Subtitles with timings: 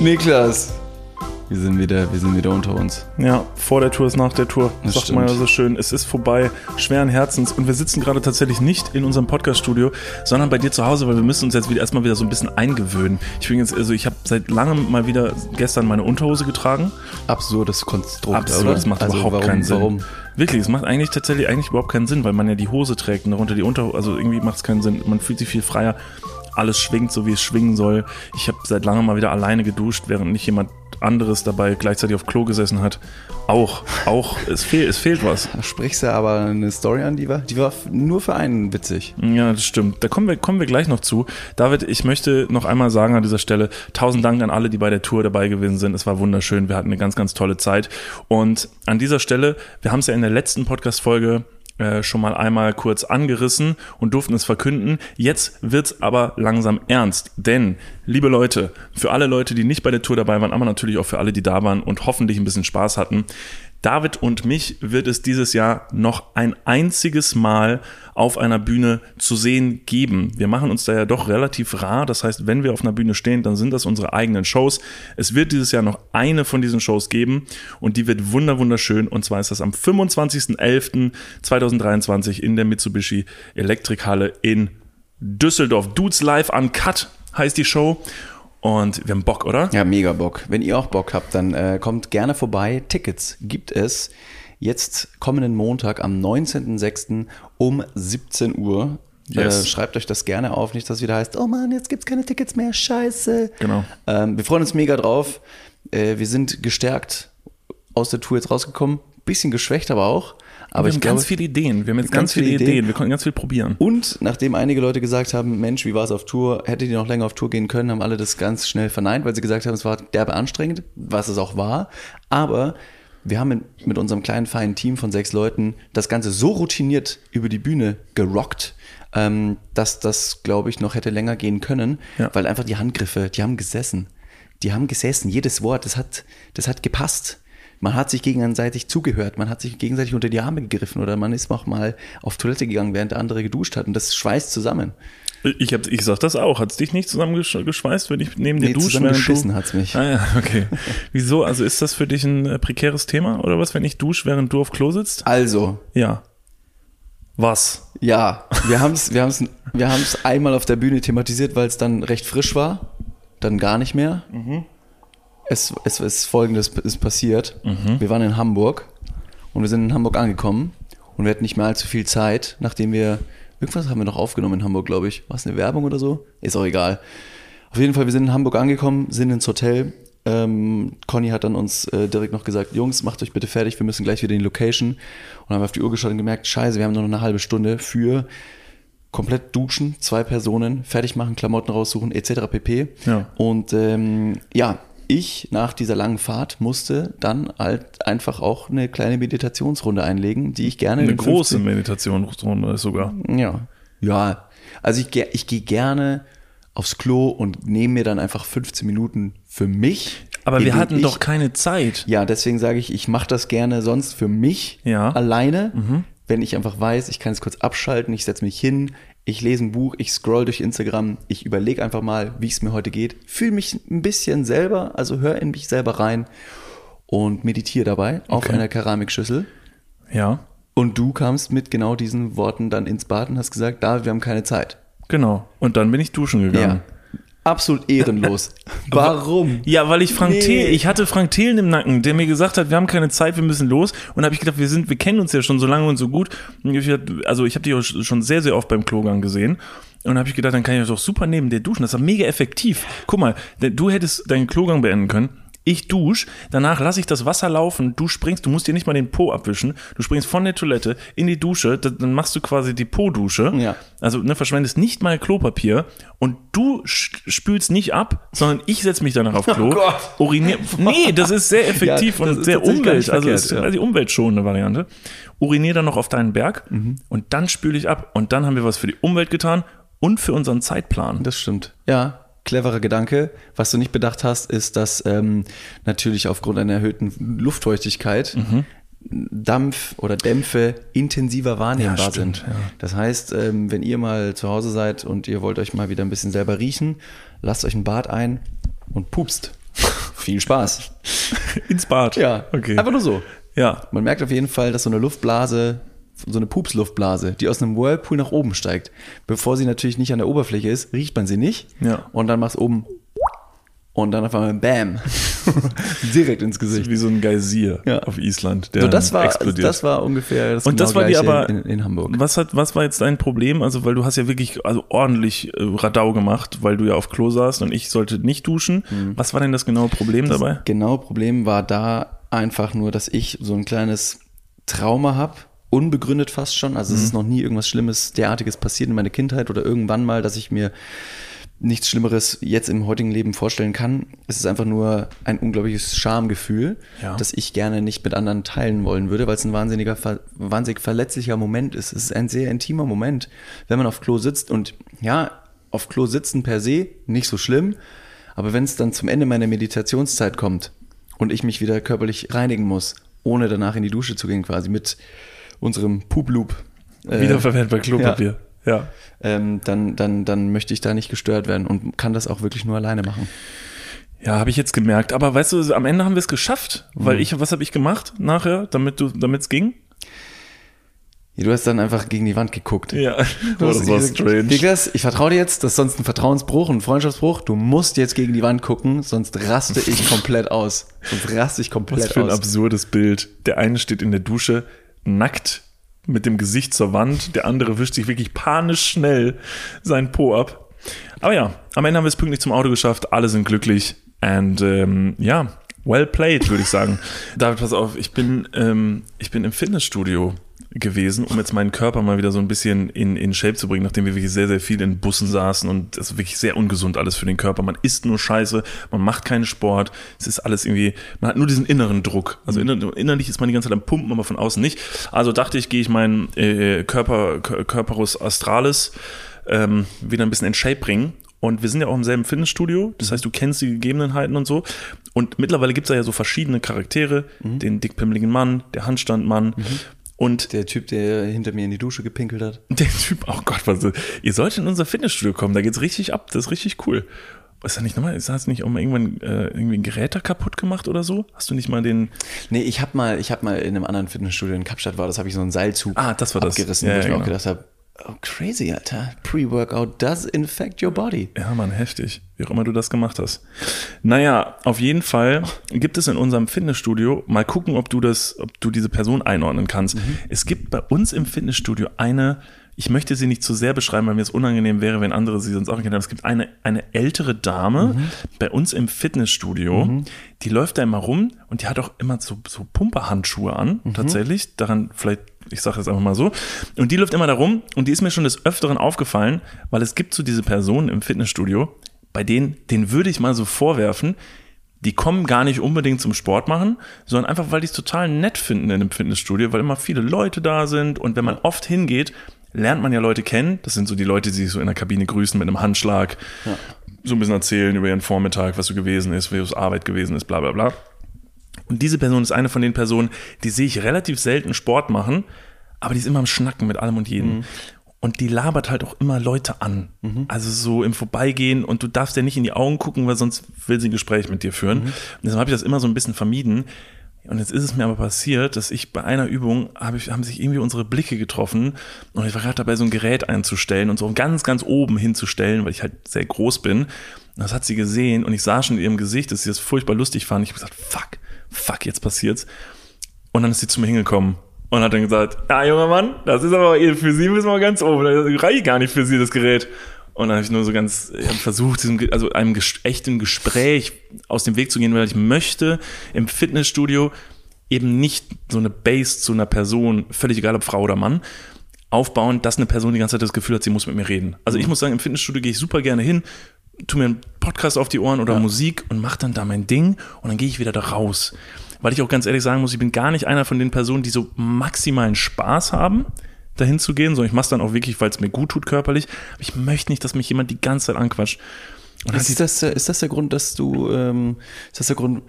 [0.00, 0.72] Niklas,
[1.50, 3.04] wir sind wieder, wir sind wieder unter uns.
[3.18, 4.72] Ja, vor der Tour ist nach der Tour.
[4.82, 5.40] Das sagt man ja stimmt.
[5.40, 5.76] so schön.
[5.76, 7.52] Es ist vorbei, schweren Herzens.
[7.52, 9.92] Und wir sitzen gerade tatsächlich nicht in unserem Podcast-Studio,
[10.24, 12.30] sondern bei dir zu Hause, weil wir müssen uns jetzt wieder erstmal wieder so ein
[12.30, 13.18] bisschen eingewöhnen.
[13.42, 16.92] Ich bin jetzt, also ich habe seit langem mal wieder gestern meine Unterhose getragen.
[17.26, 18.74] Absurdes Konstrukt, Absolut, oder?
[18.76, 19.76] das macht also überhaupt warum, keinen Sinn.
[19.76, 19.98] Warum?
[20.36, 23.26] Wirklich, es macht eigentlich tatsächlich eigentlich überhaupt keinen Sinn, weil man ja die Hose trägt
[23.26, 25.02] und darunter die Unterhose, also irgendwie macht es keinen Sinn.
[25.04, 25.94] Man fühlt sich viel freier.
[26.60, 28.04] Alles schwingt so, wie es schwingen soll.
[28.36, 30.68] Ich habe seit langem mal wieder alleine geduscht, während nicht jemand
[31.00, 33.00] anderes dabei gleichzeitig auf Klo gesessen hat.
[33.46, 35.48] Auch, auch, es fehlt, es fehlt was.
[35.54, 39.14] Da sprichst du aber eine Story an, die war, die war nur für einen witzig.
[39.22, 40.04] Ja, das stimmt.
[40.04, 41.24] Da kommen wir, kommen wir gleich noch zu.
[41.56, 44.90] David, ich möchte noch einmal sagen an dieser Stelle, tausend Dank an alle, die bei
[44.90, 45.94] der Tour dabei gewesen sind.
[45.94, 46.68] Es war wunderschön.
[46.68, 47.88] Wir hatten eine ganz, ganz tolle Zeit.
[48.28, 51.44] Und an dieser Stelle, wir haben es ja in der letzten Podcast-Folge
[51.80, 54.98] äh, schon mal einmal kurz angerissen und durften es verkünden.
[55.16, 60.02] Jetzt wird's aber langsam ernst, denn liebe Leute, für alle Leute, die nicht bei der
[60.02, 62.64] Tour dabei waren, aber natürlich auch für alle, die da waren und hoffentlich ein bisschen
[62.64, 63.24] Spaß hatten,
[63.82, 67.80] David und mich wird es dieses Jahr noch ein einziges Mal
[68.14, 70.32] auf einer Bühne zu sehen geben.
[70.36, 72.04] Wir machen uns da ja doch relativ rar.
[72.04, 74.80] Das heißt, wenn wir auf einer Bühne stehen, dann sind das unsere eigenen Shows.
[75.16, 77.46] Es wird dieses Jahr noch eine von diesen Shows geben
[77.80, 79.08] und die wird wunder wunderschön.
[79.08, 84.68] Und zwar ist das am 25.11.2023 in der Mitsubishi Elektrikhalle in
[85.20, 85.94] Düsseldorf.
[85.94, 88.02] Dudes Live Uncut heißt die Show.
[88.60, 89.70] Und wir haben Bock, oder?
[89.72, 90.44] Ja, mega Bock.
[90.48, 92.82] Wenn ihr auch Bock habt, dann äh, kommt gerne vorbei.
[92.88, 94.10] Tickets gibt es
[94.58, 97.26] jetzt kommenden Montag am 19.06.
[97.56, 98.98] um 17 Uhr.
[99.28, 99.62] Yes.
[99.62, 102.04] Äh, schreibt euch das gerne auf, nicht, dass es wieder heißt, oh Mann, jetzt gibt's
[102.04, 103.52] keine Tickets mehr, scheiße.
[103.60, 103.84] Genau.
[104.06, 105.40] Ähm, wir freuen uns mega drauf.
[105.90, 107.30] Äh, wir sind gestärkt
[107.94, 109.00] aus der Tour jetzt rausgekommen.
[109.24, 110.34] Bisschen geschwächt aber auch.
[110.72, 111.86] Aber wir haben glaube, ganz viele Ideen.
[111.86, 112.70] Wir haben jetzt ganz ganz, viele viele Ideen.
[112.70, 112.86] Ideen.
[112.86, 113.74] Wir konnten ganz viel probieren.
[113.78, 117.08] Und nachdem einige Leute gesagt haben, Mensch, wie war es auf Tour, hättet ihr noch
[117.08, 119.74] länger auf Tour gehen können, haben alle das ganz schnell verneint, weil sie gesagt haben,
[119.74, 121.90] es war derbe anstrengend, was es auch war.
[122.28, 122.74] Aber
[123.24, 127.18] wir haben mit, mit unserem kleinen, feinen Team von sechs Leuten das Ganze so routiniert
[127.32, 128.74] über die Bühne gerockt,
[129.14, 132.30] ähm, dass das, glaube ich, noch hätte länger gehen können, Ja.
[132.32, 134.06] weil einfach die Handgriffe, die haben gesessen.
[134.62, 137.40] Die haben gesessen, jedes Wort, das hat, das hat gepasst.
[137.82, 141.32] Man hat sich gegenseitig zugehört, man hat sich gegenseitig unter die Arme gegriffen oder man
[141.32, 144.92] ist auch mal auf Toilette gegangen, während der andere geduscht hat und das schweißt zusammen.
[145.58, 146.60] Ich, hab, ich sag das auch.
[146.60, 148.88] Hat's dich nicht zusammengeschweißt, wenn ich neben dir Nee, dusche?
[148.88, 149.92] zusammengeschissen während hat's mich.
[149.92, 149.98] Du...
[149.98, 150.66] Ah ja, okay.
[151.12, 151.44] Wieso?
[151.44, 154.52] Also ist das für dich ein äh, prekäres Thema oder was, wenn ich dusche, während
[154.52, 155.26] du auf Klo sitzt?
[155.26, 156.22] Also, Ja.
[157.36, 157.90] Was?
[158.00, 159.42] ja, wir haben es wir haben's,
[159.72, 162.94] wir haben's einmal auf der Bühne thematisiert, weil es dann recht frisch war,
[163.40, 164.24] dann gar nicht mehr.
[165.50, 167.56] Es, es ist folgendes ist passiert.
[167.98, 168.86] Wir waren in Hamburg
[169.52, 170.72] und wir sind in Hamburg angekommen
[171.16, 173.18] und wir hatten nicht mehr allzu viel Zeit, nachdem wir,
[173.60, 175.28] irgendwas haben wir noch aufgenommen in Hamburg, glaube ich.
[175.28, 176.24] War es eine Werbung oder so?
[176.40, 177.00] Ist auch egal.
[177.72, 179.92] Auf jeden Fall, wir sind in Hamburg angekommen, sind ins Hotel.
[180.24, 183.84] Ähm, Conny hat dann uns äh, direkt noch gesagt, Jungs, macht euch bitte fertig, wir
[183.84, 184.98] müssen gleich wieder in die Location.
[185.48, 187.40] Und haben auf die Uhr geschaut und gemerkt, scheiße, wir haben nur noch eine halbe
[187.40, 188.28] Stunde für
[189.10, 192.42] komplett duschen, zwei Personen, fertig machen, Klamotten raussuchen, etc.
[192.48, 192.88] pp.
[193.04, 193.26] Ja.
[193.36, 194.78] Und ähm, ja,
[195.18, 200.66] ich nach dieser langen Fahrt musste dann halt einfach auch eine kleine Meditationsrunde einlegen, die
[200.66, 203.12] ich gerne Eine in große 15 Meditationsrunde sogar.
[203.28, 203.60] ja.
[204.00, 204.48] Ja.
[204.82, 206.24] Also ich, ich gehe gerne
[206.72, 210.24] aufs Klo und nehme mir dann einfach 15 Minuten für mich.
[210.46, 212.04] Aber wir hatten ich, doch keine Zeit.
[212.06, 215.10] Ja, deswegen sage ich, ich mache das gerne sonst für mich Ja.
[215.10, 215.16] Mhm.
[215.16, 218.92] alleine, wenn ich einfach weiß, ich kann es kurz abschalten, ich setze mich hin,
[219.30, 222.72] ich lese ein Buch, ich scroll durch Instagram, ich überlege einfach mal, wie es mir
[222.72, 226.26] heute geht, fühle mich ein bisschen selber, also hör in mich selber rein
[227.06, 228.52] und meditiere dabei auf Okay.
[228.54, 229.46] einer Keramikschüssel.
[230.12, 230.40] Ja,
[230.74, 234.10] Und du kamst mit genau diesen Worten dann ins Bad und hast gesagt, da, wir
[234.10, 234.78] haben keine Zeit.
[235.08, 235.48] genau.
[235.58, 236.80] Und dann bin ich duschen gegangen.
[236.86, 236.94] Ja.
[237.42, 238.54] Absolut ehrenlos.
[238.90, 239.62] Warum?
[239.64, 240.40] Ja, weil ich Frank Nee.
[240.40, 243.36] Thiel, ich hatte Frank Thelen im Nacken, der mir gesagt hat, wir haben keine Zeit,
[243.36, 243.92] wir müssen los.
[244.14, 246.08] Und habe ich gedacht, wir sind, wir kennen uns ja schon so lange und so
[246.08, 246.28] gut.
[247.24, 249.56] Also ich habe dich auch schon sehr, sehr oft beim Klogang gesehen.
[250.04, 251.82] Und habe ich gedacht, dann kann ich doch super neben dir duschen.
[251.82, 252.86] Das war mega effektiv.
[253.06, 255.30] Guck mal, du hättest deinen Klogang beenden können.
[255.62, 258.94] Ich dusche, danach lasse ich das Wasser laufen, du springst, du musst dir nicht mal
[258.94, 262.40] den Po abwischen, du springst von der Toilette in die Dusche, da- dann machst du
[262.40, 263.52] quasi die Po-Dusche.
[263.56, 263.76] Ja.
[264.00, 265.84] Also ne, verschwendest nicht mal Klopapier
[266.18, 269.66] und du spülst nicht ab, sondern ich setze mich danach auf Klo.
[269.68, 270.00] Oh Gott.
[270.18, 270.56] Urinier.
[270.78, 273.70] Nee, das ist sehr effektiv Ja, und sehr umwelt, also verkehrt, ist ja.
[273.70, 274.86] die umweltschonende Variante.
[275.38, 276.96] Urinier dann noch auf deinen Berg Mhm.
[277.10, 279.64] und dann spüle ich ab und dann haben wir was für die Umwelt getan
[280.00, 281.22] und für unseren Zeitplan.
[281.22, 281.74] Das stimmt.
[281.86, 282.19] Ja,
[282.50, 283.30] cleverer Gedanke.
[283.56, 285.44] Was du nicht bedacht hast, ist, dass ähm,
[285.86, 288.36] natürlich aufgrund einer erhöhten Luftfeuchtigkeit
[289.02, 292.46] Dampf oder Dämpfe intensiver wahrnehmbar Ja, stimmt, sind.
[292.48, 292.54] ja.
[292.78, 296.04] Das heißt, ähm, wenn ihr mal zu Hause seid und ihr wollt euch mal wieder
[296.04, 296.96] ein bisschen selber riechen,
[297.40, 298.40] lasst euch ein Bad ein
[298.92, 299.52] und pupst.
[300.14, 300.90] Viel Spaß.
[301.68, 302.16] Ins Bad.
[302.16, 302.76] Ja, okay.
[302.76, 303.22] Einfach nur so.
[303.56, 303.86] Ja.
[303.90, 305.80] Man merkt auf jeden Fall, dass so eine Luftblase,
[306.26, 308.90] so eine Pupsluftblase, die aus einem Whirlpool nach oben steigt,
[309.26, 311.68] bevor sie natürlich nicht an der Oberfläche ist, riecht man sie nicht.
[311.80, 312.06] Ja.
[312.12, 312.84] Und dann macht es oben
[313.92, 315.00] und dann auf einmal Bam.
[316.14, 316.88] Direkt ins Gesicht.
[316.88, 317.98] Wie so ein Geysir Ja.
[318.00, 319.66] auf Island, der So, das, war, explodiert.
[319.66, 322.10] das war ungefähr das und das genau war dir Gleiche aber in, in Hamburg.
[322.16, 323.62] Was hat was war jetzt dein Problem?
[323.62, 327.08] Also weil du hast ja wirklich also ordentlich äh, Radau gemacht, weil du ja auf
[327.10, 328.84] Klo saßt und ich sollte nicht duschen.
[328.90, 329.12] Mhm.
[329.16, 330.54] Was war denn das genaue Problem dabei?
[330.54, 334.20] Das genaue Problem war da einfach nur, dass ich so ein kleines
[334.66, 335.34] Trauma habe,
[335.70, 336.76] unbegründet fast schon.
[336.76, 340.20] Also es ist noch nie irgendwas Schlimmes, derartiges passiert in meiner Kindheit oder irgendwann mal,
[340.22, 340.72] dass ich mir
[341.62, 344.06] nichts Schlimmeres jetzt im heutigen Leben vorstellen kann.
[344.26, 347.16] Es ist einfach nur ein unglaubliches Schamgefühl, Ja.
[347.16, 349.96] das ich gerne nicht mit anderen teilen wollen würde, weil es ein wahnsinniger,
[350.34, 351.92] wahnsinnig verletzlicher Moment ist.
[351.92, 353.28] Es ist ein sehr intimer Moment,
[353.68, 355.30] wenn man auf Klo sitzt und ja,
[355.70, 357.76] auf Klo sitzen per se nicht so schlimm,
[358.34, 360.72] aber wenn es dann zum Ende meiner Meditationszeit kommt
[361.18, 364.70] und ich mich wieder körperlich reinigen muss, ohne danach in die Dusche zu gehen, quasi
[364.70, 364.96] mit
[365.60, 366.54] unserem Poop-Loop.
[367.08, 368.38] äh, Wiederverwendbar Klopapier.
[368.66, 368.88] Ja.
[369.22, 372.64] ähm, dann, dann, dann möchte ich da nicht gestört werden und kann das auch wirklich
[372.66, 373.26] nur alleine machen.
[374.22, 375.14] Ja, habe ich jetzt gemerkt.
[375.14, 377.22] Aber weißt du, am Ende haben wir es geschafft, weil Mhm.
[377.22, 379.72] ich, was habe ich gemacht nachher, damit du, damit es ging?
[381.36, 382.92] Ja, Du hast dann einfach gegen die Wand geguckt.
[382.92, 384.42] Ja, hast das war strange.
[384.44, 387.40] Niklas, ich vertraue dir jetzt, das ist sonst ein Vertrauensbruch, ein Freundschaftsbruch.
[387.40, 390.88] Du musst jetzt gegen die Wand gucken, sonst raste ich komplett aus.
[391.02, 392.34] Sonst raste ich Was komplett für ein aus.
[392.36, 393.28] absurdes Bild.
[393.46, 394.64] Der eine steht in der Dusche,
[395.04, 395.62] nackt,
[396.06, 397.34] mit dem Gesicht zur Wand.
[397.36, 399.38] Der andere wischt sich wirklich panisch schnell
[399.82, 400.70] seinen Po ab.
[401.20, 403.12] Aber ja, am Ende haben wir es pünktlich zum Auto geschafft.
[403.12, 403.96] Alle sind glücklich.
[404.20, 406.98] And ähm, ja, well played, würde ich sagen.
[407.36, 410.34] David, pass auf, ich bin, ähm, ich bin im Fitnessstudio
[410.72, 413.82] gewesen, um jetzt meinen Körper mal wieder so ein bisschen in, in Shape zu bringen,
[413.82, 416.96] nachdem wir wirklich sehr, sehr viel in Bussen saßen und das ist wirklich sehr ungesund
[416.96, 417.62] alles für den Körper.
[417.62, 418.62] Man isst nur Scheiße,
[418.92, 422.38] man macht keinen Sport, es ist alles irgendwie, man hat nur diesen inneren Druck.
[422.46, 424.78] Also inner, innerlich ist man die ganze Zeit am Pumpen, aber von außen nicht.
[425.10, 428.92] Also dachte ich, gehe ich meinen äh, Körper, Kör- Körperus Astralis
[429.48, 431.14] ähm, wieder ein bisschen in Shape bringen.
[431.40, 434.46] Und wir sind ja auch im selben Fitnessstudio, das heißt, du kennst die Gegebenheiten und
[434.46, 434.62] so.
[435.14, 439.54] Und mittlerweile gibt es ja so verschiedene Charaktere, den dickpimmeligen Mann, der Handstandmann
[440.20, 442.60] und Der Typ, der hinter mir in die Dusche gepinkelt hat.
[442.68, 443.84] der Typ, oh Gott, was,
[444.22, 447.06] ihr solltet in unser Fitnessstudio kommen, da geht's richtig ab, das ist richtig cool.
[447.62, 450.14] Was ist da nicht nochmal, ist das nicht auch mal irgendwann äh, irgendwie ein Gerät
[450.14, 451.24] da kaputt gemacht oder so?
[451.34, 452.10] Hast du nicht mal den,
[452.50, 455.16] Nee, ich habe mal, ich habe mal in einem anderen Fitnessstudio in Kapstadt war, das
[455.18, 456.54] habe ich so einen Seilzug Ah, das war das.
[456.54, 457.32] abgerissen, Ja, wo ich ja, mir auch genau.
[457.38, 457.64] gedacht habe,
[458.06, 459.12] oh crazy, Alter.
[459.22, 461.30] Pre-Workout does infect your body.
[461.36, 462.22] Ja, Mann, heftig.
[462.36, 463.42] Wie auch immer du das gemacht hast.
[464.02, 468.58] Naja, auf jeden Fall gibt es in unserem Fitnessstudio, mal gucken, ob du das, ob
[468.60, 469.98] du diese Person einordnen kannst.
[470.28, 472.40] Es gibt bei uns im Fitnessstudio eine,
[472.76, 475.52] ich möchte sie nicht zu sehr beschreiben, weil mir es unangenehm wäre, wenn andere sie
[475.52, 475.94] sonst auch nicht kennen.
[475.94, 478.08] aber Es gibt eine, eine ältere Dame
[478.38, 480.02] bei uns im Fitnessstudio,
[480.40, 484.56] die läuft da immer rum und die hat auch immer so, so Pumperhandschuhe an, tatsächlich.
[484.56, 485.20] Daran vielleicht,
[485.50, 486.32] ich sage das einfach mal so.
[486.76, 489.40] Und die läuft immer da rum und die ist mir schon des Öfteren aufgefallen,
[489.70, 491.74] weil es gibt so diese Personen im Fitnessstudio,
[492.12, 494.16] bei denen, denen würde ich mal so vorwerfen,
[494.80, 498.38] die kommen gar nicht unbedingt zum Sport machen, sondern einfach, weil die es total nett
[498.38, 502.12] finden in einem Fitnessstudio, weil immer viele Leute da sind und wenn man oft hingeht,
[502.52, 503.58] lernt man ja Leute kennen.
[503.62, 506.16] Das sind so die Leute, die sich so in der Kabine grüßen mit einem Handschlag,
[507.04, 510.16] so ein bisschen erzählen über ihren Vormittag, was so gewesen ist, wie es Arbeit gewesen
[510.16, 510.72] ist, bla bla bla.
[511.70, 513.08] Und diese Person ist eine von den Personen,
[513.44, 515.24] die sehe ich relativ selten Sport machen,
[515.78, 517.44] aber die ist immer am Schnacken mit allem und jedem.
[518.00, 519.90] Und die labert halt auch immer Leute an.
[520.28, 523.44] Also so im Vorbeigehen und du darfst ja nicht in die Augen gucken, weil sonst
[523.66, 524.80] will sie ein Gespräch mit dir führen.
[524.80, 526.64] Und deshalb habe ich das immer so ein bisschen vermieden.
[527.24, 530.24] Und jetzt ist es mir aber passiert, dass ich bei einer Übung habe ich, haben
[530.24, 531.74] sich irgendwie unsere Blicke getroffen
[532.14, 535.64] und ich war gerade dabei, so ein Gerät einzustellen und so ganz, ganz oben hinzustellen,
[535.64, 536.84] weil ich halt sehr groß bin.
[536.84, 536.88] Und
[537.36, 539.94] das hat sie gesehen und ich sah schon in ihrem Gesicht, dass sie das furchtbar
[539.94, 540.44] lustig fand.
[540.44, 541.18] Ich habe gesagt, fuck,
[541.50, 542.46] fuck, jetzt passiert's.
[543.32, 544.36] Und dann ist sie zu mir hingekommen
[544.70, 547.82] und hat dann gesagt, ja, junger Mann, das ist aber für Sie müssen wir ganz
[547.82, 549.68] oben, das reicht gar nicht für Sie, das Gerät.
[550.14, 553.92] Und dann habe ich nur so ganz ich versucht, diesem, also einem echten Gespräch
[554.28, 555.78] aus dem Weg zu gehen, weil ich möchte
[556.12, 557.12] im Fitnessstudio
[557.68, 561.20] eben nicht so eine Base zu einer Person, völlig egal ob Frau oder Mann,
[561.90, 564.36] aufbauen, dass eine Person die ganze Zeit das Gefühl hat, sie muss mit mir reden.
[564.44, 566.22] Also ich muss sagen, im Fitnessstudio gehe ich super gerne hin,
[566.86, 569.96] tu mir einen Podcast auf die Ohren oder Musik und mach dann da mein Ding
[570.22, 571.34] und dann gehe ich wieder da raus.
[571.82, 574.02] Weil ich auch ganz ehrlich sagen muss, ich bin gar nicht einer von den Personen,
[574.02, 576.04] die so maximalen Spaß haben,
[576.56, 578.66] dahin zu gehen, sondern ich mache es dann auch wirklich, weil es mir gut tut
[578.66, 579.06] körperlich.
[579.32, 581.40] Aber ich möchte nicht, dass mich jemand die ganze Zeit anquatscht.
[582.06, 584.36] Und Ist das, der- ist das der Grund, dass du, ähm,
[584.70, 585.22] ist das der Grund,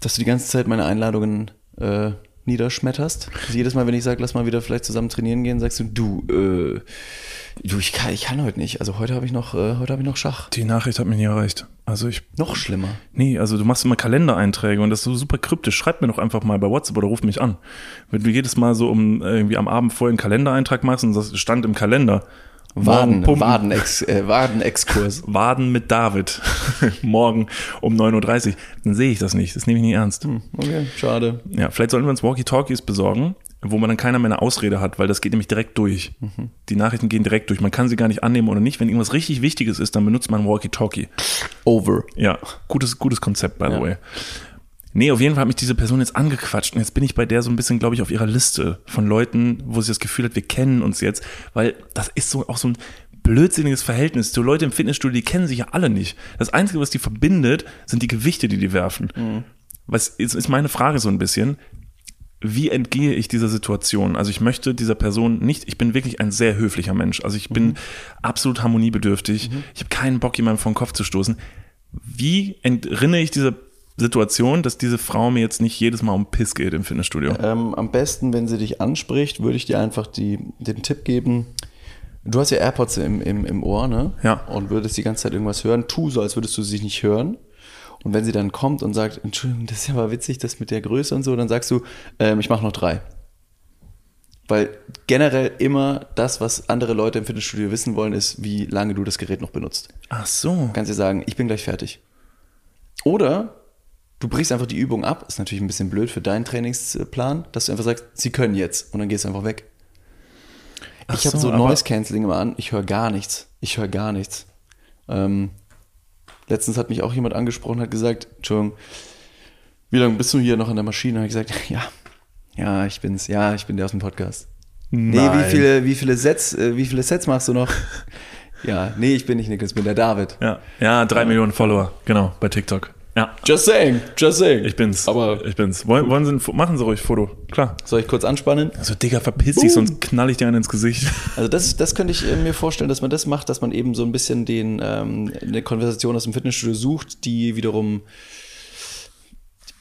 [0.00, 2.12] dass du die ganze Zeit meine Einladungen äh,
[2.44, 3.30] niederschmetterst.
[3.46, 5.84] Also jedes Mal, wenn ich sage, lass mal wieder vielleicht zusammen trainieren gehen, sagst du,
[5.84, 6.80] du, äh,
[7.62, 8.80] du, ich kann, ich kann heute nicht.
[8.80, 10.50] Also heute habe ich noch, äh, heute habe ich noch Schach.
[10.50, 11.66] Die Nachricht hat mich nie erreicht.
[11.84, 12.22] Also ich.
[12.36, 12.88] Noch schlimmer.
[13.12, 15.76] Nee, also du machst immer Kalendereinträge und das ist so super kryptisch.
[15.76, 17.56] Schreib mir doch einfach mal bei WhatsApp oder ruf mich an.
[18.10, 21.36] Wenn du jedes Mal so um irgendwie am Abend vorher einen Kalendereintrag machst und das
[21.38, 22.24] stand im Kalender.
[22.74, 23.40] Waden, Morgen pumpen.
[23.42, 25.24] Wadenex, äh, Wadenexkurs.
[25.26, 26.40] Waden mit David.
[27.02, 27.48] Morgen
[27.82, 28.54] um 9.30 Uhr.
[28.84, 29.54] Dann sehe ich das nicht.
[29.54, 30.26] Das nehme ich nicht ernst.
[30.56, 31.40] Okay, schade.
[31.50, 34.98] Ja, vielleicht sollten wir uns Walkie-Talkies besorgen, wo man dann keiner mehr eine Ausrede hat,
[34.98, 36.12] weil das geht nämlich direkt durch.
[36.70, 37.60] Die Nachrichten gehen direkt durch.
[37.60, 38.80] Man kann sie gar nicht annehmen oder nicht.
[38.80, 41.08] Wenn irgendwas richtig Wichtiges ist, dann benutzt man Walkie-Talkie.
[41.64, 42.04] Over.
[42.16, 42.38] Ja,
[42.68, 43.80] gutes, gutes Konzept, by the Ja.
[43.82, 43.96] way.
[44.92, 47.24] Nee, auf jeden Fall hat mich diese Person jetzt angequatscht und jetzt bin ich bei
[47.24, 50.26] der so ein bisschen, glaube ich, auf ihrer Liste von Leuten, wo sie das Gefühl
[50.26, 52.78] hat, wir kennen uns jetzt, weil das ist so auch so ein
[53.22, 54.32] blödsinniges Verhältnis.
[54.32, 56.16] So Leute im Fitnessstudio, die kennen sich ja alle nicht.
[56.38, 59.12] Das Einzige, was die verbindet, sind die Gewichte, die die werfen.
[59.86, 61.56] Was ist, ist meine Frage so ein bisschen,
[62.40, 64.16] wie entgehe ich dieser Situation?
[64.16, 67.22] Also ich möchte dieser Person nicht, ich bin wirklich ein sehr höflicher Mensch.
[67.22, 67.74] Also ich bin
[68.20, 69.50] absolut harmoniebedürftig.
[69.74, 71.36] Ich habe keinen Bock, jemandem vor den Kopf zu stoßen.
[71.92, 73.54] Wie entrinne ich dieser
[73.96, 77.34] Situation, dass diese Frau mir jetzt nicht jedes Mal um Piss geht im Fitnessstudio?
[77.40, 81.46] Ähm, am besten, wenn sie dich anspricht, würde ich dir einfach die, den Tipp geben.
[82.24, 84.14] Du hast ja AirPods im, im, im Ohr, ne?
[84.22, 84.44] Ja.
[84.46, 85.88] Und würdest die ganze Zeit irgendwas hören.
[85.88, 87.36] Tu so, als würdest du sie nicht hören.
[88.04, 90.70] Und wenn sie dann kommt und sagt, Entschuldigung, das ist ja mal witzig, das mit
[90.70, 91.82] der Größe und so, dann sagst du,
[92.18, 93.00] ähm, ich mache noch drei.
[94.48, 99.04] Weil generell immer das, was andere Leute im Fitnessstudio wissen wollen, ist, wie lange du
[99.04, 99.88] das Gerät noch benutzt.
[100.08, 100.70] Ach so.
[100.72, 102.00] kannst dir sagen, ich bin gleich fertig.
[103.04, 103.61] Oder
[104.22, 107.66] du brichst einfach die Übung ab, ist natürlich ein bisschen blöd für deinen Trainingsplan, dass
[107.66, 109.64] du einfach sagst, sie können jetzt und dann gehst du einfach weg.
[111.08, 113.48] Ach ich habe so, so, Noise Cancelling immer an, ich höre gar nichts.
[113.60, 114.46] Ich höre gar nichts.
[115.08, 115.50] Ähm,
[116.48, 118.78] letztens hat mich auch jemand angesprochen, hat gesagt, Entschuldigung,
[119.90, 121.18] wie lange bist du hier noch an der Maschine?
[121.18, 121.82] Habe ich gesagt, ja,
[122.54, 124.46] ja, ich bin's, ja, ich bin der aus dem Podcast.
[124.90, 125.40] Nee, Nein.
[125.40, 127.72] wie viele, wie viele Sets, äh, wie viele Sets machst du noch?
[128.62, 130.36] ja, nee, ich bin nicht Niklas, ich bin der David.
[130.40, 132.94] Ja, ja, drei Millionen Follower, genau, bei TikTok.
[133.14, 134.64] Ja, Just saying, just saying.
[134.64, 135.06] ich bin's.
[135.06, 135.86] Aber ich bin's.
[135.86, 137.30] Wollen, wollen Sie machen Sie ruhig Foto.
[137.50, 137.76] Klar.
[137.84, 138.70] soll ich kurz anspannen?
[138.78, 141.06] Also, Digga, verpiss dich, sonst knall ich dir einen ins Gesicht.
[141.36, 143.94] Also das, das könnte ich äh, mir vorstellen, dass man das macht, dass man eben
[143.94, 148.00] so ein bisschen den, ähm, eine Konversation aus dem Fitnessstudio sucht, die wiederum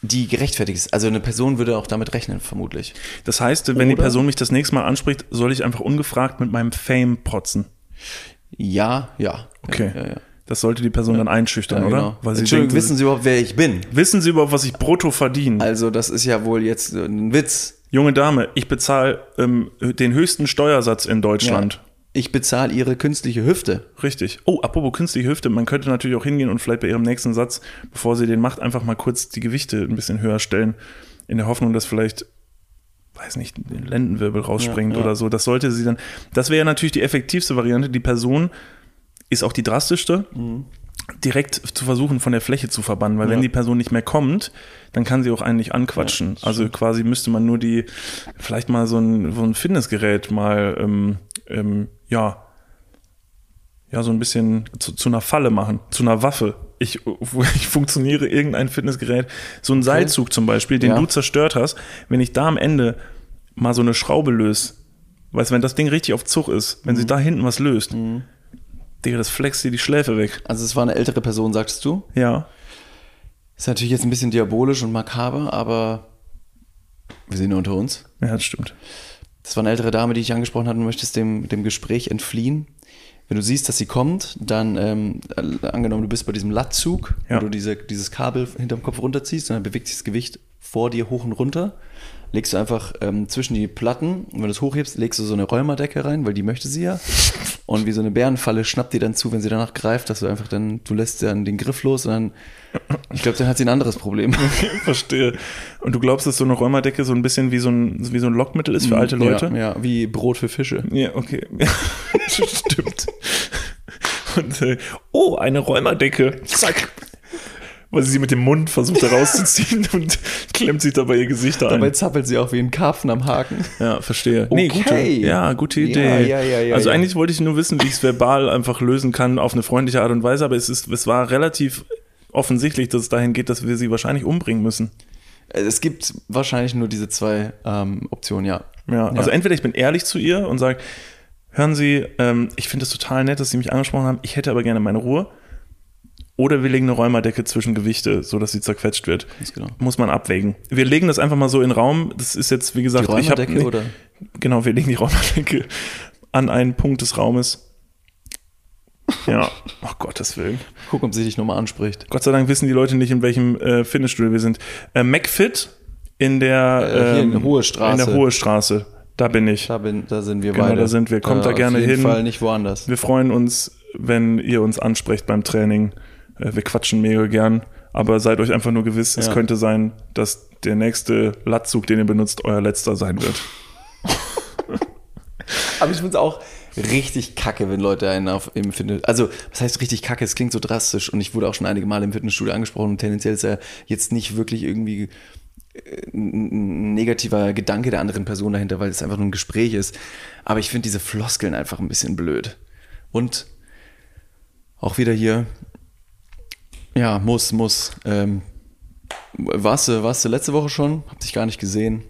[0.02, 0.94] die gerechtfertigt ist.
[0.94, 2.94] Also eine Person würde auch damit rechnen, vermutlich.
[3.24, 6.40] Das heißt, wenn die Oder- Person mich das nächste Mal anspricht, soll ich einfach ungefragt
[6.40, 7.66] mit meinem Fame protzen.
[8.58, 9.48] Ja, ja.
[9.62, 9.92] Okay.
[9.96, 10.22] Ja, ja, ja.
[10.48, 11.98] Das sollte die Person dann einschüchtern, Ja, oder?
[11.98, 12.18] genau.
[12.24, 13.82] Weil sie Entschuldigung, denkt, wissen Sie überhaupt, wer ich bin?
[13.92, 15.64] wissen Sie überhaupt, was ich brutto verdiene?
[15.64, 17.82] Also das ist ja wohl jetzt äh, ein Witz.
[17.90, 21.82] Junge Dame, ich bezahle ähm, den höchsten Steuersatz in Deutschland.
[22.14, 23.86] Ich bezahle Ihre künstliche Hüfte.
[24.04, 24.40] Richtig.
[24.46, 27.62] Oh, apropos künstliche Hüfte, man könnte natürlich auch hingehen und vielleicht bei ihrem nächsten Satz,
[27.92, 30.76] bevor sie den macht, einfach mal kurz die Gewichte ein bisschen höher stellen,
[31.28, 32.26] in der Hoffnung, dass vielleicht,
[33.16, 35.06] weiß nicht, den Lendenwirbel rausspringt Ja, ja.
[35.06, 35.30] oder so.
[35.30, 35.98] Das sollte sie dann,
[36.34, 37.90] das wäre ja natürlich die effektivste Variante.
[37.90, 38.50] Die Person
[39.32, 40.26] ist auch die drastischste,
[41.24, 43.42] direkt zu versuchen, von der Fläche zu verbannen, weil wenn Ja.
[43.42, 44.52] die Person nicht mehr kommt,
[44.94, 46.38] dann kann sie auch einen nicht anquatschen.
[46.42, 47.86] also quasi müsste man nur die,
[48.38, 52.46] vielleicht mal so ein, so ein Fitnessgerät mal, ähm, ähm, ja,
[53.92, 56.56] ja, so ein bisschen zu, zu einer Falle machen, zu einer Waffe.
[56.80, 57.00] Ich,
[57.56, 59.28] ich funktioniere irgendein Fitnessgerät,
[59.62, 60.96] so ein Seilzug zum Beispiel, den Ja.
[61.00, 61.76] du zerstört hast,
[62.08, 62.96] wenn ich da am Ende
[63.56, 64.76] mal so eine Schraube löse,
[65.32, 67.94] weißt du, wenn das Ding richtig auf Zug ist, wenn sie da hinten was löst,
[69.06, 70.42] Digga, das flext dir die Schläfe weg.
[70.46, 72.04] Also es war eine ältere Person, sagtest du?
[72.14, 72.48] Ja.
[73.58, 76.08] Ist natürlich jetzt ein bisschen diabolisch und makaber, aber
[77.28, 78.06] wir sind nur unter uns.
[78.22, 78.74] Ja, das stimmt.
[79.44, 82.68] Das war eine ältere Dame, die ich angesprochen hatte und möchtest dem, dem Gespräch entfliehen.
[83.28, 87.16] Wenn du siehst, dass sie kommt, dann ähm, äh, angenommen, du bist bei diesem Lattzug,
[87.30, 87.38] Ja.
[87.38, 90.90] wo du diese, dieses Kabel hinterm Kopf runterziehst und dann bewegt sich das Gewicht vor
[90.90, 91.78] dir hoch und runter.
[92.34, 95.34] Legst du einfach ähm, zwischen die Platten und wenn du es hochhebst, legst du so
[95.34, 97.00] eine Rheumerdecke rein, weil die möchte sie ja.
[97.72, 100.28] Und wie so eine Bärenfalle schnappt die dann zu, wenn sie danach greift, dass du
[100.28, 102.32] einfach dann, du lässt dann den Griff los und dann,
[103.14, 104.34] ich glaube, dann hat sie ein anderes Problem.
[104.84, 105.38] Verstehe.
[105.80, 108.28] Und du glaubst, dass so eine Räumerdecke so ein bisschen wie so ein, wie so
[108.28, 109.52] ein Lockmittel ist für alte Leute?
[109.54, 110.84] Ja, ja, wie Brot für Fische.
[110.92, 111.48] Ja, okay.
[112.28, 113.08] Stimmt.
[114.36, 114.78] Und, äh,
[115.14, 116.42] oh, eine Räumerdecke.
[116.44, 116.90] Zack.
[117.94, 120.18] Weil sie sie mit dem Mund versucht herauszuziehen und
[120.54, 121.94] klemmt sich dabei ihr Gesicht Dabei ein.
[121.94, 123.58] zappelt sie auch wie ein Karpfen am Haken.
[123.80, 124.48] Ja, verstehe.
[124.50, 124.80] Nee, Okay.
[124.82, 126.26] gute, ja, gute Idee.
[126.28, 129.12] ja, ja, ja, also eigentlich wollte ich nur wissen, wie ich es verbal einfach lösen
[129.12, 131.84] kann auf eine freundliche Art und Weise, aber es, ist, es war relativ
[132.32, 134.92] offensichtlich, dass es dahin geht, dass wir sie wahrscheinlich umbringen müssen.
[135.50, 138.64] Es gibt wahrscheinlich nur diese zwei ähm, Optionen, ja.
[138.90, 140.80] Ja, also entweder ich bin ehrlich zu ihr und sage,
[141.50, 144.50] hören Sie, ähm, ich finde es total nett, dass Sie mich angesprochen haben, ich hätte
[144.50, 145.28] aber gerne meine Ruhe.
[146.38, 149.28] Oder wir legen eine Räumerdecke zwischen Gewichte, so dass sie zerquetscht wird.
[149.54, 149.68] Genau.
[149.80, 150.56] Muss man abwägen.
[150.70, 152.14] Wir legen das einfach mal so in den Raum.
[152.18, 153.84] Das ist jetzt, wie gesagt, Die ich habe Räumerdecke oder?
[154.40, 155.66] Genau, wir legen die Räumerdecke
[156.32, 157.68] an einen Punkt des Raumes.
[159.28, 159.50] Ja,
[159.84, 160.60] oh Gottes Willen.
[160.90, 162.10] Guck, ob sie dich nochmal anspricht.
[162.10, 164.58] Gott sei Dank wissen die Leute nicht, in welchem äh, Fitnessstudio wir sind.
[164.94, 165.70] Äh, McFit
[166.18, 168.02] in der, Äh, hier in ähm, Hohe Straße.
[168.02, 168.86] In der Hohe Straße.
[169.18, 169.68] Da bin ich.
[169.68, 170.82] Da, bin, da sind wir Genau, beide.
[170.82, 171.20] da sind wir.
[171.20, 172.02] Kommt da gerne auf jeden hin.
[172.02, 172.88] Fall nicht woanders.
[172.88, 175.92] Wir freuen uns, wenn ihr uns ansprecht beim Training.
[176.42, 177.64] Äh, wir quatschen mega gern.
[177.94, 179.34] Aber seid euch einfach nur gewiss, es Ja.
[179.34, 183.42] könnte sein, dass der nächste Latzug, den ihr benutzt, euer letzter sein wird.
[185.80, 186.42] Aber ich finde es auch
[186.78, 189.04] richtig kacke, wenn Leute einen auf, im Fitness...
[189.04, 190.24] Also, was heißt richtig kacke?
[190.24, 192.98] Es klingt so drastisch und ich wurde auch schon einige Male im Fitnessstudio angesprochen und
[193.00, 193.58] tendenziell ist ja
[193.88, 195.10] jetzt nicht wirklich irgendwie
[195.74, 199.74] äh, ein ein negativer Gedanke der anderen Person dahinter, weil es einfach nur ein Gespräch
[199.74, 199.98] ist.
[200.46, 202.58] Aber ich finde diese Floskeln einfach ein bisschen blöd.
[203.12, 203.48] Und
[204.78, 205.46] auch wieder hier,
[206.96, 207.92] ja, muss, muss.
[208.06, 208.42] Ähm,
[209.34, 211.04] warst, du, warst du letzte Woche schon?
[211.08, 212.04] Hab dich gar nicht gesehen.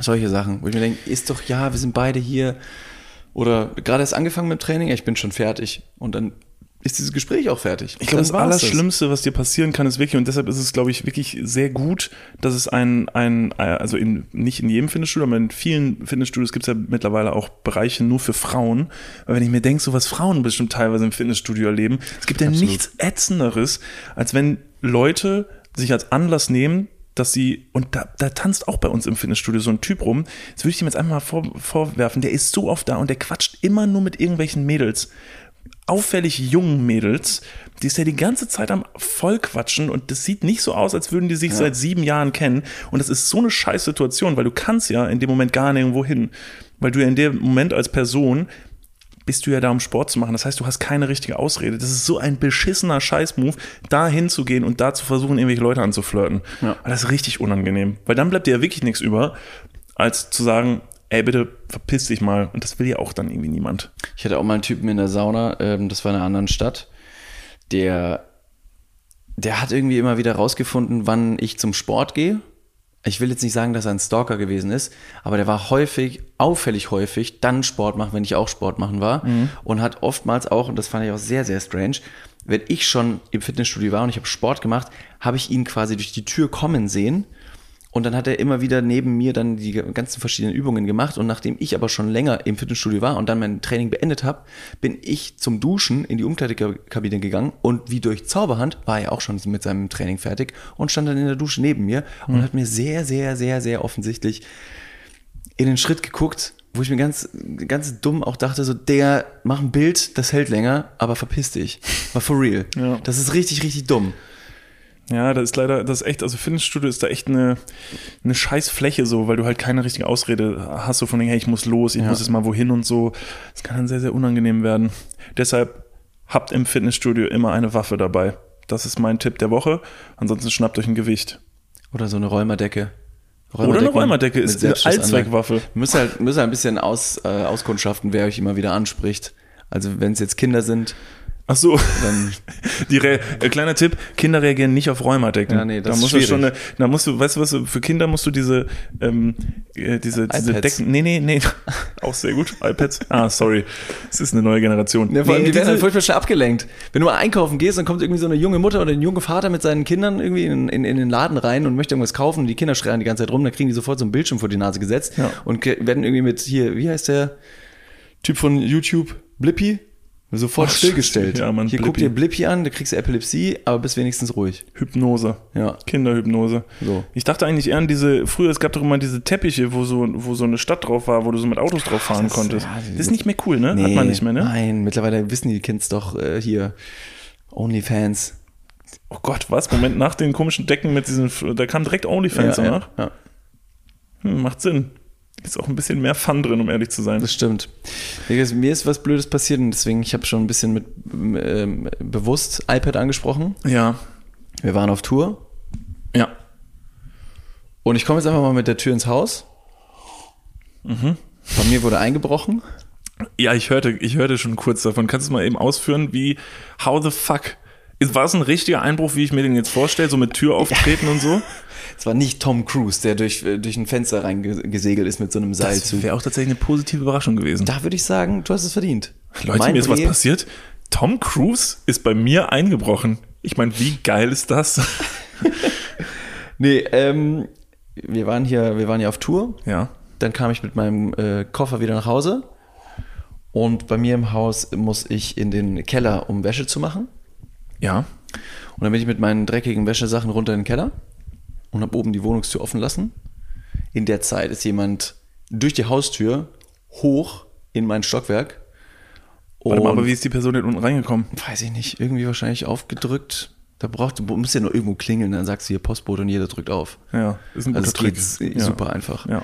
[0.00, 2.56] Solche Sachen, wo ich mir denke, ist doch, ja, wir sind beide hier.
[3.34, 5.82] Oder gerade erst angefangen mit dem Training, ich bin schon fertig.
[5.98, 6.32] Und dann
[6.88, 7.96] ist dieses Gespräch auch fertig.
[8.00, 10.90] Ich glaube, das Allerschlimmste, was dir passieren kann, ist wirklich, und deshalb ist es, glaube
[10.90, 15.26] ich, wirklich sehr gut, dass es ein, ein äh, also in, nicht in jedem Fitnessstudio,
[15.26, 18.90] aber in vielen Fitnessstudios gibt es ja mittlerweile auch Bereiche nur für Frauen.
[19.26, 22.40] Weil wenn ich mir denke, so was Frauen bestimmt teilweise im Fitnessstudio erleben, es gibt
[22.40, 22.68] ja Absolut.
[22.68, 23.80] nichts Ätzenderes,
[24.16, 28.88] als wenn Leute sich als Anlass nehmen, dass sie, und da, da tanzt auch bei
[28.88, 31.50] uns im Fitnessstudio so ein Typ rum, das würde ich ihm jetzt einfach mal vor,
[31.56, 35.10] vorwerfen, der ist so oft da und der quatscht immer nur mit irgendwelchen Mädels
[35.86, 37.42] auffällig jungen Mädels,
[37.82, 41.12] die ist ja die ganze Zeit am Vollquatschen und das sieht nicht so aus, als
[41.12, 42.62] würden die sich seit sieben Jahren kennen.
[42.90, 45.72] Und das ist so eine scheiß Situation, weil du kannst ja in dem Moment gar
[45.72, 46.30] nirgendwo hin.
[46.78, 48.48] Weil du ja in dem Moment als Person
[49.28, 50.32] bist du ja da, um Sport zu machen.
[50.32, 51.76] Das heißt, du hast keine richtige Ausrede.
[51.76, 53.56] Das ist so ein beschissener Scheißmove,
[53.90, 56.40] da hinzugehen und da zu versuchen, irgendwelche Leute anzuflirten.
[56.62, 56.76] Ja.
[56.80, 57.98] Aber Das ist richtig unangenehm.
[58.06, 59.34] Weil dann bleibt dir ja wirklich nichts über,
[59.94, 62.50] als zu sagen, ey, bitte verpiss dich mal.
[62.52, 63.92] Und das will ja auch dann irgendwie niemand.
[64.16, 66.48] Ich hatte auch mal einen Typen in der Sauna, ähm, das war in einer anderen
[66.48, 66.88] Stadt,
[67.72, 68.28] der,
[69.36, 72.40] der hat irgendwie immer wieder rausgefunden, wann ich zum Sport gehe.
[73.04, 76.20] Ich will jetzt nicht sagen, dass er ein Stalker gewesen ist, aber der war häufig,
[76.36, 79.24] auffällig häufig, dann Sport machen, wenn ich auch Sport machen war.
[79.64, 81.98] Und hat oftmals auch, und das fand ich auch sehr, sehr strange,
[82.44, 84.88] wenn ich schon im Fitnessstudio war und ich habe Sport gemacht,
[85.20, 87.26] habe ich ihn quasi durch die Tür kommen sehen.
[87.90, 91.16] Und dann hat er immer wieder neben mir dann die ganzen verschiedenen Übungen gemacht.
[91.16, 94.42] Und nachdem ich aber schon länger im Fitnessstudio war und dann mein Training beendet habe,
[94.80, 99.22] bin ich zum Duschen in die Umkleidekabine gegangen und wie durch Zauberhand war er auch
[99.22, 102.52] schon mit seinem Training fertig und stand dann in der Dusche neben mir und hat
[102.52, 104.42] mir sehr, sehr, sehr, sehr offensichtlich
[105.56, 107.28] in den Schritt geguckt, wo ich mir ganz,
[107.66, 111.80] ganz dumm auch dachte, so, der, mach ein Bild, das hält länger, aber verpiss dich.
[112.12, 112.66] War for real.
[112.76, 112.98] Ja.
[113.02, 114.12] Das ist richtig, richtig dumm.
[115.10, 117.56] Ja, das ist leider, das ist echt, also Fitnessstudio ist da echt eine,
[118.24, 121.36] eine scheiß Fläche so, weil du halt keine richtige Ausrede hast, so von dem, hey,
[121.38, 122.08] ich muss los, ich Ja.
[122.10, 123.12] muss jetzt mal wohin und so.
[123.54, 124.90] Das kann dann sehr, sehr unangenehm werden.
[125.36, 125.84] Deshalb
[126.26, 128.36] habt im Fitnessstudio immer eine Waffe dabei.
[128.66, 129.80] Das ist mein Tipp der Woche.
[130.16, 131.40] Ansonsten schnappt euch ein Gewicht.
[131.94, 132.90] Oder so eine Räumerdecke.
[133.54, 134.74] Oder eine Räumerdecke ist eine.
[134.84, 135.62] Allzweckwaffe.
[135.72, 139.32] Müsst halt, müsst halt ein bisschen aus, äh, auskundschaften, wer euch immer wieder anspricht.
[139.70, 140.94] Also wenn es jetzt Kinder sind,
[141.50, 141.80] Ach so.
[142.02, 142.30] dann
[142.90, 145.56] Die Re äh, kleiner Tipp, Kinder reagieren nicht auf Rheumadecken.
[145.56, 147.56] Ja, nee, das da ist musst du schon eine, da musst du, weißt du was,
[147.64, 148.66] für Kinder musst du diese,
[149.00, 149.34] ähm,
[149.74, 150.76] äh, diese, diese iPads.
[150.76, 151.40] Decken, nee, nee, nee,
[152.02, 153.64] auch sehr gut, iPads, ah, sorry,
[154.10, 155.10] es ist eine neue Generation.
[155.14, 156.66] Ja, vor allem, Nee, die werden halt diese- furchtbar schnell abgelenkt.
[156.92, 159.22] Wenn du mal einkaufen gehst, dann kommt irgendwie so eine junge Mutter oder ein junger
[159.22, 162.40] Vater mit seinen Kindern irgendwie in, in, in den Laden rein und möchte irgendwas kaufen
[162.40, 164.38] und die Kinder schreien die ganze Zeit rum, dann kriegen die sofort so einen Bildschirm
[164.38, 165.30] vor die Nase gesetzt Ja.
[165.46, 167.38] und werden irgendwie mit hier, wie heißt der
[168.22, 169.16] Typ von YouTube?
[169.38, 169.78] Blippi?
[170.30, 171.38] Sofort Ach, stillgestellt.
[171.38, 172.00] ja, Mann, hier guck Blippi.
[172.10, 174.66] dir Blippi an, da kriegst du Epilepsie, aber bist wenigstens ruhig.
[174.74, 175.36] Hypnose.
[175.54, 175.78] Ja.
[175.86, 176.64] Kinderhypnose.
[176.82, 177.02] So.
[177.14, 180.06] Ich dachte eigentlich eher an diese, früher, es gab doch immer diese Teppiche, wo so,
[180.06, 182.66] wo so eine Stadt drauf war, wo du so mit Autos drauf fahren das- konntest.
[182.66, 183.68] ja, das ist nicht mehr cool, ne?
[183.70, 184.44] Hat Nee, man nicht mehr, ne?
[184.44, 186.74] Nein, mittlerweile wissen die Kids doch äh, hier
[187.52, 188.34] OnlyFans.
[189.08, 189.70] Oh Gott, was?
[189.72, 192.88] Moment, nach den komischen Decken mit diesen, da kam direkt OnlyFans ja, danach.
[192.98, 193.10] ja, ja,
[194.22, 194.90] Hm, macht Sinn.
[195.44, 197.20] Ist auch ein bisschen mehr Fun drin, um ehrlich zu sein.
[197.20, 197.68] das stimmt.
[198.28, 202.64] Mir ist was Blödes passiert und deswegen, ich habe schon ein bisschen mit ähm, bewusst
[202.68, 203.54] iPad angesprochen.
[203.64, 203.94] Ja.
[204.62, 205.46] Wir waren auf Tour
[206.14, 206.28] Ja.
[207.84, 209.46] und ich komme jetzt einfach mal mit der Tür ins Haus.
[210.82, 211.16] Mhm.
[211.56, 212.62] Bei mir wurde eingebrochen.
[213.38, 215.06] Ja, ich hörte, ich hörte schon kurz davon.
[215.06, 216.36] Kannst du mal eben ausführen, wie,
[216.84, 217.56] how the fuck?
[218.00, 221.08] War es ein richtiger Einbruch, wie ich mir den jetzt vorstelle, so mit Tür auftreten
[221.08, 221.40] und so?
[221.98, 225.40] Es war nicht Tom Cruise, der durch, äh, durch ein Fenster reingesegelt ist mit so
[225.40, 226.04] einem Seilzug.
[226.04, 227.66] wäre auch tatsächlich eine positive Überraschung gewesen.
[227.66, 229.14] Da würde ich sagen, du hast es verdient.
[229.42, 230.46] Leute, Mein mir ist was passiert.
[230.90, 233.18] Tom Cruise ist bei mir eingebrochen.
[233.42, 234.80] Ich meine, wie geil ist das?
[236.60, 237.46] Nee, ähm,
[237.94, 239.54] wir waren hier, wir waren hier auf Tour.
[239.64, 239.90] ja.
[240.18, 242.42] Dann kam ich mit meinem äh, Koffer wieder nach Hause.
[243.52, 247.06] Und bei mir im Haus muss ich in den Keller, um Wäsche zu machen.
[247.78, 247.98] Ja.
[248.76, 250.90] Und dann bin ich mit meinen dreckigen Wäschesachen runter in den Keller
[251.70, 253.12] und habe oben die Wohnungstür offen lassen.
[253.92, 255.14] In der Zeit ist jemand
[255.50, 256.48] durch die Haustür
[256.90, 258.60] hoch in mein Stockwerk.
[259.64, 261.26] Warte mal, aber wie ist die Person denn unten reingekommen?
[261.48, 263.54] weiß ich nicht, irgendwie wahrscheinlich aufgedrückt.
[263.80, 266.46] Da braucht, du musst ja nur irgendwo klingeln, dann sagst du hier Postbote und jeder
[266.48, 266.98] drückt auf.
[267.12, 268.14] Ja, ist ein guter Also Trick.
[268.38, 268.64] geht Ja.
[268.64, 269.28] super einfach.
[269.28, 269.42] Ja.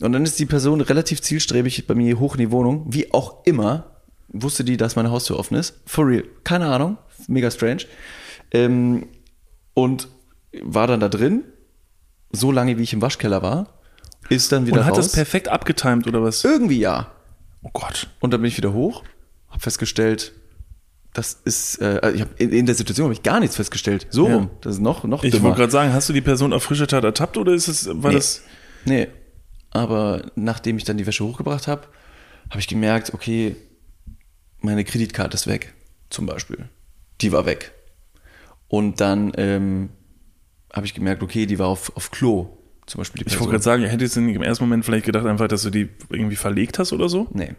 [0.00, 2.84] Und dann ist die Person relativ zielstrebig bei mir hoch in die Wohnung.
[2.88, 3.86] Wie auch immer
[4.28, 5.80] wusste die, dass meine Haustür offen ist.
[5.86, 6.24] For real.
[6.44, 6.96] Keine Ahnung.
[7.28, 7.82] Mega strange.
[8.52, 9.06] Ähm,
[9.74, 10.08] und
[10.62, 11.44] war dann da drin,
[12.32, 13.68] so lange wie ich im Waschkeller war,
[14.28, 15.06] ist dann wieder Und hat raus.
[15.06, 16.44] das perfekt abgetimt oder was?
[16.44, 17.10] Irgendwie ja.
[17.62, 18.08] Oh Gott.
[18.20, 19.04] Und dann bin ich wieder hoch,
[19.50, 20.32] habe festgestellt,
[21.12, 24.06] das ist, äh, also ich hab, in, in der Situation habe ich gar nichts festgestellt.
[24.10, 24.34] So Ja.
[24.36, 24.50] rum.
[24.62, 25.44] Das ist noch, noch Ich dümmer.
[25.44, 28.10] wollte gerade sagen, hast du die Person auf frischer Tat ertappt oder ist es, war
[28.10, 28.16] Nee.
[28.16, 28.42] das.
[28.86, 29.08] Nee.
[29.70, 31.82] Aber nachdem ich dann die Wäsche hochgebracht habe,
[32.50, 33.56] habe ich gemerkt, okay,
[34.60, 35.74] meine Kreditkarte ist weg,
[36.10, 36.68] zum Beispiel.
[37.20, 37.72] Die war weg.
[38.68, 39.90] Und dann ähm,
[40.72, 42.56] habe ich gemerkt, okay, die war auf, auf Klo,
[42.86, 45.26] zum Beispiel die Ich wollte gerade sagen, hättest du nicht im ersten Moment vielleicht gedacht,
[45.26, 47.28] einfach, dass du die irgendwie verlegt hast oder so?
[47.32, 47.54] Nee.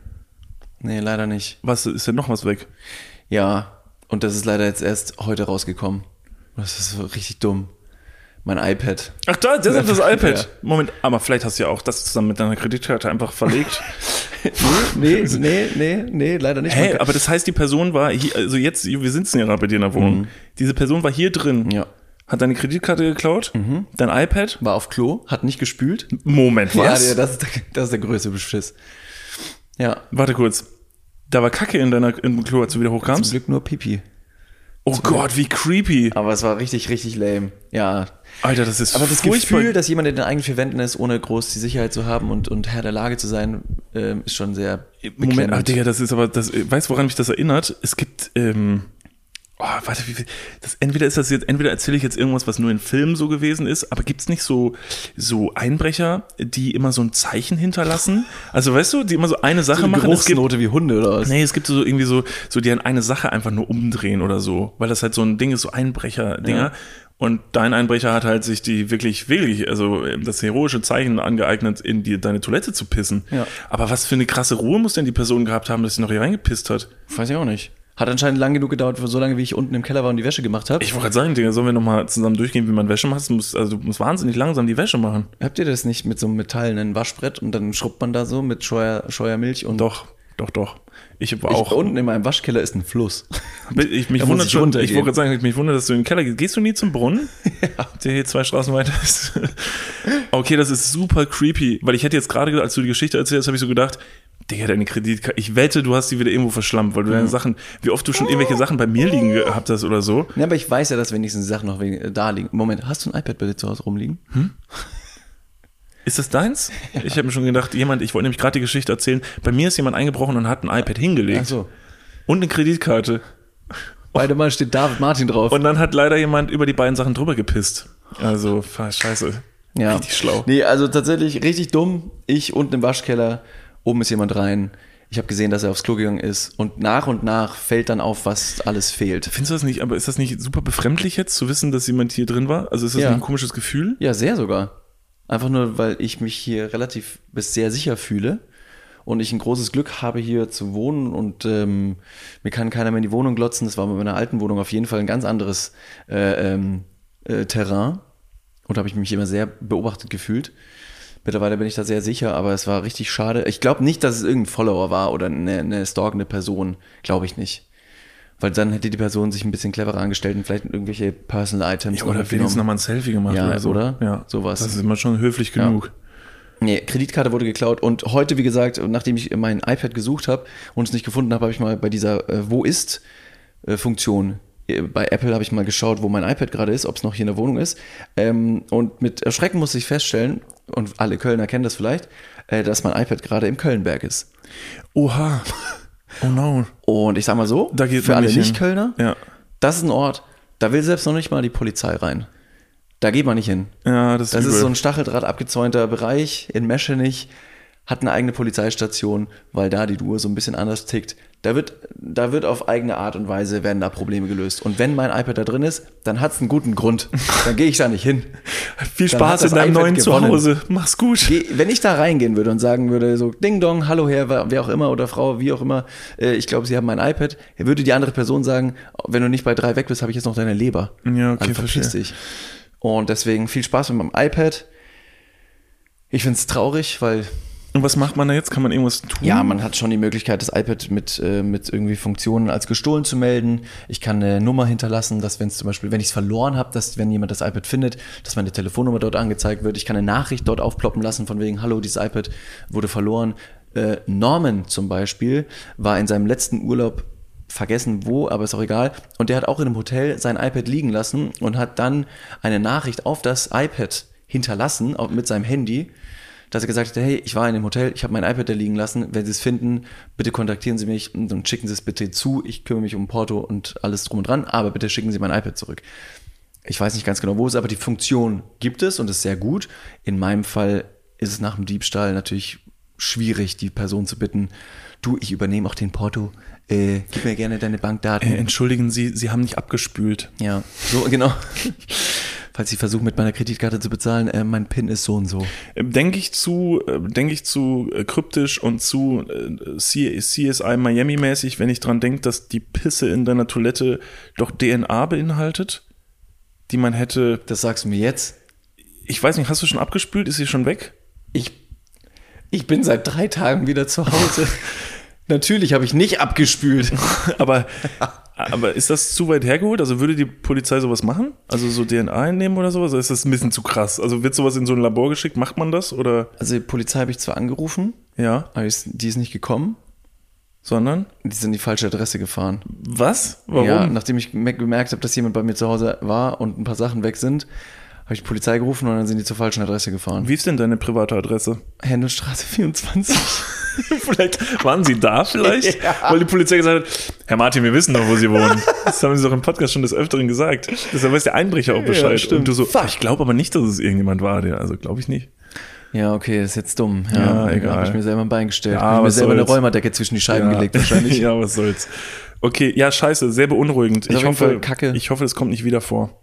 [0.79, 1.59] Nee, leider nicht.
[1.63, 2.67] Was ist denn noch was weg?
[3.29, 6.03] Ja, und das ist leider jetzt erst heute rausgekommen.
[6.57, 7.69] Das ist so richtig dumm.
[8.45, 9.13] Mein iPad.
[9.27, 10.37] Ach, da, das ist das iPad.
[10.37, 10.45] Ja.
[10.61, 13.81] Moment, aber vielleicht hast du ja auch das zusammen mit deiner Kreditkarte einfach verlegt.
[14.99, 16.75] Nee, nee, nee, nee, leider nicht.
[16.75, 19.61] Hä, kann- aber das heißt, die Person war hier, also jetzt, wir sitzen ja gerade
[19.61, 20.27] bei dir in der Wohnung.
[20.59, 21.85] Diese Person war hier drin, ja.
[22.27, 23.51] Hat deine Kreditkarte geklaut,
[23.97, 24.57] dein iPad.
[24.61, 26.07] War auf Klo, hat nicht gespült.
[26.23, 27.07] Moment, was?
[27.07, 28.73] Ja, das ist, der, das ist der größte Beschiss.
[29.77, 30.65] Ja, Warte kurz.
[31.29, 33.31] Da war Kacke in deiner im Klo, als du wieder zum hochkamst.
[33.31, 34.01] Glück nur Pipi.
[34.85, 36.11] Oh Gott, wie creepy.
[36.13, 37.53] Aber es war richtig, richtig lame.
[37.71, 38.07] Ja.
[38.41, 39.59] Alter, das ist Aber das furchtbar.
[39.59, 42.31] Gefühl, dass jemand in den eigenen vier Wänden ist, ohne groß die Sicherheit zu haben
[42.31, 43.61] und, und Herr der Lage zu sein,
[43.95, 45.67] ähm, ist schon sehr Moment.
[45.67, 47.77] Digga, das ist aber, das, weißt du, woran mich das erinnert?
[47.81, 48.83] Es gibt, ähm,
[49.59, 50.25] oh, warte, wie, viel-
[50.61, 53.27] das, entweder ist das jetzt, entweder erzähle ich jetzt irgendwas, was nur in Filmen so
[53.27, 54.73] gewesen ist, aber gibt's nicht so,
[55.15, 58.25] so Einbrecher, die immer so ein Zeichen hinterlassen?
[58.51, 60.11] Also, weißt du, die immer so eine Sache Eine machen.
[60.11, 61.29] Es gibt, wie Hunde oder was?
[61.29, 64.39] nee, es gibt so irgendwie so, so, die an eine Sache einfach nur umdrehen oder
[64.39, 66.57] so, weil das halt so ein Ding ist, so Einbrecher-Dinger.
[66.57, 66.71] Ja.
[67.19, 71.79] Und dein Einbrecher hat halt sich die wirklich, wirklich, also ähm, das heroische Zeichen angeeignet,
[71.79, 73.23] in die, deine Toilette zu pissen.
[73.31, 73.47] Ja.
[73.69, 76.09] Aber was für eine krasse Ruhe muss denn die Person gehabt haben, dass sie noch
[76.09, 76.89] hier reingepisst hat?
[77.15, 77.71] Weiß ich auch nicht.
[77.95, 80.17] Hat anscheinend lang genug gedauert, für so lange, wie ich unten im Keller war und
[80.17, 80.83] die Wäsche gemacht habe.
[80.83, 83.29] Ich wollte gerade sagen, Digga, sollen wir nochmal zusammen durchgehen, wie man Wäsche macht?
[83.29, 85.27] Du musst, also du musst wahnsinnig langsam die Wäsche machen.
[85.39, 88.41] Habt ihr das nicht mit so einem metallenen Waschbrett und dann schrubbt man da so
[88.41, 90.77] mit Scheuer, Scheuermilch und Doch, doch, doch.
[91.19, 91.71] Ich war ich, auch.
[91.71, 93.27] unten in meinem Waschkeller ist ein Fluss.
[93.75, 96.05] Ich, mich wundert ich schon, ich wollte gerade sagen, mich wundert, dass du in den
[96.05, 96.37] Keller gehst.
[96.37, 97.29] Gehst du nie zum Brunnen?
[98.03, 99.39] Der hier zwei Straßen weiter ist.
[100.31, 103.39] okay, das ist super creepy, weil ich hätte jetzt gerade, als du die Geschichte erzählt
[103.39, 103.99] hast, habe ich so gedacht,
[104.51, 107.13] Digga, deine Kreditkarte, ich wette, du hast die wieder irgendwo verschlammt, weil du Mhm.
[107.15, 110.27] deine Sachen, wie oft du schon irgendwelche Sachen bei mir liegen gehabt hast oder so.
[110.35, 112.49] Ja, aber ich weiß ja, dass wenigstens Sachen noch da liegen.
[112.51, 114.19] Moment, hast du ein iPad bei dir zu Hause rumliegen?
[116.05, 116.71] Ist das deins?
[117.03, 119.69] Ich habe mir schon gedacht, jemand, ich wollte nämlich gerade die Geschichte erzählen, bei mir
[119.69, 121.41] ist jemand eingebrochen und hat ein iPad hingelegt.
[121.43, 121.69] Ach so.
[122.25, 123.21] Und eine Kreditkarte.
[124.11, 125.51] Beide Mal steht David Martin drauf.
[125.51, 127.89] Und dann hat leider jemand über die beiden Sachen drüber gepisst.
[128.19, 129.41] Also, scheiße.
[129.77, 129.95] ja.
[129.95, 130.43] Richtig schlau.
[130.45, 132.11] Nee, also tatsächlich richtig dumm.
[132.27, 133.41] Ich unten im Waschkeller,
[133.83, 134.71] oben ist jemand rein.
[135.09, 136.57] Ich habe gesehen, dass er aufs Klo gegangen ist.
[136.57, 139.25] Und nach und nach fällt dann auf, was alles fehlt.
[139.25, 142.11] Findest du das nicht, aber ist das nicht super befremdlich jetzt, zu wissen, dass jemand
[142.13, 142.71] hier drin war?
[142.71, 143.09] Also ist das Ja.
[143.09, 143.95] nicht ein komisches Gefühl?
[143.99, 144.81] Ja, sehr sogar.
[145.27, 148.39] Einfach nur, weil ich mich hier relativ bis sehr sicher fühle
[149.05, 151.97] und ich ein großes Glück habe, hier zu wohnen und ähm,
[152.41, 153.67] mir kann keiner mehr in die Wohnung glotzen.
[153.67, 155.73] Das war bei meiner alten Wohnung auf jeden Fall ein ganz anderes
[156.09, 156.85] äh, ähm,
[157.25, 157.99] äh, Terrain
[158.67, 160.53] und habe ich mich immer sehr beobachtet gefühlt.
[161.25, 163.43] Mittlerweile bin ich da sehr sicher, aber es war richtig schade.
[163.47, 166.75] Ich glaube nicht, dass es irgendein Follower war oder eine, eine stalkende Person.
[167.01, 167.67] Glaube ich nicht.
[168.39, 171.99] Weil dann hätte die Person sich ein bisschen cleverer angestellt und vielleicht irgendwelche Personal Items
[172.01, 173.69] Ja, oder wenigstens nochmal ein Selfie gemacht Ja, oder so.
[173.69, 173.95] oder?
[174.01, 174.59] Ja, Sowas.
[174.59, 175.91] Das ist immer schon höflich genug.
[176.59, 180.87] Nee, Kreditkarte wurde geklaut und heute, wie gesagt, nachdem ich mein iPad gesucht habe und
[180.87, 183.01] es nicht gefunden habe, habe ich mal bei dieser äh, Wo ist
[183.65, 186.97] äh, Funktion äh, bei Apple habe ich mal geschaut, wo mein iPad gerade ist, ob
[186.97, 187.77] es noch hier in der Wohnung ist.
[188.17, 192.07] Ähm, und mit Erschrecken musste ich feststellen, und alle Kölner kennen das vielleicht,
[192.47, 194.31] äh, dass mein iPad gerade im Kölnberg ist.
[194.93, 195.41] Oha.
[196.21, 196.65] Oh no.
[196.85, 198.31] Und ich sag mal so, Da geht für alle.
[198.31, 199.15] Nicht-Kölner, Ja.
[199.59, 200.23] das ist ein Ort,
[200.59, 202.27] da will selbst noch nicht mal die Polizei rein.
[202.99, 203.67] Da geht man nicht hin.
[203.85, 207.27] Ja, das ist, Das ist so ein Stacheldraht abgezäunter Bereich in Meschenich.
[207.85, 211.17] Hat eine eigene Polizeistation, weil da die Duo so ein bisschen anders tickt.
[211.41, 214.61] Da wird, da wird auf eigene Art und Weise werden da Probleme gelöst.
[214.61, 217.09] Und wenn mein iPad da drin ist, dann hat es einen guten Grund.
[217.43, 218.23] Dann gehe ich da nicht hin.
[218.95, 220.25] Viel Dann Spaß in deinem iPad neuen gewonnen.
[220.27, 220.61] Zuhause.
[220.69, 221.29] Mach's gut.
[221.51, 224.69] Wenn ich da reingehen würde und sagen würde, so Ding Dong, hallo Herr, wer auch
[224.69, 225.85] immer oder Frau, wie auch immer,
[226.17, 229.43] äh, ich glaube, Sie haben mein iPad, würde die andere Person sagen, wenn du nicht
[229.43, 230.91] bei drei weg bist, habe ich jetzt noch deine Leber.
[231.03, 231.83] Ja, okay, also verstehe.
[231.89, 232.13] dich.
[232.79, 234.65] Und deswegen viel Spaß mit meinem iPad.
[236.09, 237.25] Ich finde es traurig, weil
[237.73, 238.51] Und was macht man da jetzt?
[238.51, 239.17] Kann man irgendwas tun?
[239.21, 243.03] ja, man hat schon die Möglichkeit, das iPad mit, äh, mit irgendwie Funktionen als gestohlen
[243.03, 243.61] zu melden.
[243.87, 246.71] Ich kann eine Nummer hinterlassen, dass wenn es zum Beispiel, wenn ich es verloren habe,
[246.71, 249.75] dass wenn jemand das iPad findet, dass meine Telefonnummer dort angezeigt wird.
[249.77, 252.29] Ich kann eine Nachricht dort aufploppen lassen von wegen, hallo, dieses iPad
[252.69, 253.33] wurde verloren.
[253.73, 257.03] Äh, Norman zum Beispiel war in seinem letzten Urlaub
[257.47, 258.91] vergessen wo, aber ist auch egal.
[259.17, 262.05] Und der hat auch in einem Hotel sein iPad liegen lassen und hat dann
[262.41, 265.91] eine Nachricht auf das iPad hinterlassen, auch mit seinem Handy,
[266.53, 268.53] dass er gesagt hat, hey, ich war in dem Hotel, ich habe mein iPad da
[268.53, 269.85] liegen lassen, wenn Sie es finden,
[270.17, 273.07] bitte kontaktieren Sie mich und und schicken Sie es bitte zu, ich kümmere mich um
[273.07, 275.81] Porto und alles drum und dran, aber bitte schicken Sie mein iPad zurück.
[276.63, 279.23] Ich weiß nicht ganz genau, wo es ist, aber die Funktion gibt es und ist
[279.23, 279.67] sehr gut.
[280.03, 280.85] In meinem Fall
[281.17, 282.59] ist es nach dem Diebstahl natürlich
[282.97, 284.49] schwierig, die Person zu bitten,
[285.01, 286.31] du, ich übernehme auch den Porto,
[286.67, 288.31] äh, gib mir gerne deine Bankdaten.
[288.31, 290.31] Äh, entschuldigen Sie, Sie haben nicht abgespült.
[290.39, 291.33] Ja, so genau.
[292.55, 295.43] Falls Sie versuchen, mit meiner Kreditkarte zu bezahlen, äh, mein PIN ist so und so.
[295.75, 301.59] Denke ich zu, äh, denke ich zu äh, kryptisch und zu äh, CSI Miami mäßig,
[301.59, 303.99] wenn ich dran denke, dass die Pisse in deiner Toilette
[304.37, 305.87] doch DNA beinhaltet,
[306.69, 307.39] die man hätte.
[307.47, 308.35] Das sagst du mir jetzt.
[309.05, 310.27] Ich weiß nicht, hast du schon abgespült?
[310.27, 310.93] Ist sie schon weg?
[311.33, 311.51] Ich,
[312.51, 314.47] ich bin seit drei Tagen wieder zu Hause.
[315.27, 316.91] Natürlich habe ich nicht abgespült.
[317.39, 317.65] Aber,
[318.35, 319.79] aber ist das zu weit hergeholt?
[319.79, 321.33] Also würde die Polizei sowas machen?
[321.47, 322.91] Also so DNA entnehmen oder sowas?
[322.91, 323.99] Oder ist das ein bisschen zu krass?
[323.99, 325.37] Also wird sowas in so ein Labor geschickt?
[325.37, 325.93] Macht man das?
[325.93, 328.49] Oder Also die Polizei habe ich zwar angerufen, ja?
[328.53, 329.75] aber die ist nicht gekommen.
[330.65, 331.07] Sondern?
[331.25, 332.61] Die sind in die falsche Adresse gefahren.
[332.87, 333.43] Was?
[333.47, 333.67] Warum?
[333.67, 336.63] Ja, nachdem ich me- gemerkt habe, dass jemand bei mir zu Hause war und ein
[336.63, 337.47] paar Sachen weg sind,
[338.05, 340.27] habe ich die Polizei gerufen und dann sind die zur falschen Adresse gefahren.
[340.27, 341.61] Wie ist denn deine private Adresse?
[341.81, 343.15] Händelstraße 24.
[343.99, 345.81] vielleicht waren Sie da vielleicht?
[345.83, 345.95] Ja.
[346.09, 348.61] Weil die Polizei gesagt hat, Herr Martin, wir wissen doch, wo Sie wohnen.
[348.85, 350.67] Das haben Sie doch im Podcast schon des Öfteren gesagt.
[350.93, 352.19] Deshalb weiß der Einbrecher auch Bescheid.
[352.19, 352.39] stimmt.
[352.39, 352.85] Und du so, Fuck.
[352.87, 355.29] ich glaube aber nicht, dass es irgendjemand war, der, also glaube ich nicht.
[355.93, 357.05] Ja, okay, ist jetzt dumm.
[357.13, 357.75] Ja, Ja, egal.
[357.75, 358.75] Habe ich mir selber ein Bein gestellt.
[358.75, 359.57] Ja, habe ich mir selber eine soll's.
[359.57, 360.55] Räumerdecke zwischen die Scheiben ja.
[360.55, 361.17] gelegt wahrscheinlich.
[361.19, 361.87] ja, was soll's.
[362.41, 364.09] Okay, ja, scheiße, sehr beunruhigend.
[364.09, 364.93] Ich hoffe, kacke.
[364.95, 366.22] ich hoffe, es kommt nicht wieder vor.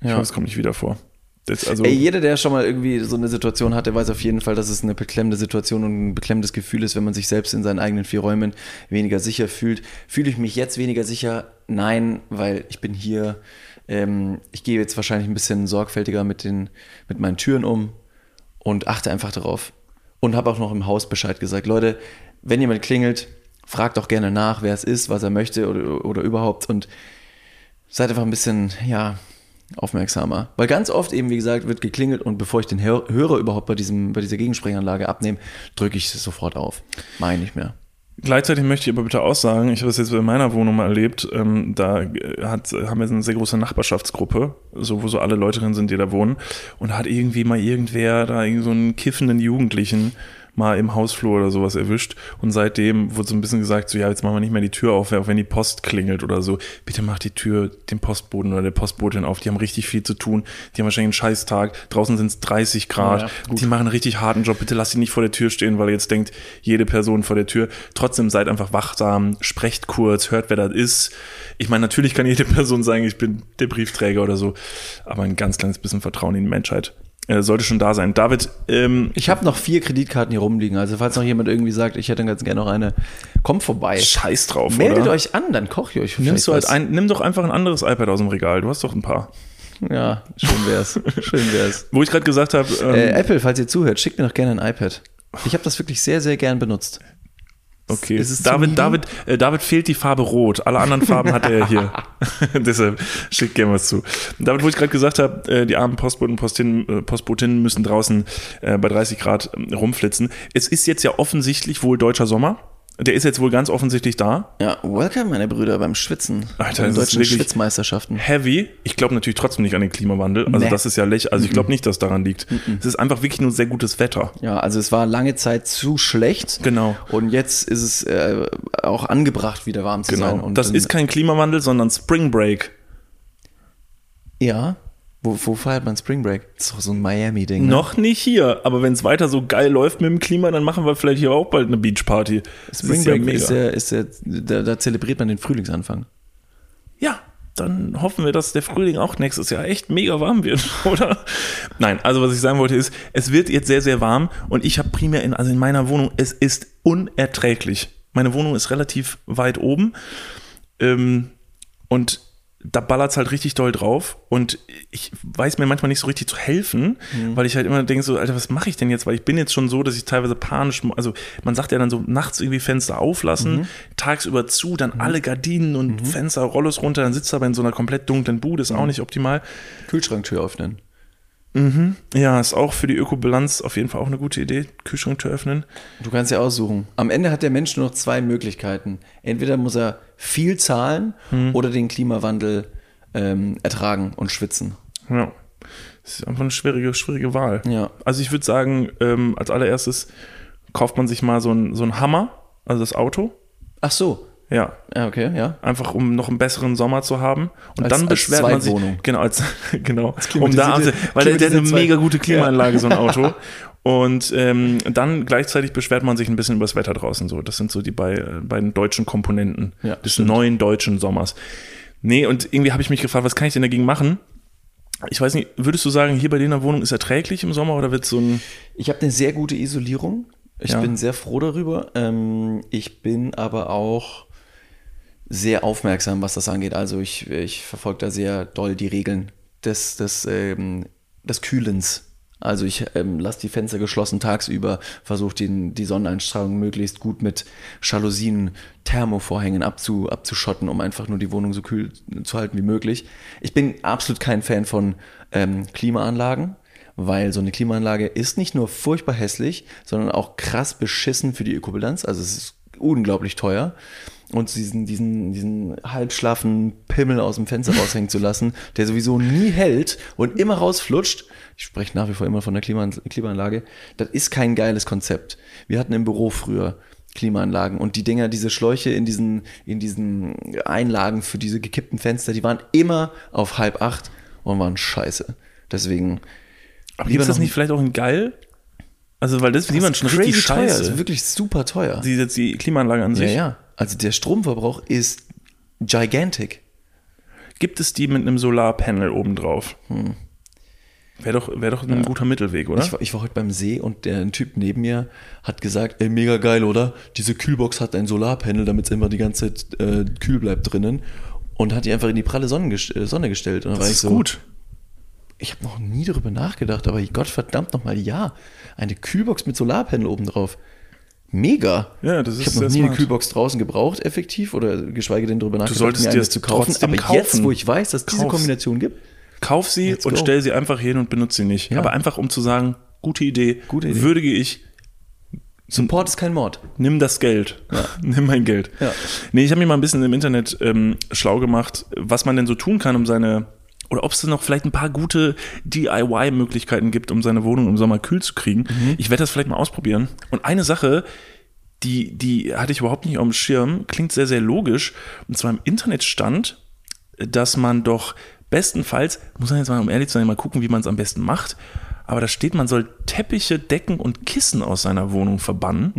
[0.00, 0.12] Ich Ja.
[0.14, 0.98] hoffe, es kommt nicht wieder vor.
[1.66, 4.54] Also, Ey, jeder, der schon mal irgendwie so eine Situation hatte, weiß auf jeden Fall,
[4.54, 7.64] dass es eine beklemmende Situation und ein beklemmendes Gefühl ist, wenn man sich selbst in
[7.64, 8.52] seinen eigenen vier Räumen
[8.88, 9.82] weniger sicher fühlt.
[10.06, 11.50] Fühle ich mich jetzt weniger sicher?
[11.66, 13.40] Nein, weil ich bin hier.
[13.88, 16.70] Ähm, ich gehe jetzt wahrscheinlich ein bisschen sorgfältiger mit, den,
[17.08, 17.92] mit meinen Türen um
[18.60, 19.72] und achte einfach darauf.
[20.20, 21.66] Und habe auch noch im Haus Bescheid gesagt.
[21.66, 21.98] Leute,
[22.42, 23.26] wenn jemand klingelt,
[23.66, 26.68] fragt auch gerne nach, wer es ist, was er möchte oder, oder überhaupt.
[26.68, 26.86] Und
[27.88, 29.18] seid einfach ein bisschen, ja,
[29.76, 30.48] aufmerksamer.
[30.56, 33.66] Weil ganz oft eben, wie gesagt, wird geklingelt und bevor ich den Hör Hörer überhaupt
[33.66, 35.38] bei, diesem, bei dieser Gegensprechanlage abnehme,
[35.76, 36.82] drücke ich es sofort auf.
[37.18, 37.74] Mach ich mehr.
[38.22, 40.88] Gleichzeitig möchte ich aber bitte auch sagen, ich habe das jetzt in meiner Wohnung mal
[40.88, 45.36] erlebt, ähm, da äh, hat, haben wir eine sehr große Nachbarschaftsgruppe, so, wo so alle
[45.36, 46.36] Leute drin sind, die da wohnen.
[46.78, 50.12] Und hat irgendwie mal irgendwer da irgendwie so einen kiffenden Jugendlichen
[50.54, 52.16] mal im Hausflur oder sowas erwischt.
[52.40, 54.70] Und seitdem wurde so ein bisschen gesagt, so ja, jetzt machen wir nicht mehr die
[54.70, 56.58] Tür auf, auch wenn die Post klingelt oder so.
[56.84, 59.40] Bitte mach die Tür dem Postboten oder der Postbotin auf.
[59.40, 60.44] Die haben richtig viel zu tun.
[60.74, 61.90] Die haben wahrscheinlich einen Scheißtag.
[61.90, 63.22] Draußen sind es 30 Grad.
[63.22, 64.58] Ja, ja, die machen einen richtig harten Job.
[64.58, 66.32] Bitte lasst sie nicht vor der Tür stehen, weil ihr jetzt denkt,
[66.62, 67.68] jede Person vor der Tür.
[67.94, 71.12] Trotzdem seid einfach wachsam, sprecht kurz, hört, wer das ist.
[71.58, 74.54] Ich meine, natürlich kann jede Person sagen, ich bin der Briefträger oder so,
[75.04, 76.94] aber ein ganz kleines bisschen Vertrauen in die Menschheit
[77.30, 78.12] äh, sollte schon da sein.
[78.14, 80.76] David, ähm, Ich habe noch vier Kreditkarten hier rumliegen.
[80.78, 82.92] Also falls noch jemand irgendwie sagt, ich hätte ganz gerne noch eine,
[83.42, 83.98] kommt vorbei.
[83.98, 85.12] scheiß drauf, Meldet oder?
[85.12, 87.82] euch an, dann koche ich euch Nimmst du halt ein, nimm doch einfach ein anderes
[87.82, 88.60] iPad aus dem Regal.
[88.60, 89.32] Du hast doch ein paar.
[89.90, 91.00] Ja, schön wär's.
[91.20, 91.86] schön wär's.
[91.92, 94.60] Wo ich gerade gesagt habe, ähm, Äh, Apple, falls ihr zuhört, schickt mir doch gerne
[94.60, 95.00] ein iPad.
[95.46, 96.98] Ich habe das wirklich sehr, sehr gern benutzt.
[97.90, 98.78] Okay, Ist es David?
[98.78, 100.66] David, äh, David fehlt die Farbe Rot.
[100.66, 101.92] Alle anderen Farben hat er ja hier.
[102.54, 103.00] Deshalb
[103.30, 104.02] schickt gerne was zu.
[104.38, 108.24] David, wo ich gerade gesagt habe, äh, die armen Postboten und äh, Postbotinnen müssen draußen
[108.60, 110.30] äh, bei 30 Grad ähm, rumflitzen.
[110.52, 112.58] Es ist jetzt ja offensichtlich wohl deutscher Sommer.
[113.02, 114.54] Der ist jetzt wohl ganz offensichtlich da.
[114.60, 116.46] Ja, welcome, meine Brüder, beim Schwitzen.
[116.58, 118.16] Alter, Bei den deutschen Schwitzmeisterschaften.
[118.16, 118.68] Heavy.
[118.84, 120.46] Ich glaube natürlich trotzdem nicht an den Klimawandel.
[120.46, 120.68] Also Nee.
[120.70, 121.32] das ist ja lächerlich.
[121.32, 122.46] Also ich glaube nicht, dass daran liegt.
[122.78, 124.32] Es ist einfach wirklich nur sehr gutes Wetter.
[124.42, 126.62] Ja, also es war lange Zeit zu schlecht.
[126.62, 126.94] Genau.
[127.10, 128.46] Und jetzt ist es äh,
[128.82, 130.26] auch angebracht, wieder warm zu Genau.
[130.30, 130.40] sein.
[130.40, 132.70] Und das ist kein Klimawandel, sondern Spring Break.
[134.40, 134.76] Ja,
[135.22, 136.48] Wo, wo feiert man Spring Break?
[136.56, 137.66] Das ist doch so ein Miami-Ding.
[137.66, 137.70] Ne?
[137.70, 140.86] Noch nicht hier, aber wenn es weiter so geil läuft mit dem Klima, dann machen
[140.86, 142.42] wir vielleicht hier auch bald eine Beachparty.
[142.72, 146.06] Spring ist ja Break ist, ja, ist ja, da, da zelebriert man den Frühlingsanfang.
[146.98, 147.20] Ja,
[147.54, 151.22] dann hoffen wir, dass der Frühling auch nächstes Jahr echt mega warm wird, oder?
[151.78, 154.78] Nein, also was ich sagen wollte ist, es wird jetzt sehr, sehr warm und ich
[154.78, 157.90] habe primär in, also in meiner Wohnung, es ist unerträglich.
[158.14, 159.92] Meine Wohnung ist relativ weit oben
[160.80, 161.30] ähm,
[161.88, 162.29] und
[162.62, 164.58] da ballert es halt richtig doll drauf und
[164.90, 166.98] ich weiß mir manchmal nicht so richtig zu helfen,
[167.34, 169.06] weil ich halt immer denke so, Alter, was mache ich denn jetzt?
[169.06, 171.88] Weil ich bin jetzt schon so, dass ich teilweise panisch, also man sagt ja dann
[171.88, 177.14] so, nachts irgendwie Fenster auflassen, tagsüber zu, dann alle Gardinen und Fenster, Rollos runter, dann
[177.14, 179.40] sitzt du aber in so einer komplett dunklen Bude, ist auch nicht optimal.
[179.88, 180.80] Kühlschranktür öffnen.
[182.14, 185.64] Ja, ist auch für die Ökobilanz auf jeden Fall auch eine gute Idee, Kühlschranktür öffnen.
[186.00, 186.86] Du kannst ja aussuchen.
[186.96, 189.00] Am Ende hat der Mensch nur noch zwei Möglichkeiten.
[189.22, 191.14] Entweder muss er viel zahlen
[191.52, 192.68] oder den Klimawandel
[193.14, 194.76] ähm, ertragen und schwitzen.
[195.08, 195.32] Ja.
[196.02, 197.62] Das ist einfach eine schwierige, schwierige Wahl.
[197.68, 197.90] Ja.
[198.04, 200.08] Also ich würde sagen, ähm, als allererstes
[200.72, 202.32] kauft man sich mal so ein, so ein Hammer,
[202.64, 203.32] also das Auto.
[203.80, 204.26] Ach so.
[204.50, 205.56] Ja, Ja, okay, ja.
[205.62, 207.50] einfach um noch einen besseren Sommer zu haben.
[207.78, 208.74] Und Als- dann als beschwert man sich.
[209.02, 209.42] Genau, als,
[209.82, 210.08] genau.
[210.08, 210.14] um
[210.50, 213.32] klimatisierte- da, weil der, der hat eine mega gute Klimaanlage, so ein Auto.
[213.82, 217.28] Und ähm, dann gleichzeitig beschwert man sich ein bisschen über das Wetter draußen.
[217.30, 220.28] So, das sind so die bei, äh, beiden deutschen Komponenten Ja, des stimmt.
[220.28, 221.34] neuen deutschen Sommers.
[222.02, 224.18] Nee, und irgendwie habe ich mich gefragt, was kann ich denn dagegen machen?
[225.08, 227.54] Ich weiß nicht, würdest du sagen, hier bei dir in der Wohnung ist erträglich im
[227.54, 228.42] Sommer oder wird so ein.
[228.74, 230.26] Ich habe eine sehr gute Isolierung.
[230.58, 230.80] Ich Ja.
[230.80, 231.90] bin sehr froh darüber.
[231.94, 234.26] Ähm, ich bin aber auch
[235.30, 236.74] sehr aufmerksam, was das angeht.
[236.74, 239.32] Also ich, ich verfolge da sehr doll die Regeln
[239.64, 240.86] des, des, ähm,
[241.22, 242.06] des Kühlens.
[242.40, 247.44] Also ich ähm, lasse die Fenster geschlossen tagsüber, versuche die Sonneneinstrahlung möglichst gut mit
[247.82, 248.52] Jalousien,
[248.84, 251.92] Thermovorhängen abzu, abzuschotten, um einfach nur die Wohnung so kühl
[252.24, 253.06] zu halten wie möglich.
[253.40, 254.96] Ich bin absolut kein Fan von
[255.32, 256.56] ähm, Klimaanlagen
[256.96, 261.54] weil so eine Klimaanlage ist nicht nur furchtbar hässlich, sondern auch krass beschissen für die
[261.54, 262.04] Ökobilanz.
[262.04, 263.74] Also es ist unglaublich teuer.
[264.32, 269.50] Und diesen, diesen, diesen halbschlaffen Pimmel aus dem Fenster raushängen zu lassen, der sowieso nie
[269.50, 271.24] hält und immer rausflutscht.
[271.56, 273.64] Ich spreche nach wie vor immer von der Klima Klimaanlage.
[273.96, 275.36] Das ist kein geiles Konzept.
[275.66, 276.78] Wir hatten im Büro früher
[277.14, 282.32] Klimaanlagen und die Dinger, diese Schläuche in diesen, in diesen Einlagen für diese gekippten Fenster,
[282.32, 284.12] die waren immer auf halb acht
[284.44, 285.34] und waren scheiße.
[285.72, 286.20] Deswegen
[286.96, 288.34] Aber es das nicht vielleicht auch in geil?
[289.18, 290.66] Also, weil das sieht man schon richtig crazy teuer.
[290.66, 290.90] Das scheiße.
[290.92, 292.00] ist wirklich super teuer.
[292.00, 293.34] Die, jetzt die Klimaanlage an Ja, sich.
[293.34, 293.58] ja.
[293.80, 295.22] Also der Stromverbrauch ist
[295.80, 296.60] gigantic.
[297.58, 299.78] Gibt es die mit einem Solarpanel obendrauf?
[301.18, 302.84] Wäre doch, wär doch ein guter Mittelweg, oder?
[302.84, 305.08] Ich war, ich war heute beim See und der ein Typ neben mir
[305.42, 306.92] hat gesagt, ey, mega geil, oder?
[307.16, 311.00] Diese Kühlbox hat ein Solarpanel, damit es immer die ganze Zeit äh, kühl bleibt drinnen.
[311.54, 313.64] Und hat die einfach in die pralle Sonne, äh, Sonne gestellt.
[313.64, 314.40] Und das ich ist so, gut.
[315.38, 318.34] Ich habe noch nie darüber nachgedacht, aber Gott verdammt nochmal, ja.
[318.76, 320.58] Eine Kühlbox mit Solarpanel obendrauf.
[321.32, 321.92] Mega.
[322.02, 322.96] Ja, das ist ich habe noch nie eine smart.
[322.98, 326.74] Kühlbox draußen gebraucht, effektiv, oder geschweige denn darüber nachgedacht, solltest mir dir eine zu kaufen.
[326.82, 327.44] Aber jetzt, kaufen.
[327.44, 328.26] wo ich weiß, dass es diese.
[328.26, 328.96] Kombination gibt,
[329.40, 331.70] Kauf sie und stell sie einfach hin und benutze sie nicht.
[331.70, 331.78] Ja.
[331.78, 334.02] Aber einfach um zu sagen, gute Idee, Gute Idee.
[334.02, 334.60] würdige ich,
[335.68, 336.60] Support ist kein Mord.
[336.78, 337.62] nimm das Geld.
[338.02, 338.70] nimm mein Geld.
[338.80, 338.92] Ja.
[339.32, 342.46] Nee, ich habe mich mal ein bisschen im Internet ähm, schlau gemacht, was man denn
[342.46, 343.46] so tun kann, um seine
[343.90, 347.98] oder ob es noch vielleicht ein paar gute DIY-Möglichkeiten gibt, um seine Wohnung im Sommer
[347.98, 348.64] kühl zu kriegen.
[348.98, 350.08] Ich werde das vielleicht mal ausprobieren.
[350.30, 351.04] Und eine Sache,
[351.82, 354.92] die, die hatte ich überhaupt nicht auf dem Schirm, klingt sehr, sehr logisch.
[355.28, 356.62] Und zwar im Internet stand,
[357.18, 358.14] dass man doch
[358.48, 360.96] bestenfalls, muss man jetzt mal, um ehrlich zu sein, mal gucken, wie man es am
[360.96, 361.56] besten macht.
[362.06, 365.92] Aber da steht, man soll Teppiche, Decken und Kissen aus seiner Wohnung verbannen,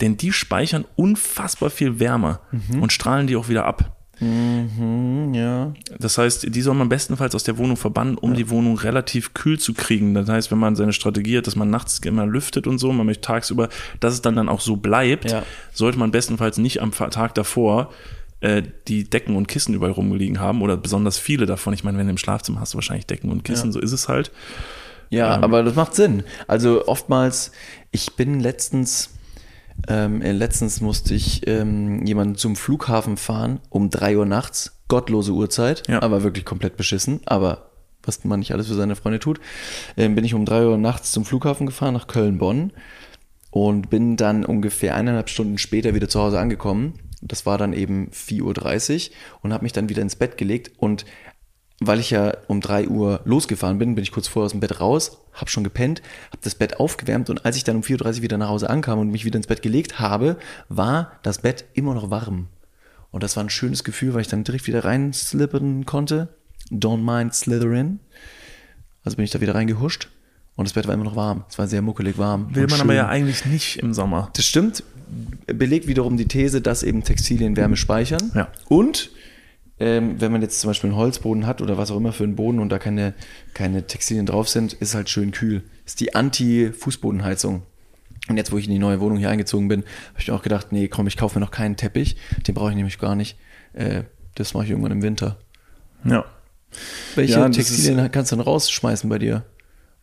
[0.00, 2.40] denn die speichern unfassbar viel Wärme
[2.80, 3.96] und strahlen die auch wieder ab.
[5.32, 5.72] Ja.
[5.98, 9.58] Das heißt, die soll man bestenfalls aus der Wohnung verbannen, um die Wohnung relativ kühl
[9.58, 10.14] zu kriegen.
[10.14, 13.06] Das heißt, wenn man seine Strategie hat, dass man nachts immer lüftet und so, man
[13.06, 13.68] möchte tagsüber,
[14.00, 15.42] dass es dann, dann auch so bleibt, Ja.
[15.72, 17.90] sollte man bestenfalls nicht am Tag davor
[18.40, 21.72] äh, die Decken und Kissen überall rumliegen haben oder besonders viele davon.
[21.74, 23.72] Ich meine, wenn du im Schlafzimmer hast du wahrscheinlich Decken und Kissen, Ja.
[23.72, 24.30] so ist es halt.
[25.10, 26.22] Ja, aber das macht Sinn.
[26.48, 27.52] Also oftmals,
[27.90, 29.10] ich bin letztens,
[29.88, 35.32] ähm, äh, letztens musste ich ähm, jemanden zum Flughafen fahren um 3 Uhr nachts, gottlose
[35.32, 36.02] Uhrzeit, Ja.
[36.02, 37.70] aber wirklich komplett beschissen, aber
[38.04, 39.40] was man nicht alles für seine Freunde tut,
[39.96, 42.72] ähm, bin ich um 3 Uhr nachts zum Flughafen gefahren nach Köln-Bonn
[43.50, 46.94] und bin dann ungefähr eineinhalb Stunden später wieder zu Hause angekommen.
[47.20, 51.04] Das war dann eben 4.30 Uhr und habe mich dann wieder ins Bett gelegt und
[51.86, 54.80] weil ich ja um 3 Uhr losgefahren bin, bin ich kurz vorher aus dem Bett
[54.80, 58.22] raus, habe schon gepennt, habe das Bett aufgewärmt und als ich dann um 4.30 Uhr
[58.22, 60.36] wieder nach Hause ankam und mich wieder ins Bett gelegt habe,
[60.68, 62.48] war das Bett immer noch warm.
[63.10, 66.28] Und das war ein schönes Gefühl, weil ich dann direkt wieder reinslippern konnte.
[66.70, 68.00] Don't mind Slytherin.
[69.04, 70.08] Also bin ich da wieder reingehuscht
[70.56, 71.44] und das Bett war immer noch warm.
[71.48, 72.54] Es war sehr muckelig warm.
[72.54, 72.80] Will man schön.
[72.82, 74.30] aber ja eigentlich nicht im Sommer.
[74.34, 74.84] Das stimmt.
[75.46, 78.32] Belegt wiederum die These, dass eben Textilien Wärme speichern.
[78.34, 78.48] Ja.
[78.68, 79.10] Und
[79.82, 82.36] ähm, wenn man jetzt zum Beispiel einen Holzboden hat oder was auch immer für einen
[82.36, 83.14] Boden und da keine,
[83.52, 85.64] keine Textilien drauf sind, ist halt schön kühl.
[85.84, 87.62] Ist die Anti-Fußbodenheizung.
[88.28, 89.80] Und jetzt, wo ich in die neue Wohnung hier eingezogen bin,
[90.10, 92.16] habe ich mir auch gedacht, nee, komm, ich kaufe mir noch keinen Teppich.
[92.46, 93.36] Den brauche ich nämlich gar nicht.
[93.72, 94.04] Äh,
[94.36, 95.38] das mache ich irgendwann im Winter.
[96.04, 96.24] Ja.
[97.16, 99.42] Welche Ja, Textilien kannst du dann rausschmeißen bei dir?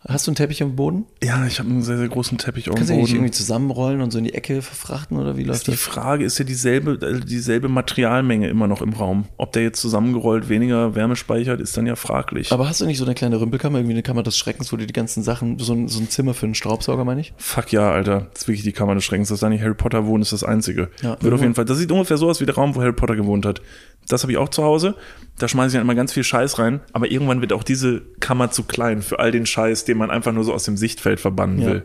[0.08, 1.06] Hast du einen Teppich am Boden?
[1.22, 3.18] Ja, ich habe einen sehr, sehr großen Teppich auf dem Kannst du den nicht Boden.
[3.18, 5.80] irgendwie zusammenrollen und so in die Ecke verfrachten oder wie läuft Die das?
[5.82, 9.26] Frage ist ja dieselbe, äh, dieselbe Materialmenge immer noch im Raum.
[9.36, 12.54] Ob der jetzt zusammengerollt weniger Wärme speichert, ist dann ja fraglich.
[12.54, 14.88] Aber hast du nicht so eine kleine Rümpelkammer, irgendwie eine Kammer des Schreckens, wo du
[14.88, 17.34] die ganzen Sachen, so ein, so ein Zimmer für einen Staubsauger, meine ich?
[17.36, 18.28] Fuck ja, Alter.
[18.32, 19.28] Das ist wirklich die Kammer des Schreckens.
[19.28, 20.90] Das da nicht Harry Potter wohnt, ist das einzige.
[21.02, 21.66] Ja, Wird auf jeden Fall.
[21.66, 23.62] Das sieht ungefähr so aus wie der Raum, wo Harry Potter gewohnt hat.
[24.08, 24.96] Das habe ich auch zu Hause.
[25.38, 26.82] Da schmeiße ich dann immer ganz viel Scheiß rein.
[26.94, 30.32] Aber irgendwann wird auch diese Kammer zu klein für all den Scheiß, den man einfach
[30.34, 31.68] nur so aus dem Sichtfeld verbannen Ja.
[31.68, 31.84] will.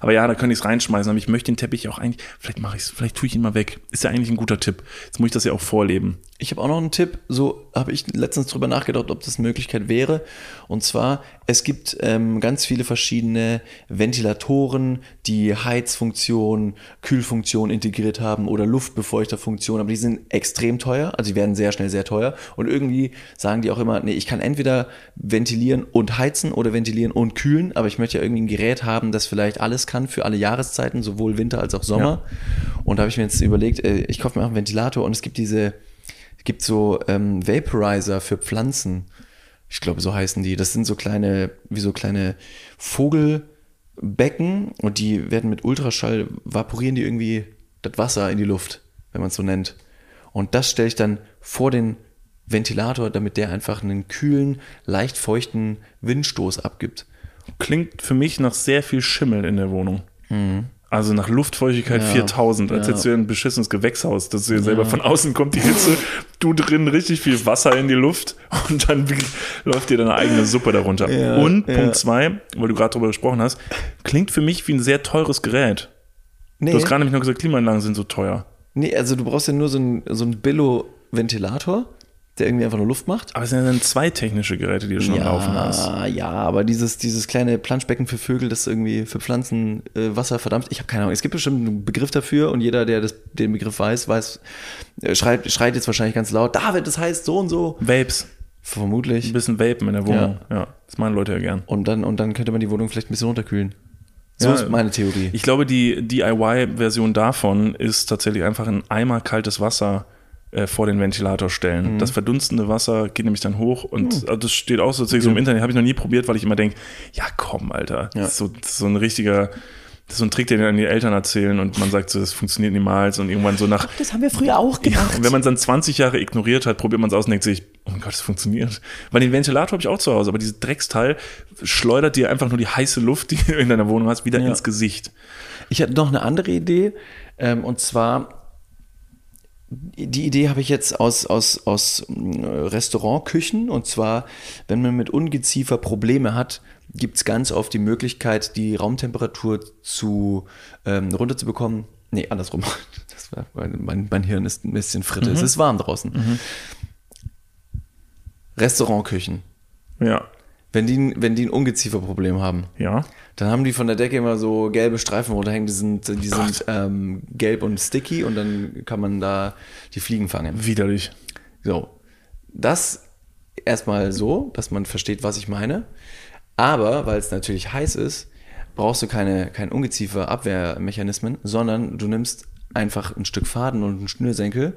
[0.00, 1.10] Aber ja, da könnte ich es reinschmeißen.
[1.10, 3.42] Aber ich möchte den Teppich auch eigentlich, vielleicht mache ich es, vielleicht tue ich ihn
[3.42, 3.80] mal weg.
[3.90, 4.82] Ist ja eigentlich ein guter Tipp.
[5.04, 6.18] Jetzt muss ich das ja auch vorleben.
[6.38, 9.48] Ich habe auch noch einen Tipp, so habe ich letztens drüber nachgedacht, ob das eine
[9.48, 10.22] Möglichkeit wäre.
[10.68, 18.66] Und zwar, es gibt ähm, ganz viele verschiedene Ventilatoren, die Heizfunktion, Kühlfunktion integriert haben oder
[18.66, 22.34] Luftbefeuchterfunktion, aber die sind extrem teuer, also die werden sehr schnell sehr teuer.
[22.56, 27.12] Und irgendwie sagen die auch immer, nee, ich kann entweder ventilieren und heizen oder ventilieren
[27.12, 30.26] und kühlen, aber ich möchte ja irgendwie ein Gerät haben, das vielleicht alles kann für
[30.26, 32.24] alle Jahreszeiten, sowohl Winter als auch Sommer.
[32.84, 35.12] Und da habe ich mir jetzt überlegt, äh, ich kaufe mir auch einen Ventilator und
[35.12, 35.85] es gibt diese es
[36.46, 39.04] gibt so ähm, Vaporizer für Pflanzen.
[39.68, 40.56] Ich glaube, so heißen die.
[40.56, 42.36] Das sind so kleine, wie so kleine
[42.78, 47.44] Vogelbecken und die werden mit Ultraschall, vaporieren die irgendwie
[47.82, 48.80] das Wasser in die Luft,
[49.12, 49.76] wenn man es so nennt.
[50.32, 51.96] Und das stelle ich dann vor den
[52.46, 57.06] Ventilator, damit der einfach einen kühlen, leicht feuchten Windstoß abgibt.
[57.58, 60.02] Klingt für mich nach sehr viel Schimmel in der Wohnung.
[60.96, 62.90] Also nach Luftfeuchtigkeit Ja, 4000, als ja.
[62.92, 65.96] hättest du ein beschissenes Gewächshaus, dass du dir selber von außen kommt die Hitze,
[66.38, 68.36] du drin richtig viel Wasser in die Luft
[68.70, 69.06] und dann
[69.64, 71.10] läuft dir deine eigene Suppe darunter.
[71.10, 71.74] Ja, und ja.
[71.74, 73.58] Punkt zwei, weil du gerade darüber gesprochen hast,
[74.04, 75.90] klingt für mich wie ein sehr teures Gerät.
[76.58, 78.46] Nee, Du hast gerade nämlich noch gesagt, Klimaanlagen sind so teuer.
[78.72, 81.86] nee, also du brauchst ja nur so einen so einen Billo-Ventilator,
[82.38, 83.34] der irgendwie einfach nur Luft macht.
[83.34, 85.88] Aber es sind ja dann zwei technische Geräte, die du schon am Laufen hast.
[86.14, 90.68] Ja, aber dieses, dieses kleine Planschbecken für Vögel, das irgendwie für Pflanzen äh, Wasser verdampft,
[90.70, 91.12] ich habe keine Ahnung.
[91.12, 94.40] Es gibt bestimmt einen Begriff dafür und jeder, der das, den Begriff weiß, weiß,
[95.02, 97.78] äh, schreit, schreit jetzt wahrscheinlich ganz laut, David, das heißt so und so.
[97.80, 98.28] Vapes, ein
[98.60, 99.32] Vermutlich.
[99.32, 100.38] bisschen Vapen in der Wohnung.
[100.50, 100.68] Ja.
[100.86, 101.62] das machen Leute ja gern.
[101.66, 103.74] Und dann, und dann könnte man die Wohnung vielleicht ein bisschen runterkühlen.
[104.38, 105.30] So Ja, ist meine Theorie.
[105.32, 110.04] Ich glaube, die DIY-Version davon ist tatsächlich einfach ein Eimer kaltes Wasser
[110.56, 111.94] äh, vor den Ventilator stellen.
[111.94, 111.98] Mhm.
[111.98, 115.30] Das verdunstende Wasser geht nämlich dann hoch und also das steht auch so, tatsächlich so
[115.30, 116.76] im Internet, habe ich noch nie probiert, weil ich immer denke,
[117.12, 118.22] ja komm, Alter, Ja.
[118.22, 119.48] das ist so, das ist so ein richtiger,
[120.06, 122.32] das ist so ein Trick, den dann die Eltern erzählen und man sagt so, das
[122.32, 125.40] funktioniert niemals und irgendwann so nach, das haben wir früher auch ja, und wenn man
[125.40, 128.00] es dann 20 Jahre ignoriert hat, probiert man es aus und denkt sich, oh mein
[128.00, 128.80] Gott, das funktioniert.
[129.10, 131.16] Weil den Ventilator habe ich auch zu Hause, aber dieses Drecksteil
[131.62, 134.46] schleudert dir einfach nur die heiße Luft, die du in deiner Wohnung hast, wieder Ja.
[134.48, 135.10] ins Gesicht.
[135.68, 136.92] Ich hatte noch eine andere Idee,
[137.38, 138.45] ähm, und zwar,
[139.68, 144.26] die Idee habe ich jetzt aus, aus, aus äh, Restaurantküchen, und zwar,
[144.68, 146.62] wenn man mit Ungeziefer Probleme hat,
[146.94, 150.46] gibt es ganz oft die Möglichkeit, die Raumtemperatur zu
[150.84, 151.84] ähm, runterzubekommen.
[152.10, 152.62] Nee, andersrum.
[153.08, 155.30] Das war, mein, mein Hirn ist ein bisschen fritte.
[155.30, 156.38] Es ist warm draußen.
[158.58, 159.42] Restaurantküchen.
[160.00, 160.28] Ja.
[160.76, 163.02] Wenn die, wenn die ein Ungezieferproblem haben, Ja.
[163.36, 166.54] dann haben die von der Decke immer so gelbe Streifen runterhängen, die sind, die Gott.
[166.54, 169.54] sind ähm, gelb und sticky und dann kann man da
[169.94, 170.66] die Fliegen fangen.
[170.66, 171.10] Widerlich.
[171.64, 171.88] So.
[172.52, 173.04] Das
[173.64, 175.84] erstmal so, dass man versteht, was ich meine.
[176.58, 178.28] Aber, weil es natürlich heiß ist,
[178.74, 184.74] brauchst du keine, kein Ungeziefer-Abwehrmechanismen, sondern du nimmst einfach ein Stück Faden und einen Schnürsenkel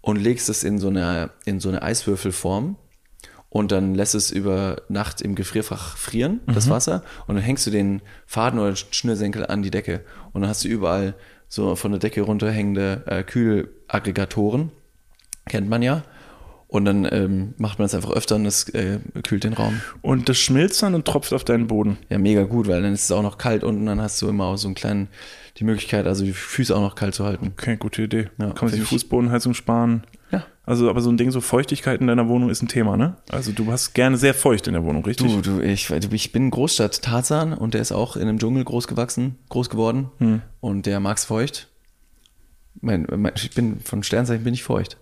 [0.00, 2.76] und legst es in so eine, in so eine Eiswürfelform
[3.50, 7.70] und dann lässt es über Nacht im Gefrierfach frieren, das Wasser, und dann hängst du
[7.70, 10.00] den Faden oder Schnürsenkel an die Decke
[10.32, 11.14] und dann hast du überall
[11.48, 14.70] so von der Decke runterhängende äh, Kühlaggregatoren,
[15.46, 16.02] kennt man ja.
[16.68, 19.80] Und dann ähm, macht man es einfach öfter und das äh, kühlt den Raum.
[20.02, 21.98] Und das schmilzt dann und tropft auf deinen Boden.
[22.08, 24.44] Ja, mega gut, weil dann ist es auch noch kalt unten, dann hast du immer
[24.44, 25.08] auch so einen kleinen,
[25.56, 27.52] die Möglichkeit, also die Füße auch noch kalt zu halten.
[27.58, 28.28] Okay, gute Idee.
[28.38, 30.04] Ja, Kann man sich die Fußbodenheizung sparen.
[30.70, 33.16] Also, aber so ein Ding, so Feuchtigkeit in deiner Wohnung ist ein Thema, ne?
[33.28, 35.26] Also du hast gerne sehr feucht in der Wohnung, richtig?
[35.26, 38.86] Du, du, ich, ich bin Großstadt Tarzan und der ist auch in einem Dschungel groß
[38.86, 40.42] gewachsen, groß geworden Hm.
[40.60, 41.66] und der mag's feucht.
[42.80, 44.96] Mein, mein, ich bin von Sternzeichen bin ich feucht.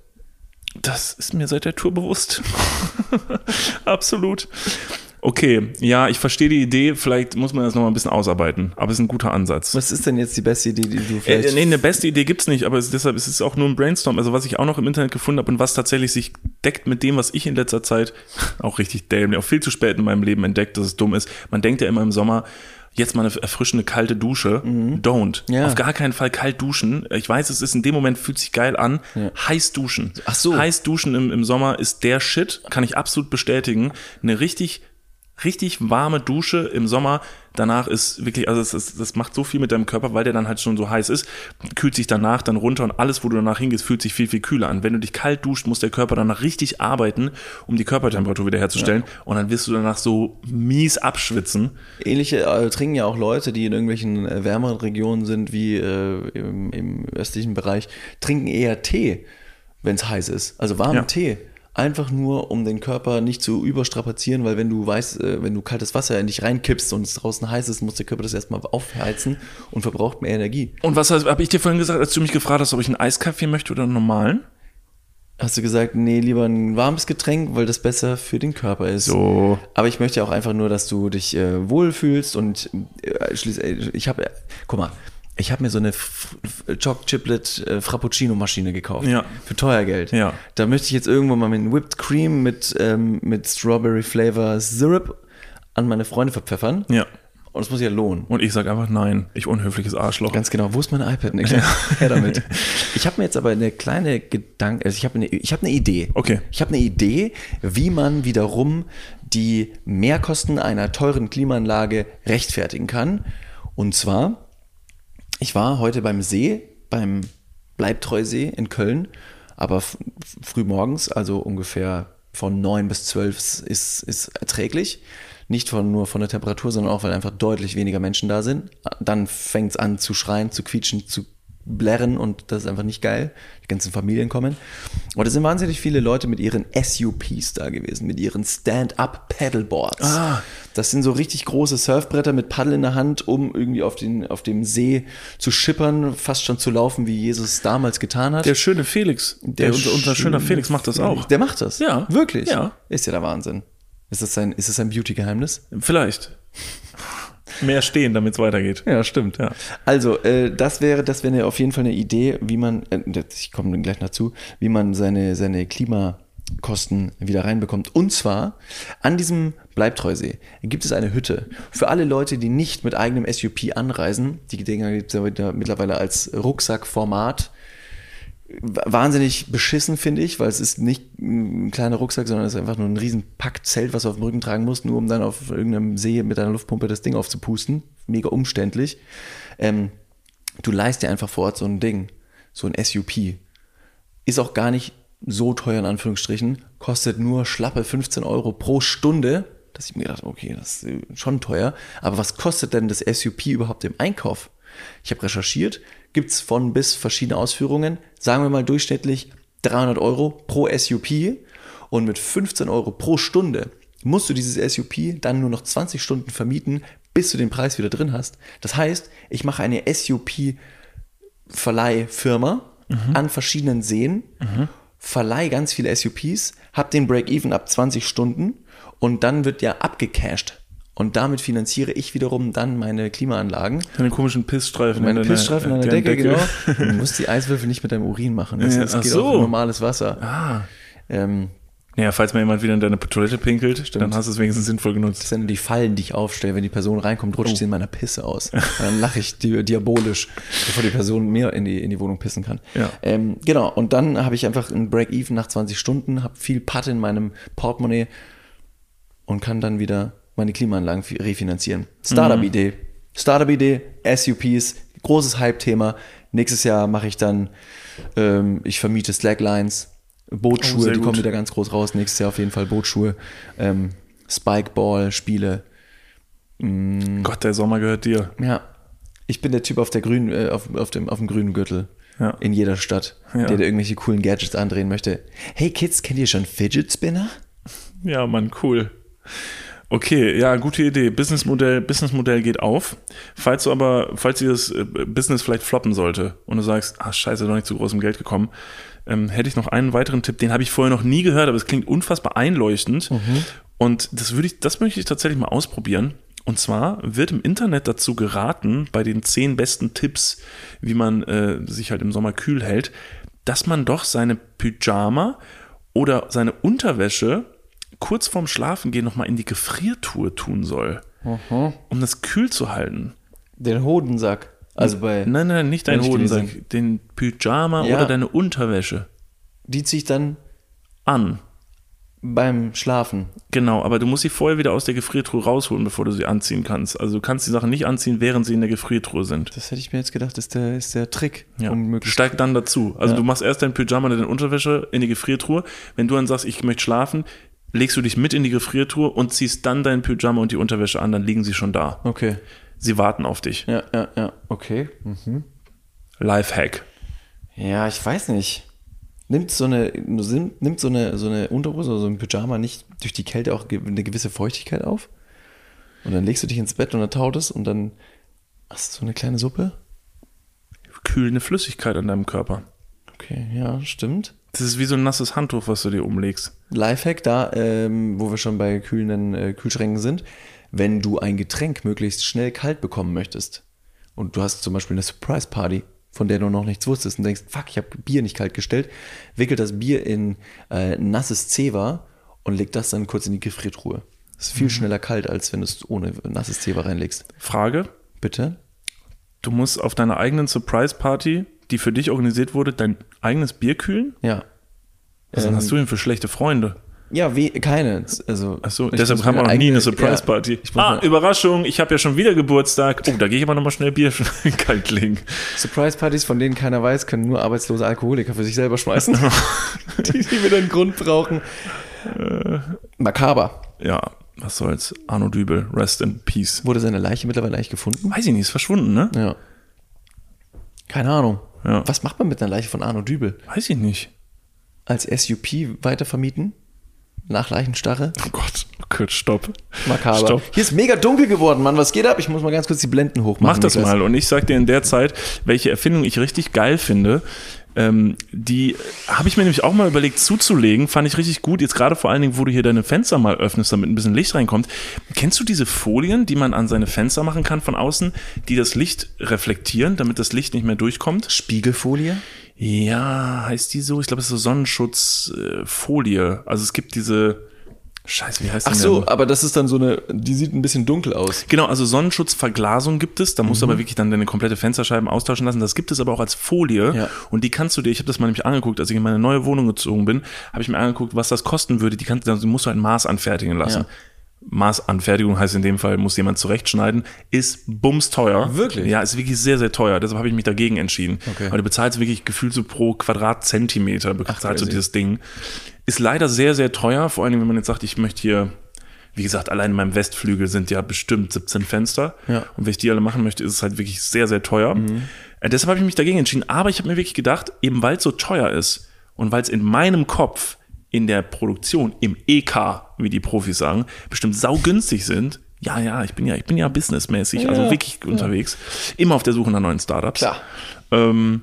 [0.81, 2.43] Das ist mir seit der Tour bewusst.
[3.85, 4.49] Absolut.
[5.21, 6.95] Okay, ja, ich verstehe die Idee.
[6.95, 8.73] Vielleicht muss man das nochmal ein bisschen ausarbeiten.
[8.77, 9.75] Aber es ist ein guter Ansatz.
[9.75, 11.55] Was ist denn jetzt die beste Idee, die du Äh, vielleicht...
[11.55, 14.19] nee, eine beste Idee gibt's nicht, aber es, deshalb ist es auch nur ein Brainstorm.
[14.19, 16.33] Also was ich auch noch im Internet gefunden habe und was tatsächlich sich
[16.65, 18.13] deckt mit dem, was ich in letzter Zeit
[18.61, 21.29] auch richtig dämlich, auch viel zu spät in meinem Leben entdeckt, dass es dumm ist.
[21.51, 22.45] Man denkt ja immer im Sommer,
[22.93, 24.63] jetzt mal eine erfrischende kalte Dusche.
[24.65, 25.43] Don't.
[25.49, 25.67] Ja.
[25.67, 27.07] Auf gar keinen Fall kalt duschen.
[27.15, 28.99] Ich weiß, es ist in dem Moment fühlt sich geil an.
[29.47, 30.13] Heiß duschen.
[30.25, 30.57] Ach so.
[30.57, 33.93] Heiß duschen im, im Sommer ist der Shit, kann ich absolut bestätigen.
[34.23, 34.83] Eine richtig
[35.45, 37.21] richtig warme Dusche im Sommer.
[37.55, 40.33] Danach ist wirklich, also es ist, das macht so viel mit deinem Körper, weil der
[40.33, 41.27] dann halt schon so heiß ist,
[41.75, 44.41] kühlt sich danach dann runter und alles, wo du danach hingehst, fühlt sich viel, viel
[44.41, 44.85] kühler an.
[44.85, 47.31] Wenn du dich kalt duscht, muss der Körper danach richtig arbeiten,
[47.67, 51.71] um die Körpertemperatur wiederherzustellen und dann wirst du danach so mies abschwitzen.
[52.05, 56.29] Ähnliche äh, trinken ja auch Leute, die in irgendwelchen äh, wärmeren Regionen sind, wie äh,
[56.35, 57.89] im, im östlichen Bereich,
[58.21, 59.25] trinken eher Tee,
[59.83, 60.61] wenn es heiß ist.
[60.61, 61.03] Also warmen Ja.
[61.03, 61.39] Tee.
[61.79, 65.63] Einfach nur, um den Körper nicht zu überstrapazieren, weil wenn du weißt, äh, wenn du
[65.63, 68.61] kaltes Wasser in dich reinkippst und es draußen heiß ist, muss der Körper das erstmal
[68.63, 69.37] aufheizen
[69.71, 70.75] und verbraucht mehr Energie.
[70.83, 72.97] Und was habe ich dir vorhin gesagt, als du mich gefragt hast, ob ich einen
[72.97, 74.41] Eiskaffee möchte oder einen normalen?
[75.39, 79.05] Hast du gesagt, nee, lieber ein warmes Getränk, weil das besser für den Körper ist.
[79.05, 79.57] So.
[79.75, 82.71] Aber ich möchte auch einfach nur, dass du dich äh, wohlfühlst und
[83.03, 84.29] äh, schließlich, ich habe,
[84.67, 84.91] guck mal,
[85.39, 85.93] ich habe mir so eine
[86.83, 89.07] Choc Chiplet äh, Frappuccino Maschine gekauft.
[89.07, 89.25] Ja.
[89.45, 90.13] Für teuer Geld.
[90.13, 90.35] Ja.
[90.57, 95.17] Da möchte ich jetzt irgendwo mal mit Whipped Cream mit, ähm, mit Strawberry Flavor Syrup
[95.75, 96.85] an meine Freunde verpfeffern.
[96.91, 97.07] Ja.
[97.53, 98.25] Und das muss ja lohnen.
[98.29, 100.33] Und ich sage einfach nein, ich unhöfliches Arschloch.
[100.33, 100.75] Ganz genau.
[100.75, 101.35] Wo ist mein iPad?
[101.35, 101.51] Nick?
[101.99, 102.43] Her damit.
[102.95, 105.75] Ich habe mir jetzt aber eine kleine Gedanke, also ich habe eine, ich habe eine
[105.75, 106.11] Idee.
[106.15, 106.41] Okay.
[106.51, 107.33] Ich habe eine Idee,
[107.63, 108.85] wie man wiederum
[109.23, 113.25] die Mehrkosten einer teuren Klimaanlage rechtfertigen kann.
[113.75, 114.48] Und zwar,
[115.39, 117.23] ich war heute beim See, beim
[117.77, 119.09] Bleibtreusee in Köln,
[119.57, 125.03] aber früh morgens, also ungefähr von 9 bis 12 ist, ist erträglich.
[125.49, 128.71] Nicht von, nur von der Temperatur, sondern auch, weil einfach deutlich weniger Menschen da sind.
[129.01, 131.25] Dann fängt es an zu schreien, zu quietschen, zu
[131.69, 133.33] blärren und das ist einfach nicht geil.
[133.63, 134.57] Die ganzen Familien kommen.
[135.15, 140.03] Und es sind wahnsinnig viele Leute mit ihren SUPs da gewesen, mit ihren Stand-Up-Paddleboards.
[140.03, 140.43] Ah.
[140.75, 144.27] Das sind so richtig große Surfbretter mit Paddel in der Hand, um irgendwie auf, den,
[144.27, 145.07] auf dem See
[145.39, 148.47] zu schippern, fast schon zu laufen, wie Jesus damals getan hat.
[148.47, 151.27] Der schöne Felix, der, unser, unser schöner Felix macht das auch.
[151.27, 151.79] Der macht das.
[151.79, 152.07] Ja.
[152.09, 152.49] Wirklich.
[152.49, 152.73] Ja.
[152.89, 153.63] Ist ja der Wahnsinn.
[154.11, 155.67] Ist das sein, ist das ein Beauty-Geheimnis?
[155.79, 156.39] Vielleicht.
[157.63, 158.83] Mehr stehen, damit es weitergeht.
[158.87, 159.39] Ja, stimmt.
[159.39, 159.53] Ja.
[159.85, 163.01] Also, äh, das wäre, das wäre auf jeden Fall eine Idee, wie man, äh,
[163.31, 167.95] ich komme dann gleich dazu, wie man seine, seine Klimakosten wieder reinbekommt.
[167.95, 168.59] Und zwar
[169.03, 171.47] an diesem Bleibtreusee gibt es eine Hütte.
[171.71, 175.99] Für alle Leute, die nicht mit eigenem SUP anreisen, die Dinger gibt es ja mittlerweile
[175.99, 177.51] als Rucksackformat.
[178.49, 182.79] Wahnsinnig beschissen, finde ich, weil es ist nicht ein kleiner Rucksack, sondern es ist einfach
[182.79, 185.51] nur ein riesen Packzelt, was du auf dem Rücken tragen musst, nur um dann auf
[185.51, 187.83] irgendeinem See mit einer Luftpumpe das Ding aufzupusten.
[188.07, 188.99] Mega umständlich.
[189.59, 189.91] Ähm,
[190.63, 192.09] du leist dir einfach vor Ort so ein Ding,
[192.55, 193.35] so ein SUP.
[194.25, 194.95] Ist auch gar nicht
[195.27, 199.45] so teuer in Anführungsstrichen, kostet nur schlappe 15 Euro pro Stunde.
[199.75, 201.75] Dass ich mir gedacht, okay, das ist schon teuer.
[202.01, 204.51] Aber was kostet denn das SUP überhaupt im Einkauf?
[205.05, 205.81] Ich habe recherchiert,
[206.13, 207.99] gibt es von bis verschiedene Ausführungen.
[208.19, 209.31] Sagen wir mal durchschnittlich
[209.63, 211.09] 300 Euro pro SUP
[211.91, 213.71] und mit 15 Euro pro Stunde
[214.05, 216.83] musst du dieses SUP dann nur noch 20 Stunden vermieten,
[217.15, 218.39] bis du den Preis wieder drin hast.
[218.61, 222.63] Das heißt, ich mache eine SUP-Verleihfirma
[223.13, 224.23] an verschiedenen Seen,
[224.99, 228.55] verleih ganz viele SUPs, hab den Break-Even ab 20 Stunden
[228.99, 230.58] und dann wird ja abgecashed.
[231.01, 233.85] Und damit finanziere ich wiederum dann meine Klimaanlagen.
[233.97, 235.05] Deine komischen Pissstreifen.
[235.05, 236.39] Meine Pissstreifen an der deiner Decke, genau.
[236.77, 238.59] Du musst die Eiswürfel nicht mit deinem Urin machen.
[238.59, 239.25] Das, Ja, das geht so.
[239.25, 240.21] auf normales Wasser.
[240.21, 240.61] Ah.
[241.09, 241.51] Ähm,
[241.97, 244.93] Ja, falls mal jemand wieder in deine Toilette pinkelt, dann hast du es wenigstens sinnvoll
[244.95, 245.23] genutzt.
[245.23, 246.57] das sind die Fallen, die ich aufstelle.
[246.57, 247.57] Wenn die Person reinkommt, rutscht Oh.
[247.57, 248.51] sie in meiner Pisse aus.
[248.53, 250.27] Und dann lache ich di diabolisch,
[250.67, 252.59] bevor die Person mir in die, in die Wohnung pissen kann.
[252.75, 252.91] Ja.
[253.03, 256.91] Ähm, genau, und dann habe ich einfach ein Break-Even nach 20 Stunden, habe viel Patte
[256.91, 258.09] in meinem Portemonnaie
[259.27, 261.87] und kann dann wieder meine Klimaanlagen fi- refinanzieren.
[262.03, 262.73] Startup-Idee.
[263.15, 263.81] Startup-Idee,
[264.17, 265.97] SUPs, großes Hype-Thema.
[266.33, 267.51] Nächstes Jahr mache ich dann,
[268.17, 269.95] ähm, ich vermiete Slacklines,
[270.31, 271.95] Oh, Bootschuhe, sehr die kommen wieder ganz groß raus.
[271.95, 273.17] Nächstes Jahr auf jeden Fall Bootschuhe,
[273.59, 273.91] ähm,
[274.29, 275.63] Spikeball-Spiele.
[277.23, 278.33] Gott, der Sommer gehört dir.
[278.41, 278.61] Ja,
[279.27, 281.89] ich bin der Typ auf der grünen, äh, auf, auf, dem, auf dem grünen Gürtel.
[282.19, 282.31] Ja.
[282.41, 283.47] In jeder Stadt, Ja.
[283.47, 285.21] der, der irgendwelche coolen Gadgets andrehen möchte.
[285.55, 287.29] Hey Kids, kennt ihr schon Fidget Spinner?
[288.03, 288.91] Ja, Mann, cool.
[289.91, 291.09] Okay, ja, gute Idee.
[291.09, 292.97] Businessmodell, Businessmodell geht auf.
[293.35, 297.13] Falls du aber, falls dir das äh, Business vielleicht floppen sollte und du sagst, ah,
[297.13, 298.51] scheiße, doch nicht zu großem Geld gekommen,
[299.07, 301.57] ähm, hätte ich noch einen weiteren Tipp, den habe ich vorher noch nie gehört, aber
[301.57, 303.09] es klingt unfassbar einleuchtend.
[303.79, 306.15] Und das würde ich, das möchte ich tatsächlich mal ausprobieren.
[306.45, 310.41] Und zwar wird im Internet dazu geraten, bei den zehn besten Tipps,
[310.81, 312.93] wie man äh, sich halt im Sommer kühl hält,
[313.45, 315.39] dass man doch seine Pyjama
[315.95, 317.47] oder seine Unterwäsche
[317.99, 321.01] kurz vorm Schlafengehen nochmal in die Gefriertruhe tun soll,
[321.89, 323.15] um das kühl zu halten.
[323.57, 324.51] Den Hodensack.
[324.75, 325.25] Also bei.
[325.27, 327.97] Nein, nein, nicht dein Wenn ich Hodensack, den Pyjama Ja.
[327.97, 329.09] oder deine Unterwäsche
[329.65, 330.37] Die ziehe ich dann
[331.05, 331.41] an.
[332.21, 333.27] beim Schlafen.
[333.53, 336.63] Genau, aber du musst sie vorher wieder aus der Gefriertruhe rausholen, bevor du sie anziehen
[336.65, 336.99] kannst.
[337.01, 339.57] Also du kannst die Sachen nicht anziehen, während sie in der Gefriertruhe sind.
[339.57, 341.47] Das hätte ich mir jetzt gedacht, ist der, ist der Trick.
[341.59, 341.71] Ja.
[341.71, 342.95] Um Steig dann dazu.
[342.99, 343.19] Also Ja.
[343.21, 345.63] du machst erst dein Pyjama oder deine Unterwäsche in die Gefriertruhe.
[345.97, 347.25] Wenn du dann sagst, ich möchte schlafen,
[347.73, 351.01] legst du dich mit in die Gefriertruhe und ziehst dann dein Pyjama und die Unterwäsche
[351.01, 352.01] an, dann liegen sie schon da.
[352.05, 352.37] Okay.
[352.79, 353.67] Sie warten auf dich.
[353.67, 354.33] Ja, ja, ja.
[354.49, 354.89] Okay.
[356.19, 356.85] Lifehack.
[357.57, 358.65] Ja, ich weiß nicht.
[359.27, 363.13] Nimmt so eine, nimmt so eine, so eine Unterhose oder so ein Pyjama nicht durch
[363.13, 365.11] die Kälte auch eine gewisse Feuchtigkeit auf?
[366.05, 367.93] Und dann legst du dich ins Bett und dann taut es und dann
[368.71, 369.73] hast du so eine kleine Suppe?
[371.05, 372.63] Kühlende Flüssigkeit an deinem Körper.
[373.13, 374.35] Okay, ja, stimmt.
[374.59, 376.53] Das ist wie so ein nasses Handtuch, was du dir umlegst.
[376.71, 380.25] Lifehack da, ähm, wo wir schon bei kühlenden äh, Kühlschränken sind,
[380.73, 383.63] wenn du ein Getränk möglichst schnell kalt bekommen möchtest
[384.17, 387.25] und du hast zum Beispiel eine Surprise Party, von der du noch nichts wusstest und
[387.25, 388.91] denkst, fuck, ich habe Bier nicht kalt gestellt,
[389.37, 390.35] wickel das Bier in
[390.73, 392.09] äh, nasses Zewa
[392.43, 394.03] und leg das dann kurz in die Gefriertruhe.
[394.41, 397.27] Ist viel schneller kalt, als wenn du es ohne nasses Zewa reinlegst.
[397.39, 397.89] Frage:
[398.21, 398.57] Bitte?
[399.41, 404.15] Du musst auf deiner eigenen Surprise-Party, die für dich organisiert wurde, dein eigenes Bier kühlen?
[404.23, 404.45] Ja.
[405.33, 406.77] Was Ähm, hast du denn für schlechte Freunde?
[407.11, 408.05] Ja, we keine.
[408.27, 410.61] Also, Achso, deshalb haben wir noch nie eine Surprise-Party.
[410.75, 413.03] Ja, ah, Überraschung, ich habe ja schon wieder Geburtstag.
[413.09, 414.13] Oh, da gehe ich aber nochmal schnell Bier
[414.59, 415.19] kalt legen.
[415.57, 419.15] Surprise-Partys, von denen keiner weiß, können nur arbeitslose Alkoholiker für sich selber schmeißen.
[419.99, 421.41] die, die wieder einen Grund brauchen.
[422.99, 423.63] Makaber.
[423.81, 424.01] Ja,
[424.37, 424.95] was soll's.
[425.07, 426.65] Arno Dübel, rest in peace.
[426.67, 428.11] Wurde seine Leiche mittlerweile eigentlich gefunden?
[428.11, 429.11] Weiß ich nicht, ist verschwunden, ne?
[429.15, 429.37] Ja.
[430.89, 431.41] Keine Ahnung.
[431.65, 431.83] Ja.
[431.87, 433.39] Was macht man mit einer Leiche von Arno Dübel?
[433.47, 434.11] Weiß ich nicht.
[434.85, 435.47] Als SUP
[435.83, 436.53] weitervermieten?
[437.31, 438.15] Nach Leichenstarre?
[438.25, 439.53] Oh Gott, oh Gott, stopp.
[439.87, 440.19] Makaber.
[440.19, 440.43] Stopp.
[440.55, 441.77] Hier ist mega dunkel geworden, Mann.
[441.77, 442.19] Was geht ab?
[442.19, 443.55] Ich muss mal ganz kurz die Blenden hochmachen.
[443.55, 443.93] Mach das Niklas.
[443.93, 444.01] mal.
[444.03, 445.13] Und ich sag dir in der Zeit,
[445.45, 447.21] welche Erfindung ich richtig geil finde.
[447.79, 448.75] Ähm, die
[449.07, 450.89] habe ich mir nämlich auch mal überlegt zuzulegen.
[450.89, 451.61] Fand ich richtig gut.
[451.61, 454.15] Jetzt gerade vor allen Dingen, wo du hier deine Fenster mal öffnest, damit ein bisschen
[454.15, 454.67] Licht reinkommt.
[455.15, 458.13] Kennst du diese Folien, die man an seine Fenster machen kann von außen,
[458.49, 461.31] die das Licht reflektieren, damit das Licht nicht mehr durchkommt?
[461.31, 462.17] Spiegelfolie?
[462.57, 464.01] Ja, heißt die so?
[464.01, 466.43] Ich glaube, es ist so Sonnenschutzfolie.
[466.47, 467.48] Also es gibt diese.
[468.11, 469.09] Scheiße, wie heißt Ach die so, denn?
[469.09, 471.45] aber das ist dann so eine, die sieht ein bisschen dunkel aus.
[471.49, 473.35] Genau, also Sonnenschutzverglasung gibt es.
[473.35, 475.61] Da musst du aber wirklich dann deine komplette Fensterscheiben austauschen lassen.
[475.61, 476.95] Das gibt es aber auch als Folie.
[476.95, 477.11] Ja.
[477.31, 479.19] Und die kannst du dir, ich habe das mal nämlich angeguckt, als ich in meine
[479.19, 480.23] neue Wohnung gezogen bin,
[480.55, 481.99] habe ich mir angeguckt, was das kosten würde.
[481.99, 483.81] Die, kannst, die musst du halt Maß anfertigen lassen.
[483.81, 483.87] Ja.
[484.41, 488.55] Maßanfertigung heißt in dem Fall, muss jemand zurechtschneiden, ist bumsteuer.
[488.55, 488.87] Wirklich?
[488.87, 490.01] Ja, ist wirklich sehr, sehr teuer.
[490.01, 491.19] Deshalb habe ich mich dagegen entschieden.
[491.31, 491.49] Okay.
[491.49, 494.71] Aber du bezahlst wirklich gefühlt so pro Quadratzentimeter, bezahlst du crazy.
[494.71, 495.19] dieses Ding.
[495.87, 498.53] Ist leider sehr, sehr teuer, vor allem wenn man jetzt sagt, ich möchte hier,
[499.15, 502.15] wie gesagt, allein in meinem Westflügel sind ja bestimmt 17 Fenster.
[502.29, 502.45] Ja.
[502.57, 504.77] Und wenn ich die alle machen möchte, ist es halt wirklich sehr, sehr teuer.
[505.41, 506.49] Äh, deshalb habe ich mich dagegen entschieden.
[506.49, 509.49] Aber ich habe mir wirklich gedacht, eben weil es so teuer ist und weil es
[509.49, 510.58] in meinem Kopf
[510.91, 515.41] in der Produktion, im EK, wie die Profis sagen, bestimmt saugünstig sind.
[515.61, 518.57] Ja, ja, ich bin ja, ich bin ja businessmäßig, also Ja, wirklich unterwegs.
[518.97, 520.21] Immer auf der Suche nach neuen Startups.
[520.21, 520.41] Klar.
[520.93, 521.43] Ähm,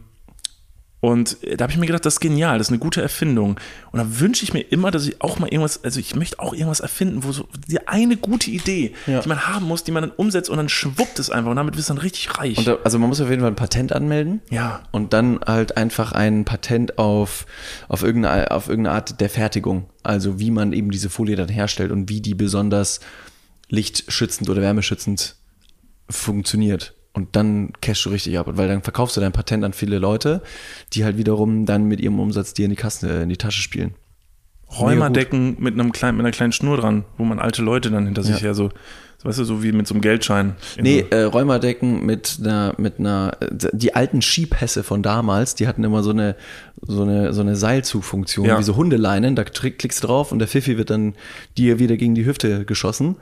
[1.05, 3.59] und da habe ich mir gedacht, das ist genial, das ist eine gute Erfindung.
[3.91, 6.53] Und da wünsche ich mir immer, dass ich auch mal irgendwas, also ich möchte auch
[6.53, 9.21] irgendwas erfinden, wo so die eine gute Idee, Ja.
[9.21, 11.77] die man haben muss, die man dann umsetzt und dann schwuppt es einfach und damit
[11.77, 12.57] wirst du dann richtig reich.
[12.57, 14.41] Und da, also man muss auf jeden Fall ein Patent anmelden.
[14.49, 14.81] ja.
[14.91, 17.45] Und dann halt einfach ein Patent auf,
[17.87, 19.85] auf, irgendeine, auf irgendeine Art der Fertigung.
[20.01, 22.99] Also wie man eben diese Folie dann herstellt und wie die besonders
[23.69, 25.35] lichtschützend oder wärmeschützend
[26.09, 26.94] funktioniert.
[27.15, 30.41] Und dann cashst du richtig ab, weil dann verkaufst du dein Patent an viele Leute,
[30.91, 33.61] die halt wiederum dann mit ihrem Umsatz dir in die Kasse, äh, in die Tasche
[33.61, 33.95] spielen.
[34.77, 38.23] Räumerdecken mit einem kleinen, mit einer kleinen Schnur dran, wo man alte Leute dann hinter
[38.23, 38.41] sich Ja.
[38.41, 38.73] her so, so,
[39.25, 40.55] weißt du, so wie mit so einem Geldschein.
[40.77, 45.67] in Nee, äh, Räumerdecken mit einer, mit einer, äh, die alten Skipässe von damals, die
[45.67, 46.35] hatten immer so eine,
[46.87, 48.59] so eine, so eine Seilzugfunktion, Ja.
[48.59, 51.15] wie so Hundeleinen, da klickst du drauf und der Pfiffi wird dann
[51.57, 53.15] dir wieder gegen die Hüfte geschossen.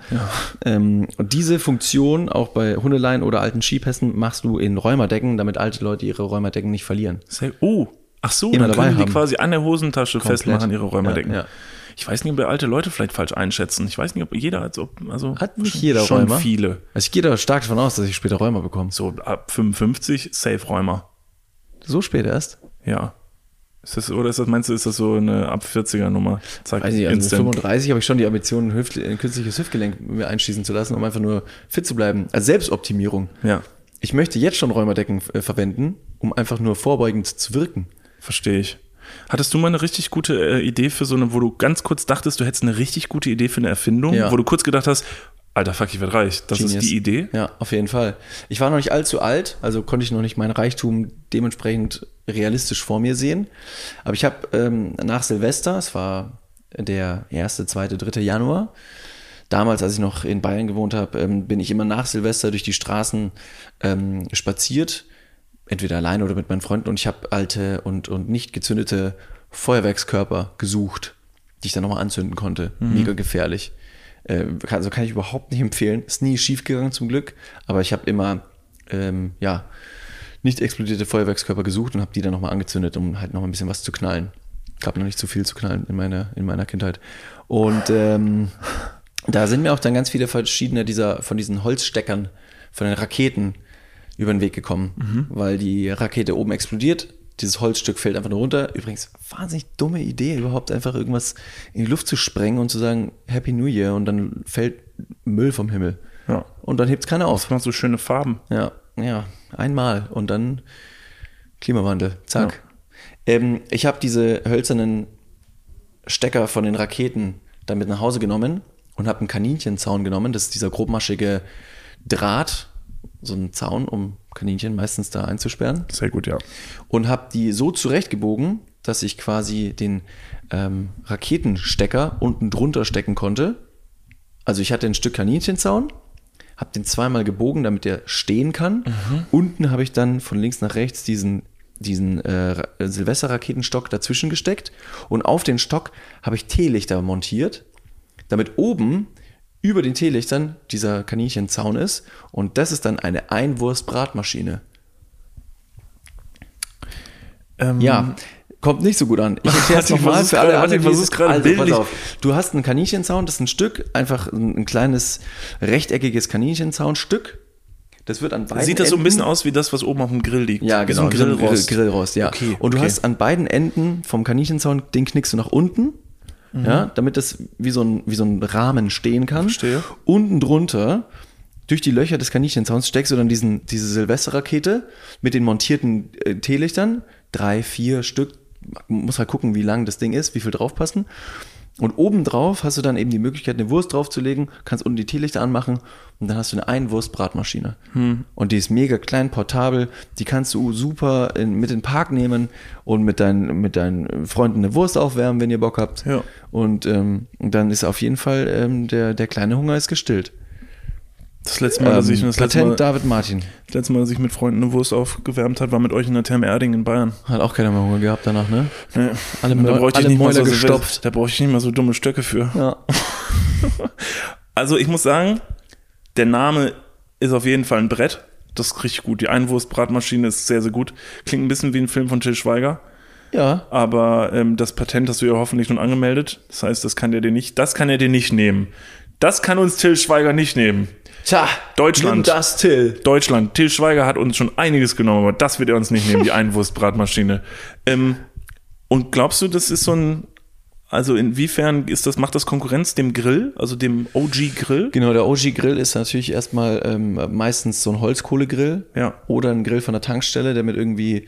[0.66, 5.58] Ähm, und diese Funktion, auch bei Hundeleinen oder alten Skipässen, machst du in Räumerdecken, damit
[5.58, 7.20] alte Leute ihre Räumerdecken nicht verlieren.
[7.62, 7.88] Oh,
[8.22, 9.12] ach so, Immer dann dabei können die haben.
[9.12, 11.32] quasi an der Hosentasche festmachen, ihre Räumerdecken.
[11.32, 11.46] Ja, ja.
[11.96, 13.88] Ich weiß nicht, ob wir alte Leute vielleicht falsch einschätzen.
[13.88, 16.38] Ich weiß nicht, ob jeder, also, also Hat nicht schon, jeder schon Räumer.
[16.38, 16.82] viele.
[16.94, 18.92] Also ich gehe da stark davon aus, dass ich später Räumer bekomme.
[18.92, 21.10] So ab 55 Safe-Räumer.
[21.84, 22.60] So spät erst?
[22.86, 23.14] Ja.
[23.84, 26.40] Ist das, oder ist das, meinst du, ist das so eine ab 40er Nummer?
[26.64, 29.60] Zack, Weiß nicht, also mit 35 habe ich schon die Ambition, ein, Hüft, ein künstliches
[29.60, 32.28] Hüftgelenk mir einschießen zu lassen, um einfach nur fit zu bleiben.
[32.32, 33.30] Also Selbstoptimierung.
[33.44, 33.62] Ja.
[34.00, 37.88] Ich möchte jetzt schon Räumerdecken äh, verwenden, um einfach nur vorbeugend zu wirken.
[38.20, 38.78] Verstehe ich.
[39.30, 42.06] Hattest du mal eine richtig gute äh, Idee für so eine, wo du ganz kurz
[42.06, 44.32] dachtest, du hättest eine richtig gute Idee für eine Erfindung, ja.
[44.32, 45.06] wo du kurz gedacht hast,
[45.56, 46.44] Alter, fuck, ich werde reich.
[46.48, 46.76] Das Genius.
[46.76, 47.28] ist die Idee.
[47.32, 48.18] Ja, auf jeden Fall.
[48.50, 52.84] Ich war noch nicht allzu alt, also konnte ich noch nicht mein Reichtum dementsprechend realistisch
[52.84, 53.48] vor mir sehen.
[54.04, 56.40] Aber ich habe ähm, nach Silvester, es war
[56.76, 58.74] der erste, zweite, dritte Januar,
[59.50, 62.64] damals, als ich noch in Bayern gewohnt habe, ähm, bin ich immer nach Silvester durch
[62.64, 63.32] die Straßen
[63.82, 65.06] ähm, spaziert,
[65.68, 69.16] entweder alleine oder mit meinen Freunden, und ich habe alte und, und nicht gezündete
[69.50, 71.16] Feuerwerkskörper gesucht,
[71.64, 72.72] die ich dann nochmal anzünden konnte.
[72.80, 72.94] Mhm.
[72.94, 73.72] Mega gefährlich.
[74.24, 76.04] Äh, also kann ich überhaupt nicht empfehlen.
[76.06, 77.34] Ist nie schief gegangen zum Glück,
[77.66, 78.42] aber ich habe immer
[78.90, 79.66] ähm, ja
[80.42, 83.70] nicht explodierte Feuerwerkskörper gesucht und habe die dann nochmal angezündet, um halt noch ein bisschen
[83.70, 84.32] was zu knallen.
[84.82, 87.00] Gab noch nicht zu viel zu knallen in meiner, in meiner Kindheit.
[87.48, 88.50] Und ähm,
[89.28, 92.28] da sind mir auch dann ganz viele verschiedene dieser, von diesen Holzsteckern,
[92.74, 93.56] von den Raketen
[94.18, 95.26] über den Weg gekommen, mhm.
[95.30, 97.08] weil die Rakete oben explodiert,
[97.40, 98.76] dieses Holzstück fällt einfach nur runter.
[98.76, 101.36] Übrigens, wahnsinnig dumme Idee, überhaupt einfach irgendwas
[101.74, 104.82] in die Luft zu sprengen und zu sagen Happy New Year und dann fällt
[105.26, 105.98] Müll vom Himmel.
[106.28, 106.46] Ja.
[106.62, 107.42] Und dann hebt es keiner auf.
[107.42, 108.40] Das macht so schöne Farben.
[108.50, 110.62] Ja, ja, einmal und dann
[111.60, 112.62] Klimawandel, zack.
[113.26, 113.34] Ja.
[113.34, 115.08] Ähm, ich habe diese hölzernen
[116.06, 117.36] Stecker von den Raketen
[117.66, 118.62] damit nach Hause genommen
[118.96, 120.34] und habe einen Kaninchenzaun genommen.
[120.34, 121.42] Das ist dieser grobmaschige
[122.06, 122.70] Draht,
[123.24, 125.86] so ein Zaun, um Kaninchen meistens da einzusperren.
[125.92, 126.38] Sehr gut, ja.
[126.88, 130.02] Und habe die so zurechtgebogen, dass ich quasi den
[130.52, 133.56] ähm, Raketenstecker unten drunter stecken konnte.
[134.46, 135.92] Also ich hatte ein Stück Kaninchenzaun,
[136.58, 138.84] habe den zweimal gebogen, damit der stehen kann.
[138.86, 139.26] Mhm.
[139.32, 141.44] Unten habe ich dann von links nach rechts diesen
[141.80, 144.72] diesen äh, Silvesterraketenstock dazwischen gesteckt
[145.10, 147.66] und auf den Stock habe ich Teelichter montiert,
[148.30, 149.08] damit oben
[149.64, 154.62] über den Teelichtern dieser Kaninchenzaun ist und das ist dann eine Einwurstbratmaschine.
[157.58, 158.16] Ähm, ja,
[158.60, 159.40] kommt nicht so gut an.
[159.42, 161.02] Ich erkläre es nochmal für alle anderen.
[161.02, 161.88] Ich gerade also, pass auf.
[162.20, 165.22] Du hast einen Kaninchenzaun, das ist ein Stück, einfach ein, ein kleines
[165.62, 167.40] rechteckiges Kaninchenzaunstück.
[168.04, 170.10] Das wird an beiden Sieht das so ein bisschen aus wie das, was oben auf
[170.10, 170.66] dem Grill liegt?
[170.66, 171.04] Ja, genau.
[171.04, 171.70] So ein Grillrost.
[171.70, 172.28] Grillrost, ja.
[172.28, 172.88] Okay, und du okay.
[172.88, 175.94] hast an beiden Enden vom Kaninchenzaun, den knickst du nach unten
[176.54, 176.66] mhm.
[176.66, 179.44] ja, damit das wie so, ein, wie so ein Rahmen stehen kann.
[179.44, 179.84] Verstehe.
[180.06, 181.08] Unten drunter,
[181.68, 184.88] durch die Löcher des Kaninchenzaums, steckst du dann diesen, diese Silvesterrakete
[185.22, 187.02] mit den montierten äh, Teelichtern,
[187.32, 188.34] drei, vier Stück,
[188.88, 191.06] muss halt gucken, wie lang das Ding ist, wie viel draufpassen.
[191.80, 195.42] Und obendrauf hast du dann eben die Möglichkeit, eine Wurst draufzulegen, kannst unten die Teelichter
[195.42, 195.80] anmachen
[196.20, 197.76] und dann hast du eine Einwurstbratmaschine.
[197.94, 198.26] Hm.
[198.36, 202.12] Und die ist mega klein, portabel, die kannst du super in, mit in den Park
[202.12, 202.50] nehmen
[202.86, 206.06] und mit, dein, mit deinen Freunden eine Wurst aufwärmen, wenn ihr Bock habt.
[206.06, 206.24] Ja.
[206.52, 210.32] Und ähm, dann ist auf jeden Fall ähm, der, der kleine Hunger ist gestillt.
[211.44, 213.44] Das letzte Mal, dass ich ähm, das letzte Mal, David Martin.
[213.68, 216.14] Das letzte Mal, dass ich mit Freunden eine Wurst aufgewärmt hat, war mit euch in
[216.14, 217.14] der Therme Erding in Bayern.
[217.26, 218.68] Hat auch keiner mehr Hunger gehabt danach, ne?
[218.96, 219.10] Nee.
[219.42, 221.04] Alle, da bräuchte alle ich nicht Mäuler so gestopft.
[221.04, 222.50] Da brauche ich nicht mal so dumme Stöcke für.
[222.56, 222.78] Ja.
[224.56, 225.42] also ich muss sagen,
[226.16, 226.74] der Name
[227.20, 228.24] ist auf jeden Fall ein Brett.
[228.56, 229.20] Das ist richtig gut.
[229.20, 230.94] Die Einwurstbratmaschine ist sehr, sehr gut.
[231.26, 232.80] Klingt ein bisschen wie ein Film von Till Schweiger.
[233.34, 233.66] Ja.
[233.72, 236.40] Aber ähm, das Patent hast du ja hoffentlich schon angemeldet.
[236.48, 238.68] Das heißt, das kann er dir nicht, das kann er dir nicht nehmen.
[239.20, 240.88] Das kann uns Till Schweiger nicht nehmen.
[241.24, 242.16] Tja, Deutschland.
[242.16, 243.00] Nimm das, Till.
[243.04, 243.54] Deutschland.
[243.54, 246.32] Till Schweiger hat uns schon einiges genommen, aber das wird er uns nicht nehmen, die
[246.34, 247.42] Einwurstbratmaschine.
[247.86, 248.18] Ähm,
[248.90, 250.28] und glaubst du, das ist so ein,
[250.90, 254.92] also inwiefern ist das, macht das Konkurrenz dem Grill, also dem OG-Grill?
[254.92, 259.16] Genau, der OG-Grill ist natürlich erstmal ähm, meistens so ein Holzkohlegrill ja.
[259.28, 261.28] oder ein Grill von der Tankstelle, der mit irgendwie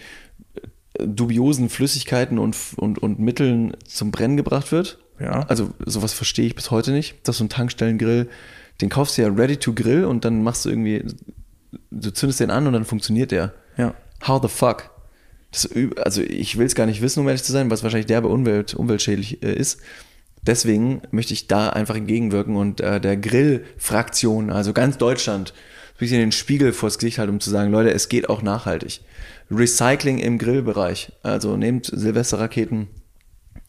[0.99, 4.99] äh, dubiosen Flüssigkeiten und, und, und Mitteln zum Brennen gebracht wird.
[5.19, 5.45] Ja.
[5.47, 8.29] Also sowas verstehe ich bis heute nicht, dass so ein Tankstellengrill
[8.81, 11.03] den kaufst du ja ready to grill und dann machst du irgendwie,
[11.91, 13.53] du zündest den an und dann funktioniert der.
[13.77, 13.93] Ja.
[14.25, 14.91] How the fuck?
[15.51, 18.27] Das, also ich will es gar nicht wissen, um ehrlich zu sein, was wahrscheinlich derbe
[18.27, 19.79] Umwelt, umweltschädlich äh, ist.
[20.45, 25.53] Deswegen möchte ich da einfach entgegenwirken und äh, der Grillfraktion, also ganz Deutschland,
[25.95, 29.01] ein bisschen den Spiegel vors Gesicht halten, um zu sagen, Leute, es geht auch nachhaltig.
[29.49, 31.13] Recycling im Grillbereich.
[31.23, 32.87] Also nehmt Silvesterraketen,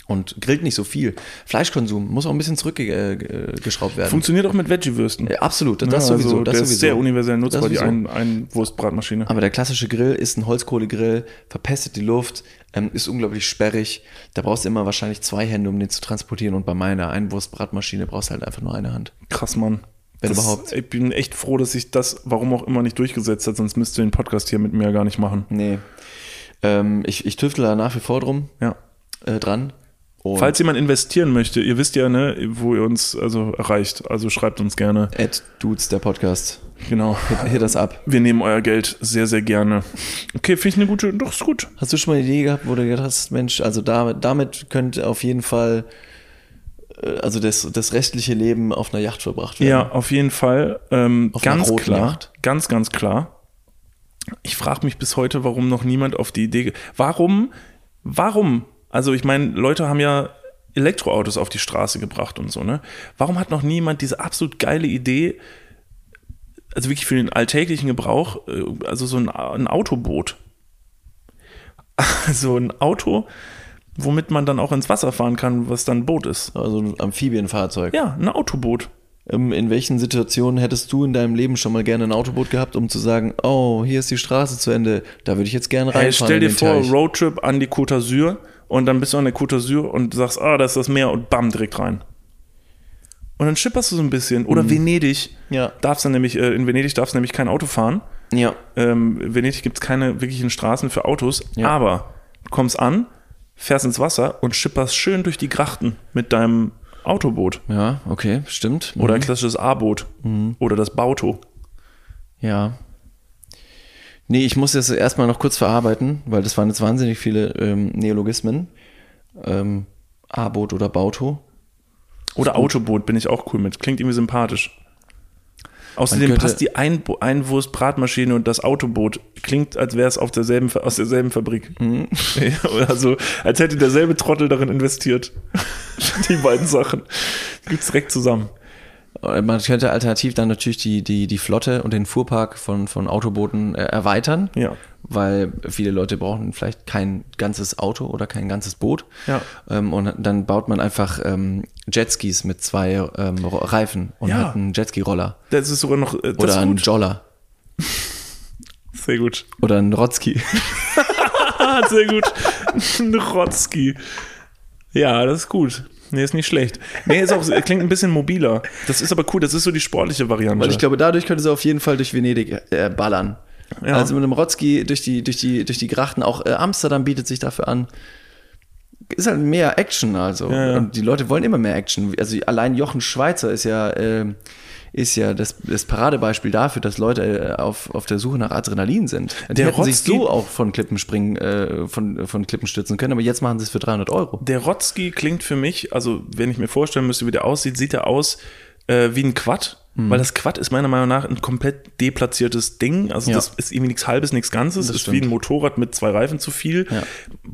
[0.06, 1.14] und grillt nicht so viel.
[1.46, 4.10] Fleischkonsum muss auch ein bisschen zurückgeschraubt werden.
[4.10, 5.28] Funktioniert auch mit Veggie-Würsten.
[5.28, 6.28] Ja, absolut, das, ja, das sowieso.
[6.30, 6.72] Also, das sowieso.
[6.72, 9.28] ist sehr universell nutzbar, die ein, Einwurstbratmaschine.
[9.28, 14.02] Aber der klassische Grill ist ein Holzkohlegrill, verpestet die Luft, ähm, ist unglaublich sperrig.
[14.34, 16.54] Da brauchst du immer wahrscheinlich zwei Hände, um den zu transportieren.
[16.54, 19.12] Und bei meiner Einwurstbratmaschine brauchst du halt einfach nur eine Hand.
[19.28, 19.80] Krass, Mann.
[20.20, 20.72] Wenn das, überhaupt.
[20.72, 23.98] Ich bin echt froh, dass sich das, warum auch immer, nicht durchgesetzt hat, sonst müsst
[23.98, 25.44] ihr den Podcast hier mit mir gar nicht machen.
[25.50, 25.78] Nee.
[26.62, 28.76] Ähm, ich, ich tüftel da nach wie vor drum, Ja.
[29.26, 29.72] äh, dran.
[30.32, 34.10] Und Falls jemand investieren möchte, ihr wisst ja, ne, wo ihr uns also erreicht.
[34.10, 35.08] Also schreibt uns gerne.
[35.12, 36.60] Ed Dudes, der Podcast.
[36.88, 37.16] Genau.
[37.28, 38.00] Hit, hit das ab.
[38.06, 39.82] Wir nehmen euer Geld sehr, sehr gerne.
[40.34, 41.68] Okay, finde ich eine gute, doch ist gut.
[41.76, 44.66] Hast du schon mal eine Idee gehabt, wo du gedacht hast, Mensch, also damit, damit
[44.68, 45.84] könnte auf jeden Fall
[47.02, 49.70] äh, also das, das restliche Leben auf einer Yacht verbracht werden?
[49.70, 50.80] Ja, auf jeden Fall.
[50.90, 51.98] Ähm, Auf einer ganz klar.
[51.98, 52.32] Yacht?
[52.42, 53.42] Ganz, ganz klar.
[54.42, 56.72] Ich frage mich bis heute, warum noch niemand auf die Idee.
[56.96, 57.52] Warum?
[58.02, 58.64] Warum?
[58.90, 60.30] Also ich meine, Leute haben ja
[60.74, 62.80] Elektroautos auf die Straße gebracht und so, ne?
[63.16, 65.40] Warum hat noch niemand diese absolut geile Idee,
[66.74, 70.36] also wirklich für den alltäglichen Gebrauch, äh, also so ein, ein Autoboot?
[72.26, 73.26] Also ein Auto,
[73.96, 76.54] womit man dann auch ins Wasser fahren kann, was dann ein Boot ist.
[76.54, 77.94] Also ein Amphibienfahrzeug.
[77.94, 78.90] Ja, ein Autoboot.
[79.30, 82.76] Ähm, In welchen Situationen hättest du in deinem Leben schon mal gerne ein Autoboot gehabt,
[82.76, 85.94] um zu sagen, oh, hier ist die Straße zu Ende, da würde ich jetzt gerne
[85.94, 86.04] reinfahren.
[86.04, 86.92] Hey, stell dir vor, Teich.
[86.92, 90.40] Roadtrip an die Côte d'Azur und dann bist du an der Côte d'Azur und sagst,
[90.40, 92.02] ah, das ist das Meer und bam, direkt rein.
[93.38, 94.46] Und dann schipperst du so ein bisschen.
[94.46, 95.30] Oder Venedig.
[95.50, 95.54] Mhm.
[95.56, 95.72] Ja.
[95.82, 98.00] Darfst dann nämlich, äh, in Venedig darfst du nämlich kein Auto fahren.
[98.32, 98.54] Ja.
[98.76, 101.44] Ähm, in Venedig gibt es keine wirklichen Straßen für Autos.
[101.54, 101.68] Ja.
[101.68, 102.14] Aber
[102.44, 103.06] du kommst an,
[103.54, 106.72] fährst ins Wasser und schipperst schön durch die Grachten mit deinem
[107.06, 107.60] Autoboot.
[107.68, 108.94] Ja, okay, stimmt.
[108.98, 109.24] Oder ein Mhm.
[109.24, 110.06] klassisches A-Boot.
[110.58, 111.40] Oder das Bauto.
[112.40, 112.78] Ja.
[114.28, 117.88] Nee, ich muss das erstmal noch kurz verarbeiten, weil das waren jetzt wahnsinnig viele ähm,
[117.90, 118.68] Neologismen.
[119.44, 119.86] Ähm,
[120.28, 121.38] A-Boot oder Bauto.
[122.34, 123.78] Oder Autoboot bin ich auch cool mit.
[123.78, 124.76] Klingt irgendwie sympathisch.
[125.96, 129.20] Außerdem passt die Einbo- Einwurst-Bratmaschine und das Autoboot.
[129.42, 131.80] Klingt, als wäre es aus derselben Fabrik.
[131.80, 132.08] Mhm.
[132.36, 135.32] Ja, also, als hätte derselbe Trottel darin investiert.
[136.28, 137.02] die beiden Sachen.
[137.68, 138.48] Gibt's direkt zusammen.
[139.22, 143.08] Äh, Man könnte alternativ dann natürlich die, die, die Flotte und den Fuhrpark von, von
[143.08, 144.76] Autobooten äh, erweitern, Ja.
[145.02, 149.04] weil viele Leute brauchen vielleicht kein ganzes Auto oder kein ganzes Boot.
[149.26, 149.40] Ja.
[149.70, 154.36] Ähm, und dann baut man einfach ähm, Jetskis mit zwei ähm, Reifen und Ja.
[154.38, 155.36] hat einen Jetski-Roller.
[155.50, 156.76] Das ist sogar noch, äh, Oder einen.
[156.76, 157.22] Joller.
[158.92, 159.44] Sehr gut.
[159.60, 160.40] Oder einen Rotzki.
[161.88, 162.24] Sehr gut.
[162.98, 163.94] Ein Rotzki.
[164.92, 165.84] Ja, das ist gut.
[166.10, 166.78] Nee, ist nicht schlecht.
[167.04, 168.62] Nee, ist auch, klingt ein bisschen mobiler.
[168.86, 170.64] Das ist aber cool, das ist so die sportliche Variante.
[170.64, 173.36] Weil ich glaube, dadurch könnte sie auf jeden Fall durch Venedig äh, ballern.
[173.84, 173.96] Ja.
[173.96, 176.22] Also mit einem Rotzki durch die, durch die, durch die Grachten.
[176.22, 177.88] Auch äh, Amsterdam bietet sich dafür an.
[179.14, 180.50] Ist halt mehr Action, also.
[180.50, 180.76] Ja, ja.
[180.78, 182.14] Und die Leute wollen immer mehr Action.
[182.18, 184.34] Also allein Jochen Schweizer ist ja, äh,
[184.96, 189.06] ist ja das, das Paradebeispiel dafür, dass Leute äh, auf, auf der Suche nach Adrenalin
[189.08, 189.36] sind.
[189.50, 192.96] Die Der hätten sich Rotzki- so auch von Klippen springen, äh, von, von Klippen stürzen
[192.96, 194.38] können, aber jetzt machen sie es für 300 Euro.
[194.42, 197.92] Der Rotzki klingt für mich, also wenn ich mir vorstellen müsste, wie der aussieht, sieht
[197.94, 198.38] er aus
[198.86, 199.82] äh, wie ein Quad.
[199.96, 200.10] Mhm.
[200.10, 203.12] Weil das Quad ist meiner Meinung nach ein komplett deplatziertes Ding.
[203.12, 203.36] Also Ja.
[203.36, 204.86] das ist irgendwie nichts Halbes, nichts Ganzes.
[204.88, 205.16] Das ist stimmt.
[205.16, 206.86] wie ein Motorrad mit zwei Reifen zu viel.
[206.90, 207.02] Ja.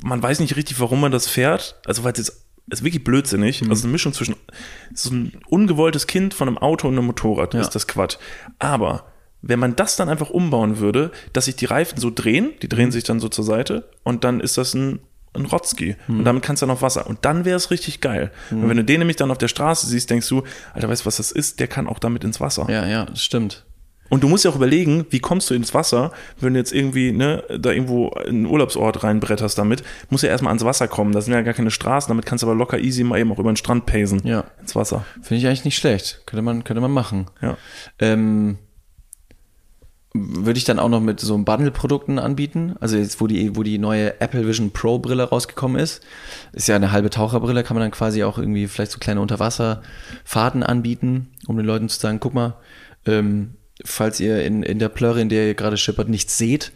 [0.02, 1.76] Man weiß nicht richtig, warum man das fährt.
[1.86, 3.62] Also weil es jetzt ist wirklich blödsinnig.
[3.62, 3.70] Mhm.
[3.70, 4.36] Also eine Mischung zwischen
[4.94, 7.60] so ein ungewolltes Kind von einem Auto und einem Motorrad Ja.
[7.60, 8.18] ist das Quad.
[8.58, 9.06] Aber
[9.42, 12.86] wenn man das dann einfach umbauen würde, dass sich die Reifen so drehen, die drehen
[12.88, 12.92] Mhm.
[12.92, 15.00] sich dann so zur Seite und dann ist das ein,
[15.34, 15.96] ein Rotzki.
[16.06, 16.18] Mhm.
[16.20, 17.06] Und damit kannst du dann auf Wasser.
[17.06, 18.30] Und dann wäre es richtig geil.
[18.50, 20.42] Und wenn du den nämlich dann auf der Straße siehst, denkst du,
[20.74, 21.58] Alter, weißt du, was das ist?
[21.58, 22.66] Der kann auch damit ins Wasser.
[22.70, 23.64] Ja, ja, das stimmt.
[24.12, 27.12] Und du musst ja auch überlegen, wie kommst du ins Wasser, wenn du jetzt irgendwie,
[27.12, 31.12] ne, da irgendwo in einen Urlaubsort reinbretterst damit, musst ja erstmal ans Wasser kommen.
[31.12, 33.38] Da sind ja gar keine Straßen, damit kannst du aber locker easy mal eben auch
[33.38, 34.20] über den Strand pacen.
[34.24, 34.44] Ja.
[34.60, 35.06] Ins Wasser.
[35.22, 36.20] Finde ich eigentlich nicht schlecht.
[36.26, 37.30] Könnte man, könnte man machen.
[37.40, 37.56] Ja.
[38.00, 38.58] Ähm,
[40.12, 42.74] würde ich dann auch noch mit so Bundle-Produkten anbieten.
[42.80, 46.02] Also jetzt, wo die, wo die neue Apple Vision Pro Brille rausgekommen ist,
[46.52, 50.62] ist ja eine halbe Taucherbrille, kann man dann quasi auch irgendwie vielleicht so kleine Unterwasserfahrten
[50.62, 52.56] anbieten, um den Leuten zu sagen, guck mal,
[53.06, 53.54] ähm,
[53.84, 56.72] falls ihr in, in der Plörre, in der ihr gerade schippert, nichts seht,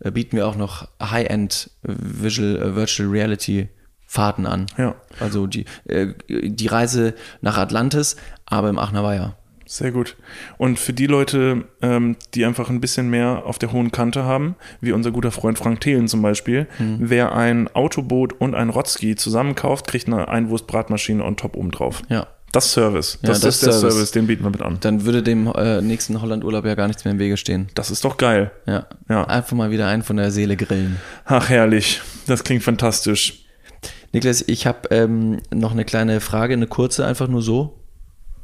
[0.00, 3.68] äh, bieten wir auch noch High-End Visual, äh, Virtual Reality
[4.06, 4.66] Fahrten an.
[4.78, 4.94] Ja.
[5.20, 9.36] Also die, äh, die Reise nach Atlantis, aber im Aachener Weiher.
[9.66, 10.16] Sehr gut.
[10.56, 14.56] Und für die Leute, ähm, die einfach ein bisschen mehr auf der hohen Kante haben,
[14.80, 19.86] wie unser guter Freund Frank Thelen zum Beispiel, wer ein Autoboot und ein Rotzki zusammenkauft,
[19.86, 22.00] kriegt eine Einwurstbratmaschine on top oben drauf.
[22.08, 22.28] Ja.
[22.52, 23.18] Das Service.
[23.22, 23.94] Ja, Das, das ist der Service.
[23.94, 24.78] Service, den bieten wir mit an.
[24.80, 27.68] Dann würde dem äh, nächsten Hollandurlaub ja gar nichts mehr im Wege stehen.
[27.74, 28.50] Das ist doch geil.
[28.66, 28.86] Ja.
[29.08, 29.24] Ja.
[29.24, 30.96] Einfach mal wieder einen von der Seele grillen.
[31.26, 32.00] Ach, herrlich.
[32.26, 33.44] Das klingt fantastisch.
[34.12, 37.78] Niklas, ich habe ähm, noch eine kleine Frage, eine kurze, einfach nur so.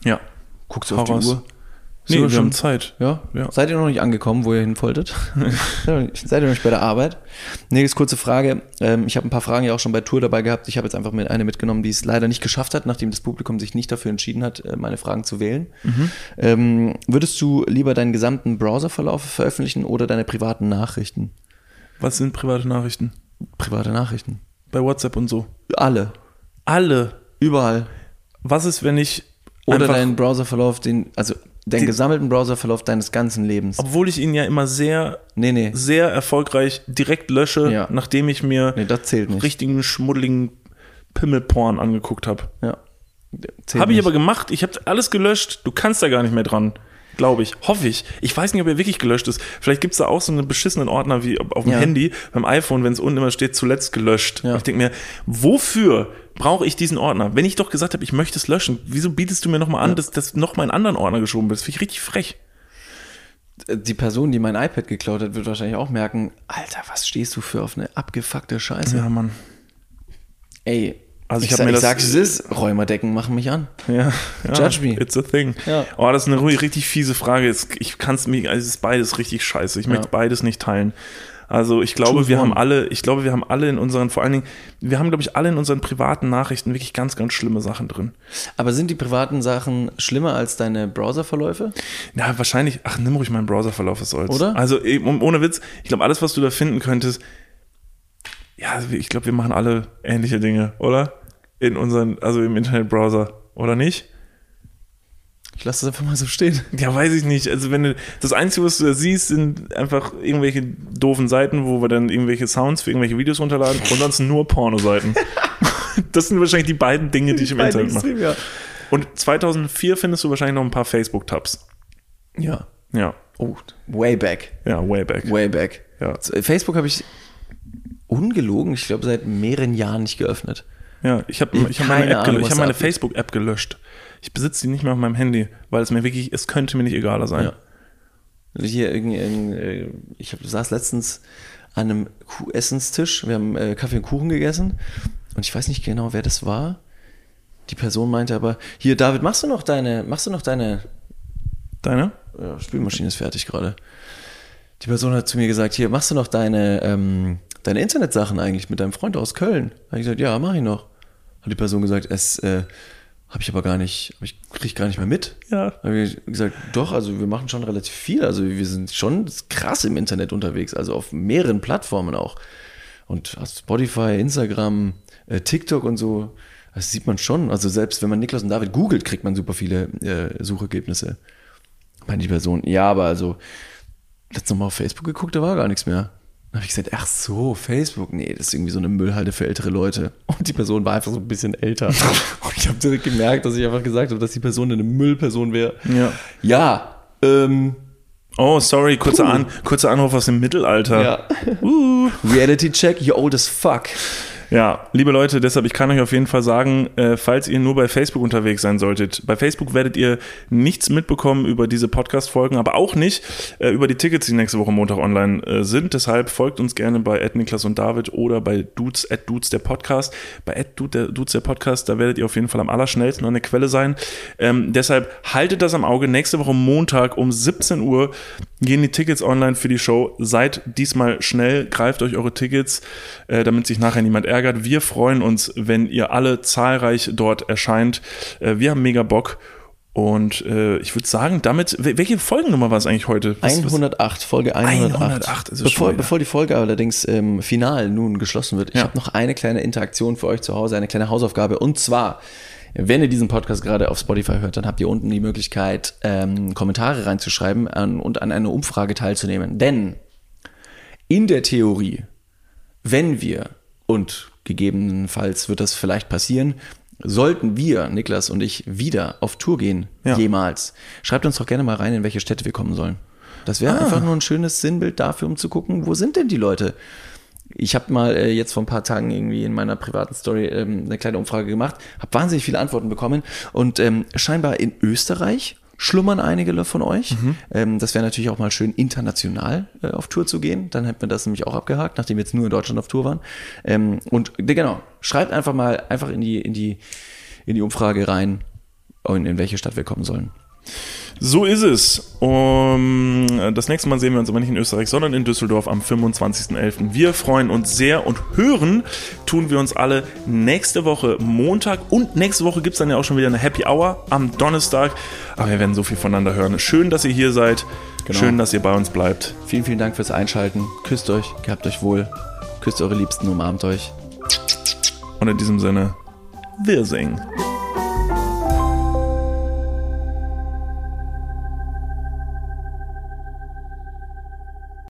[0.05, 0.21] Ja.
[0.69, 1.27] Guckst du auf die.
[1.27, 1.43] Uhr?
[2.09, 2.95] Nee, wir schon- haben Zeit.
[2.99, 3.23] Ja?
[3.33, 3.51] Ja.
[3.51, 5.15] Seid ihr noch nicht angekommen, wo ihr hin wolltet?
[5.87, 7.17] Seid ihr noch nicht bei der Arbeit?
[7.71, 8.61] Nächste kurze Frage.
[8.81, 10.69] Ähm, ich habe ein paar Fragen ja auch schon bei Tour dabei gehabt.
[10.69, 13.21] Ich habe jetzt einfach mit eine mitgenommen, die es leider nicht geschafft hat, nachdem das
[13.21, 15.69] Publikum sich nicht dafür entschieden hat, äh, meine Fragen zu wählen.
[16.37, 21.31] Ähm, würdest du lieber deinen gesamten Browserverlauf veröffentlichen oder deine privaten Nachrichten?
[22.01, 23.13] Was sind private Nachrichten?
[23.57, 24.41] Private Nachrichten.
[24.71, 25.47] Bei WhatsApp und so.
[25.77, 26.13] Alle.
[26.67, 27.21] Alle.
[27.41, 27.87] Überall.
[28.43, 29.23] Was ist, wenn ich
[29.67, 31.35] Oder deinen Browserverlauf, den, also
[31.67, 33.79] den Die- gesammelten Browserverlauf deines ganzen Lebens.
[33.79, 35.71] obwohl ich ihn ja immer sehr, Nee, nee.
[35.73, 37.89] sehr erfolgreich direkt lösche, Ja.
[37.91, 39.43] nachdem ich mir Nee, das zählt nicht.
[39.43, 40.51] richtigen schmuddeligen
[41.15, 42.45] Pimmelporn angeguckt habe.
[42.63, 42.77] Ja.
[43.79, 44.01] Habe ich nicht.
[44.01, 44.51] aber gemacht.
[44.51, 45.61] Ich habe alles gelöscht.
[45.65, 46.73] Du kannst da gar nicht mehr dran.
[47.17, 47.55] Glaube ich.
[47.63, 48.05] Hoffe ich.
[48.21, 49.41] Ich weiß nicht, ob er wirklich gelöscht ist.
[49.61, 51.79] Vielleicht gibt es da auch so einen beschissenen Ordner wie auf dem Ja.
[51.79, 54.43] Handy, beim iPhone, wenn es unten immer steht, zuletzt gelöscht.
[54.45, 54.57] Ja.
[54.57, 54.91] Ich denke mir,
[55.27, 57.35] wofür brauche ich diesen Ordner?
[57.35, 59.97] Wenn ich doch gesagt habe, ich möchte es löschen, wieso bietest du mir nochmal an,
[59.97, 61.59] dass das nochmal in einen anderen Ordner geschoben wird?
[61.61, 62.37] Das finde ich richtig frech.
[63.69, 67.41] Die Person, die mein iPad geklaut hat, wird wahrscheinlich auch merken, Alter, was stehst du
[67.41, 68.97] für auf eine abgefuckte Scheiße?
[68.97, 69.31] Ja, Mann.
[70.65, 73.51] Ey, Also ich ich, hab sag, mir ich das- sag's, es ist, Räumerdecken machen mich
[73.51, 73.69] an.
[73.87, 74.13] Ja,
[74.45, 74.53] ja.
[74.55, 74.95] Judge me.
[75.01, 75.55] It's a thing.
[75.67, 75.87] Ja.
[75.97, 77.55] Oh, das ist eine richtig fiese Frage.
[77.79, 79.79] Ich kann es mir, also es ist beides richtig scheiße.
[79.79, 80.93] Ich möchte beides nicht teilen.
[81.49, 84.33] Also ich glaube, wir haben alle, ich glaube, wir haben alle in unseren, vor allen
[84.33, 84.45] Dingen,
[84.81, 88.13] wir haben, glaube ich, alle in unseren privaten Nachrichten wirklich ganz, ganz schlimme Sachen drin.
[88.57, 91.73] Aber sind die privaten Sachen schlimmer als deine Browserverläufe?
[92.15, 94.31] Ja, wahrscheinlich, ach, nimm ruhig meinen Browserverlauf, was soll's.
[94.35, 94.57] Oder?
[94.57, 97.21] Also um- ohne Witz, ich glaube, alles, was du da finden könntest,
[98.57, 101.15] ja, ich glaube, wir machen alle ähnliche Dinge, oder?
[101.59, 104.09] In unseren, also im Internetbrowser, oder nicht?
[105.57, 106.61] Ich lasse das einfach mal so stehen.
[106.79, 107.49] Ja, weiß ich nicht.
[107.49, 111.81] Also wenn du das Einzige, was du da siehst, sind einfach irgendwelche doofen Seiten, wo
[111.81, 115.15] wir dann irgendwelche Sounds für irgendwelche Videos runterladen und sonst nur Pornoseiten.
[116.13, 118.13] das sind wahrscheinlich die beiden Dinge, die ich im Internet mache.
[118.19, 118.35] Ja.
[118.91, 121.67] Und 2004 findest du wahrscheinlich noch ein paar Facebook-Tabs.
[122.37, 122.67] Ja.
[122.93, 123.57] Ja, Oh,
[123.89, 124.53] way back.
[124.65, 125.29] ja, way back.
[125.31, 125.85] Way back.
[126.01, 126.15] Ja.
[126.21, 127.03] Facebook habe ich
[128.07, 130.65] ungelogen, ich glaube, seit mehreren Jahren nicht geöffnet.
[131.03, 132.75] Ja, ich habe ich hab meine, App Ahnung, gel- ich was hab meine.
[132.75, 133.79] Facebook-App gelöscht.
[134.25, 136.83] Ich besitze die nicht mehr auf meinem Handy, weil es mir wirklich, es könnte mir
[136.83, 137.45] nicht egaler sein.
[137.45, 137.53] Ja.
[138.55, 141.21] Also Hier irgendwie, äh, ich hab, saß letztens
[141.75, 142.07] an einem
[142.53, 144.79] Essenstisch, wir haben äh, Kaffee und Kuchen gegessen
[145.37, 146.81] und ich weiß nicht genau, wer das war.
[147.69, 150.83] Die Person meinte aber, hier David, machst du noch deine, machst du noch deine
[151.85, 152.13] Deine?
[152.41, 153.77] ja, Spülmaschine ist fertig gerade.
[154.83, 158.71] Die Person hat zu mir gesagt, hier, machst du noch deine, ähm, deine Internetsachen eigentlich
[158.71, 159.73] mit deinem Freund aus Köln?
[159.89, 160.87] Habe ich gesagt, ja, mach ich noch.
[161.43, 162.63] Hat die Person gesagt, es äh,
[163.35, 165.35] habe ich aber gar nicht, ich krieg ich gar nicht mehr mit.
[165.51, 165.73] Ja.
[165.83, 168.25] Habe ich gesagt, doch, also wir machen schon relativ viel.
[168.25, 172.37] Also wir sind schon krass im Internet unterwegs, also auf mehreren Plattformen auch.
[173.07, 174.95] Und Spotify, Instagram,
[175.27, 176.37] äh, TikTok und so.
[176.77, 177.51] Das sieht man schon.
[177.51, 181.17] Also selbst wenn man Niklas und David googelt, kriegt man super viele äh, Suchergebnisse.
[182.07, 183.37] Meine die Person, ja, aber also
[184.33, 186.13] letztes Mal auf Facebook geguckt, da war gar nichts mehr.
[186.55, 189.45] Dann habe ich gesagt, ach so, Facebook, nee, das ist irgendwie so eine Müllhalde für
[189.45, 190.13] ältere Leute.
[190.27, 191.89] Und die Person war einfach so ein bisschen älter.
[192.43, 195.53] Und ich habe direkt gemerkt, dass ich einfach gesagt habe, dass die Person eine Müllperson
[195.53, 195.75] wäre.
[195.93, 196.13] Ja.
[196.43, 197.75] Ja, ähm,
[198.37, 201.03] Oh, sorry, kurzer, An, kurzer Anruf aus dem Mittelalter.
[201.03, 201.29] ja.
[201.61, 202.09] Uh.
[202.23, 203.89] Reality check, you're old as fuck.
[204.51, 207.75] Ja, liebe Leute, deshalb, ich kann euch auf jeden Fall sagen, äh, falls ihr nur
[207.75, 210.19] bei Facebook unterwegs sein solltet, bei Facebook werdet ihr
[210.51, 213.23] nichts mitbekommen über diese Podcast-Folgen, aber auch nicht
[213.59, 215.95] äh, über die Tickets, die nächste Woche Montag online äh, sind.
[215.95, 220.15] Deshalb folgt uns gerne bei Niklas und David oder bei Dudes, Ed Dudes der Podcast.
[220.45, 223.69] Bei Dudes der Podcast, da werdet ihr auf jeden Fall am allerschnellsten an der Quelle
[223.69, 223.97] sein.
[224.39, 226.07] Ähm, deshalb haltet das am Auge.
[226.07, 228.11] Nächste Woche Montag um 17 Uhr
[228.61, 230.15] gehen die Tickets online für die Show.
[230.19, 232.83] Seid diesmal schnell, greift euch eure Tickets,
[233.27, 234.34] äh, damit sich nachher niemand ärgert.
[234.43, 238.03] Wir freuen uns, wenn ihr alle zahlreich dort erscheint.
[238.41, 239.39] Äh, wir haben mega Bock.
[239.93, 243.37] Und äh, ich würde sagen, damit, wel- welche Folgennummer war es eigentlich heute?
[243.41, 245.01] Was- was- 108, Folge 108.
[245.01, 248.75] 108 ist es schon bevor, bevor die Folge allerdings ähm, final nun geschlossen wird, ich
[248.77, 248.83] Ja.
[248.83, 251.61] habe noch eine kleine Interaktion für euch zu Hause, eine kleine Hausaufgabe.
[251.61, 252.21] Und zwar,
[252.75, 256.55] wenn ihr diesen Podcast gerade auf Spotify hört, dann habt ihr unten die Möglichkeit, ähm,
[256.55, 259.59] Kommentare reinzuschreiben an, und an einer Umfrage teilzunehmen.
[259.61, 259.95] Denn
[261.07, 262.03] in der Theorie,
[262.83, 263.51] wenn wir,
[263.87, 266.55] und gegebenenfalls wird das vielleicht passieren,
[267.03, 270.17] sollten wir, Niklas und ich, wieder auf Tour gehen, Ja.
[270.17, 272.97] jemals, schreibt uns doch gerne mal rein, in welche Städte wir kommen sollen.
[273.45, 276.37] Das wäre einfach nur ein schönes Sinnbild dafür, um zu gucken, wo sind denn die
[276.37, 276.75] Leute?
[277.55, 280.85] Ich habe mal äh, jetzt vor ein paar Tagen irgendwie in meiner privaten Story ähm,
[280.87, 283.23] eine kleine Umfrage gemacht, habe wahnsinnig viele Antworten bekommen
[283.53, 287.15] und ähm, scheinbar in Österreich schlummern einige von euch.
[287.53, 290.71] Ähm, das wäre natürlich auch mal schön, international äh, auf Tour zu gehen.
[290.71, 293.05] Dann hätten wir das nämlich auch abgehakt, nachdem wir jetzt nur in Deutschland auf Tour
[293.05, 293.21] waren.
[293.65, 296.79] Ähm, und genau, schreibt einfach mal einfach in die, in die,
[297.45, 298.43] in die Umfrage rein,
[299.07, 300.31] in, in welche Stadt wir kommen sollen.
[301.21, 302.17] So ist es.
[302.19, 305.81] Um, das nächste Mal sehen wir uns aber nicht in Österreich, sondern in Düsseldorf am
[305.81, 306.93] 25.11.
[306.93, 308.83] Wir freuen uns sehr und hören
[309.27, 313.05] tun wir uns alle nächste Woche Montag und nächste Woche gibt es dann ja auch
[313.05, 314.93] schon wieder eine Happy Hour am Donnerstag.
[315.37, 316.59] Aber wir werden so viel voneinander hören.
[316.59, 317.65] Schön, dass ihr hier seid.
[318.05, 318.19] Genau.
[318.19, 319.35] Schön, dass ihr bei uns bleibt.
[319.47, 320.65] Vielen, vielen Dank fürs Einschalten.
[320.85, 322.09] Küsst euch, gehabt euch wohl.
[322.61, 323.93] Küsst eure Liebsten, umarmt euch.
[325.21, 325.95] Und in diesem Sinne,
[326.65, 327.21] wir singen.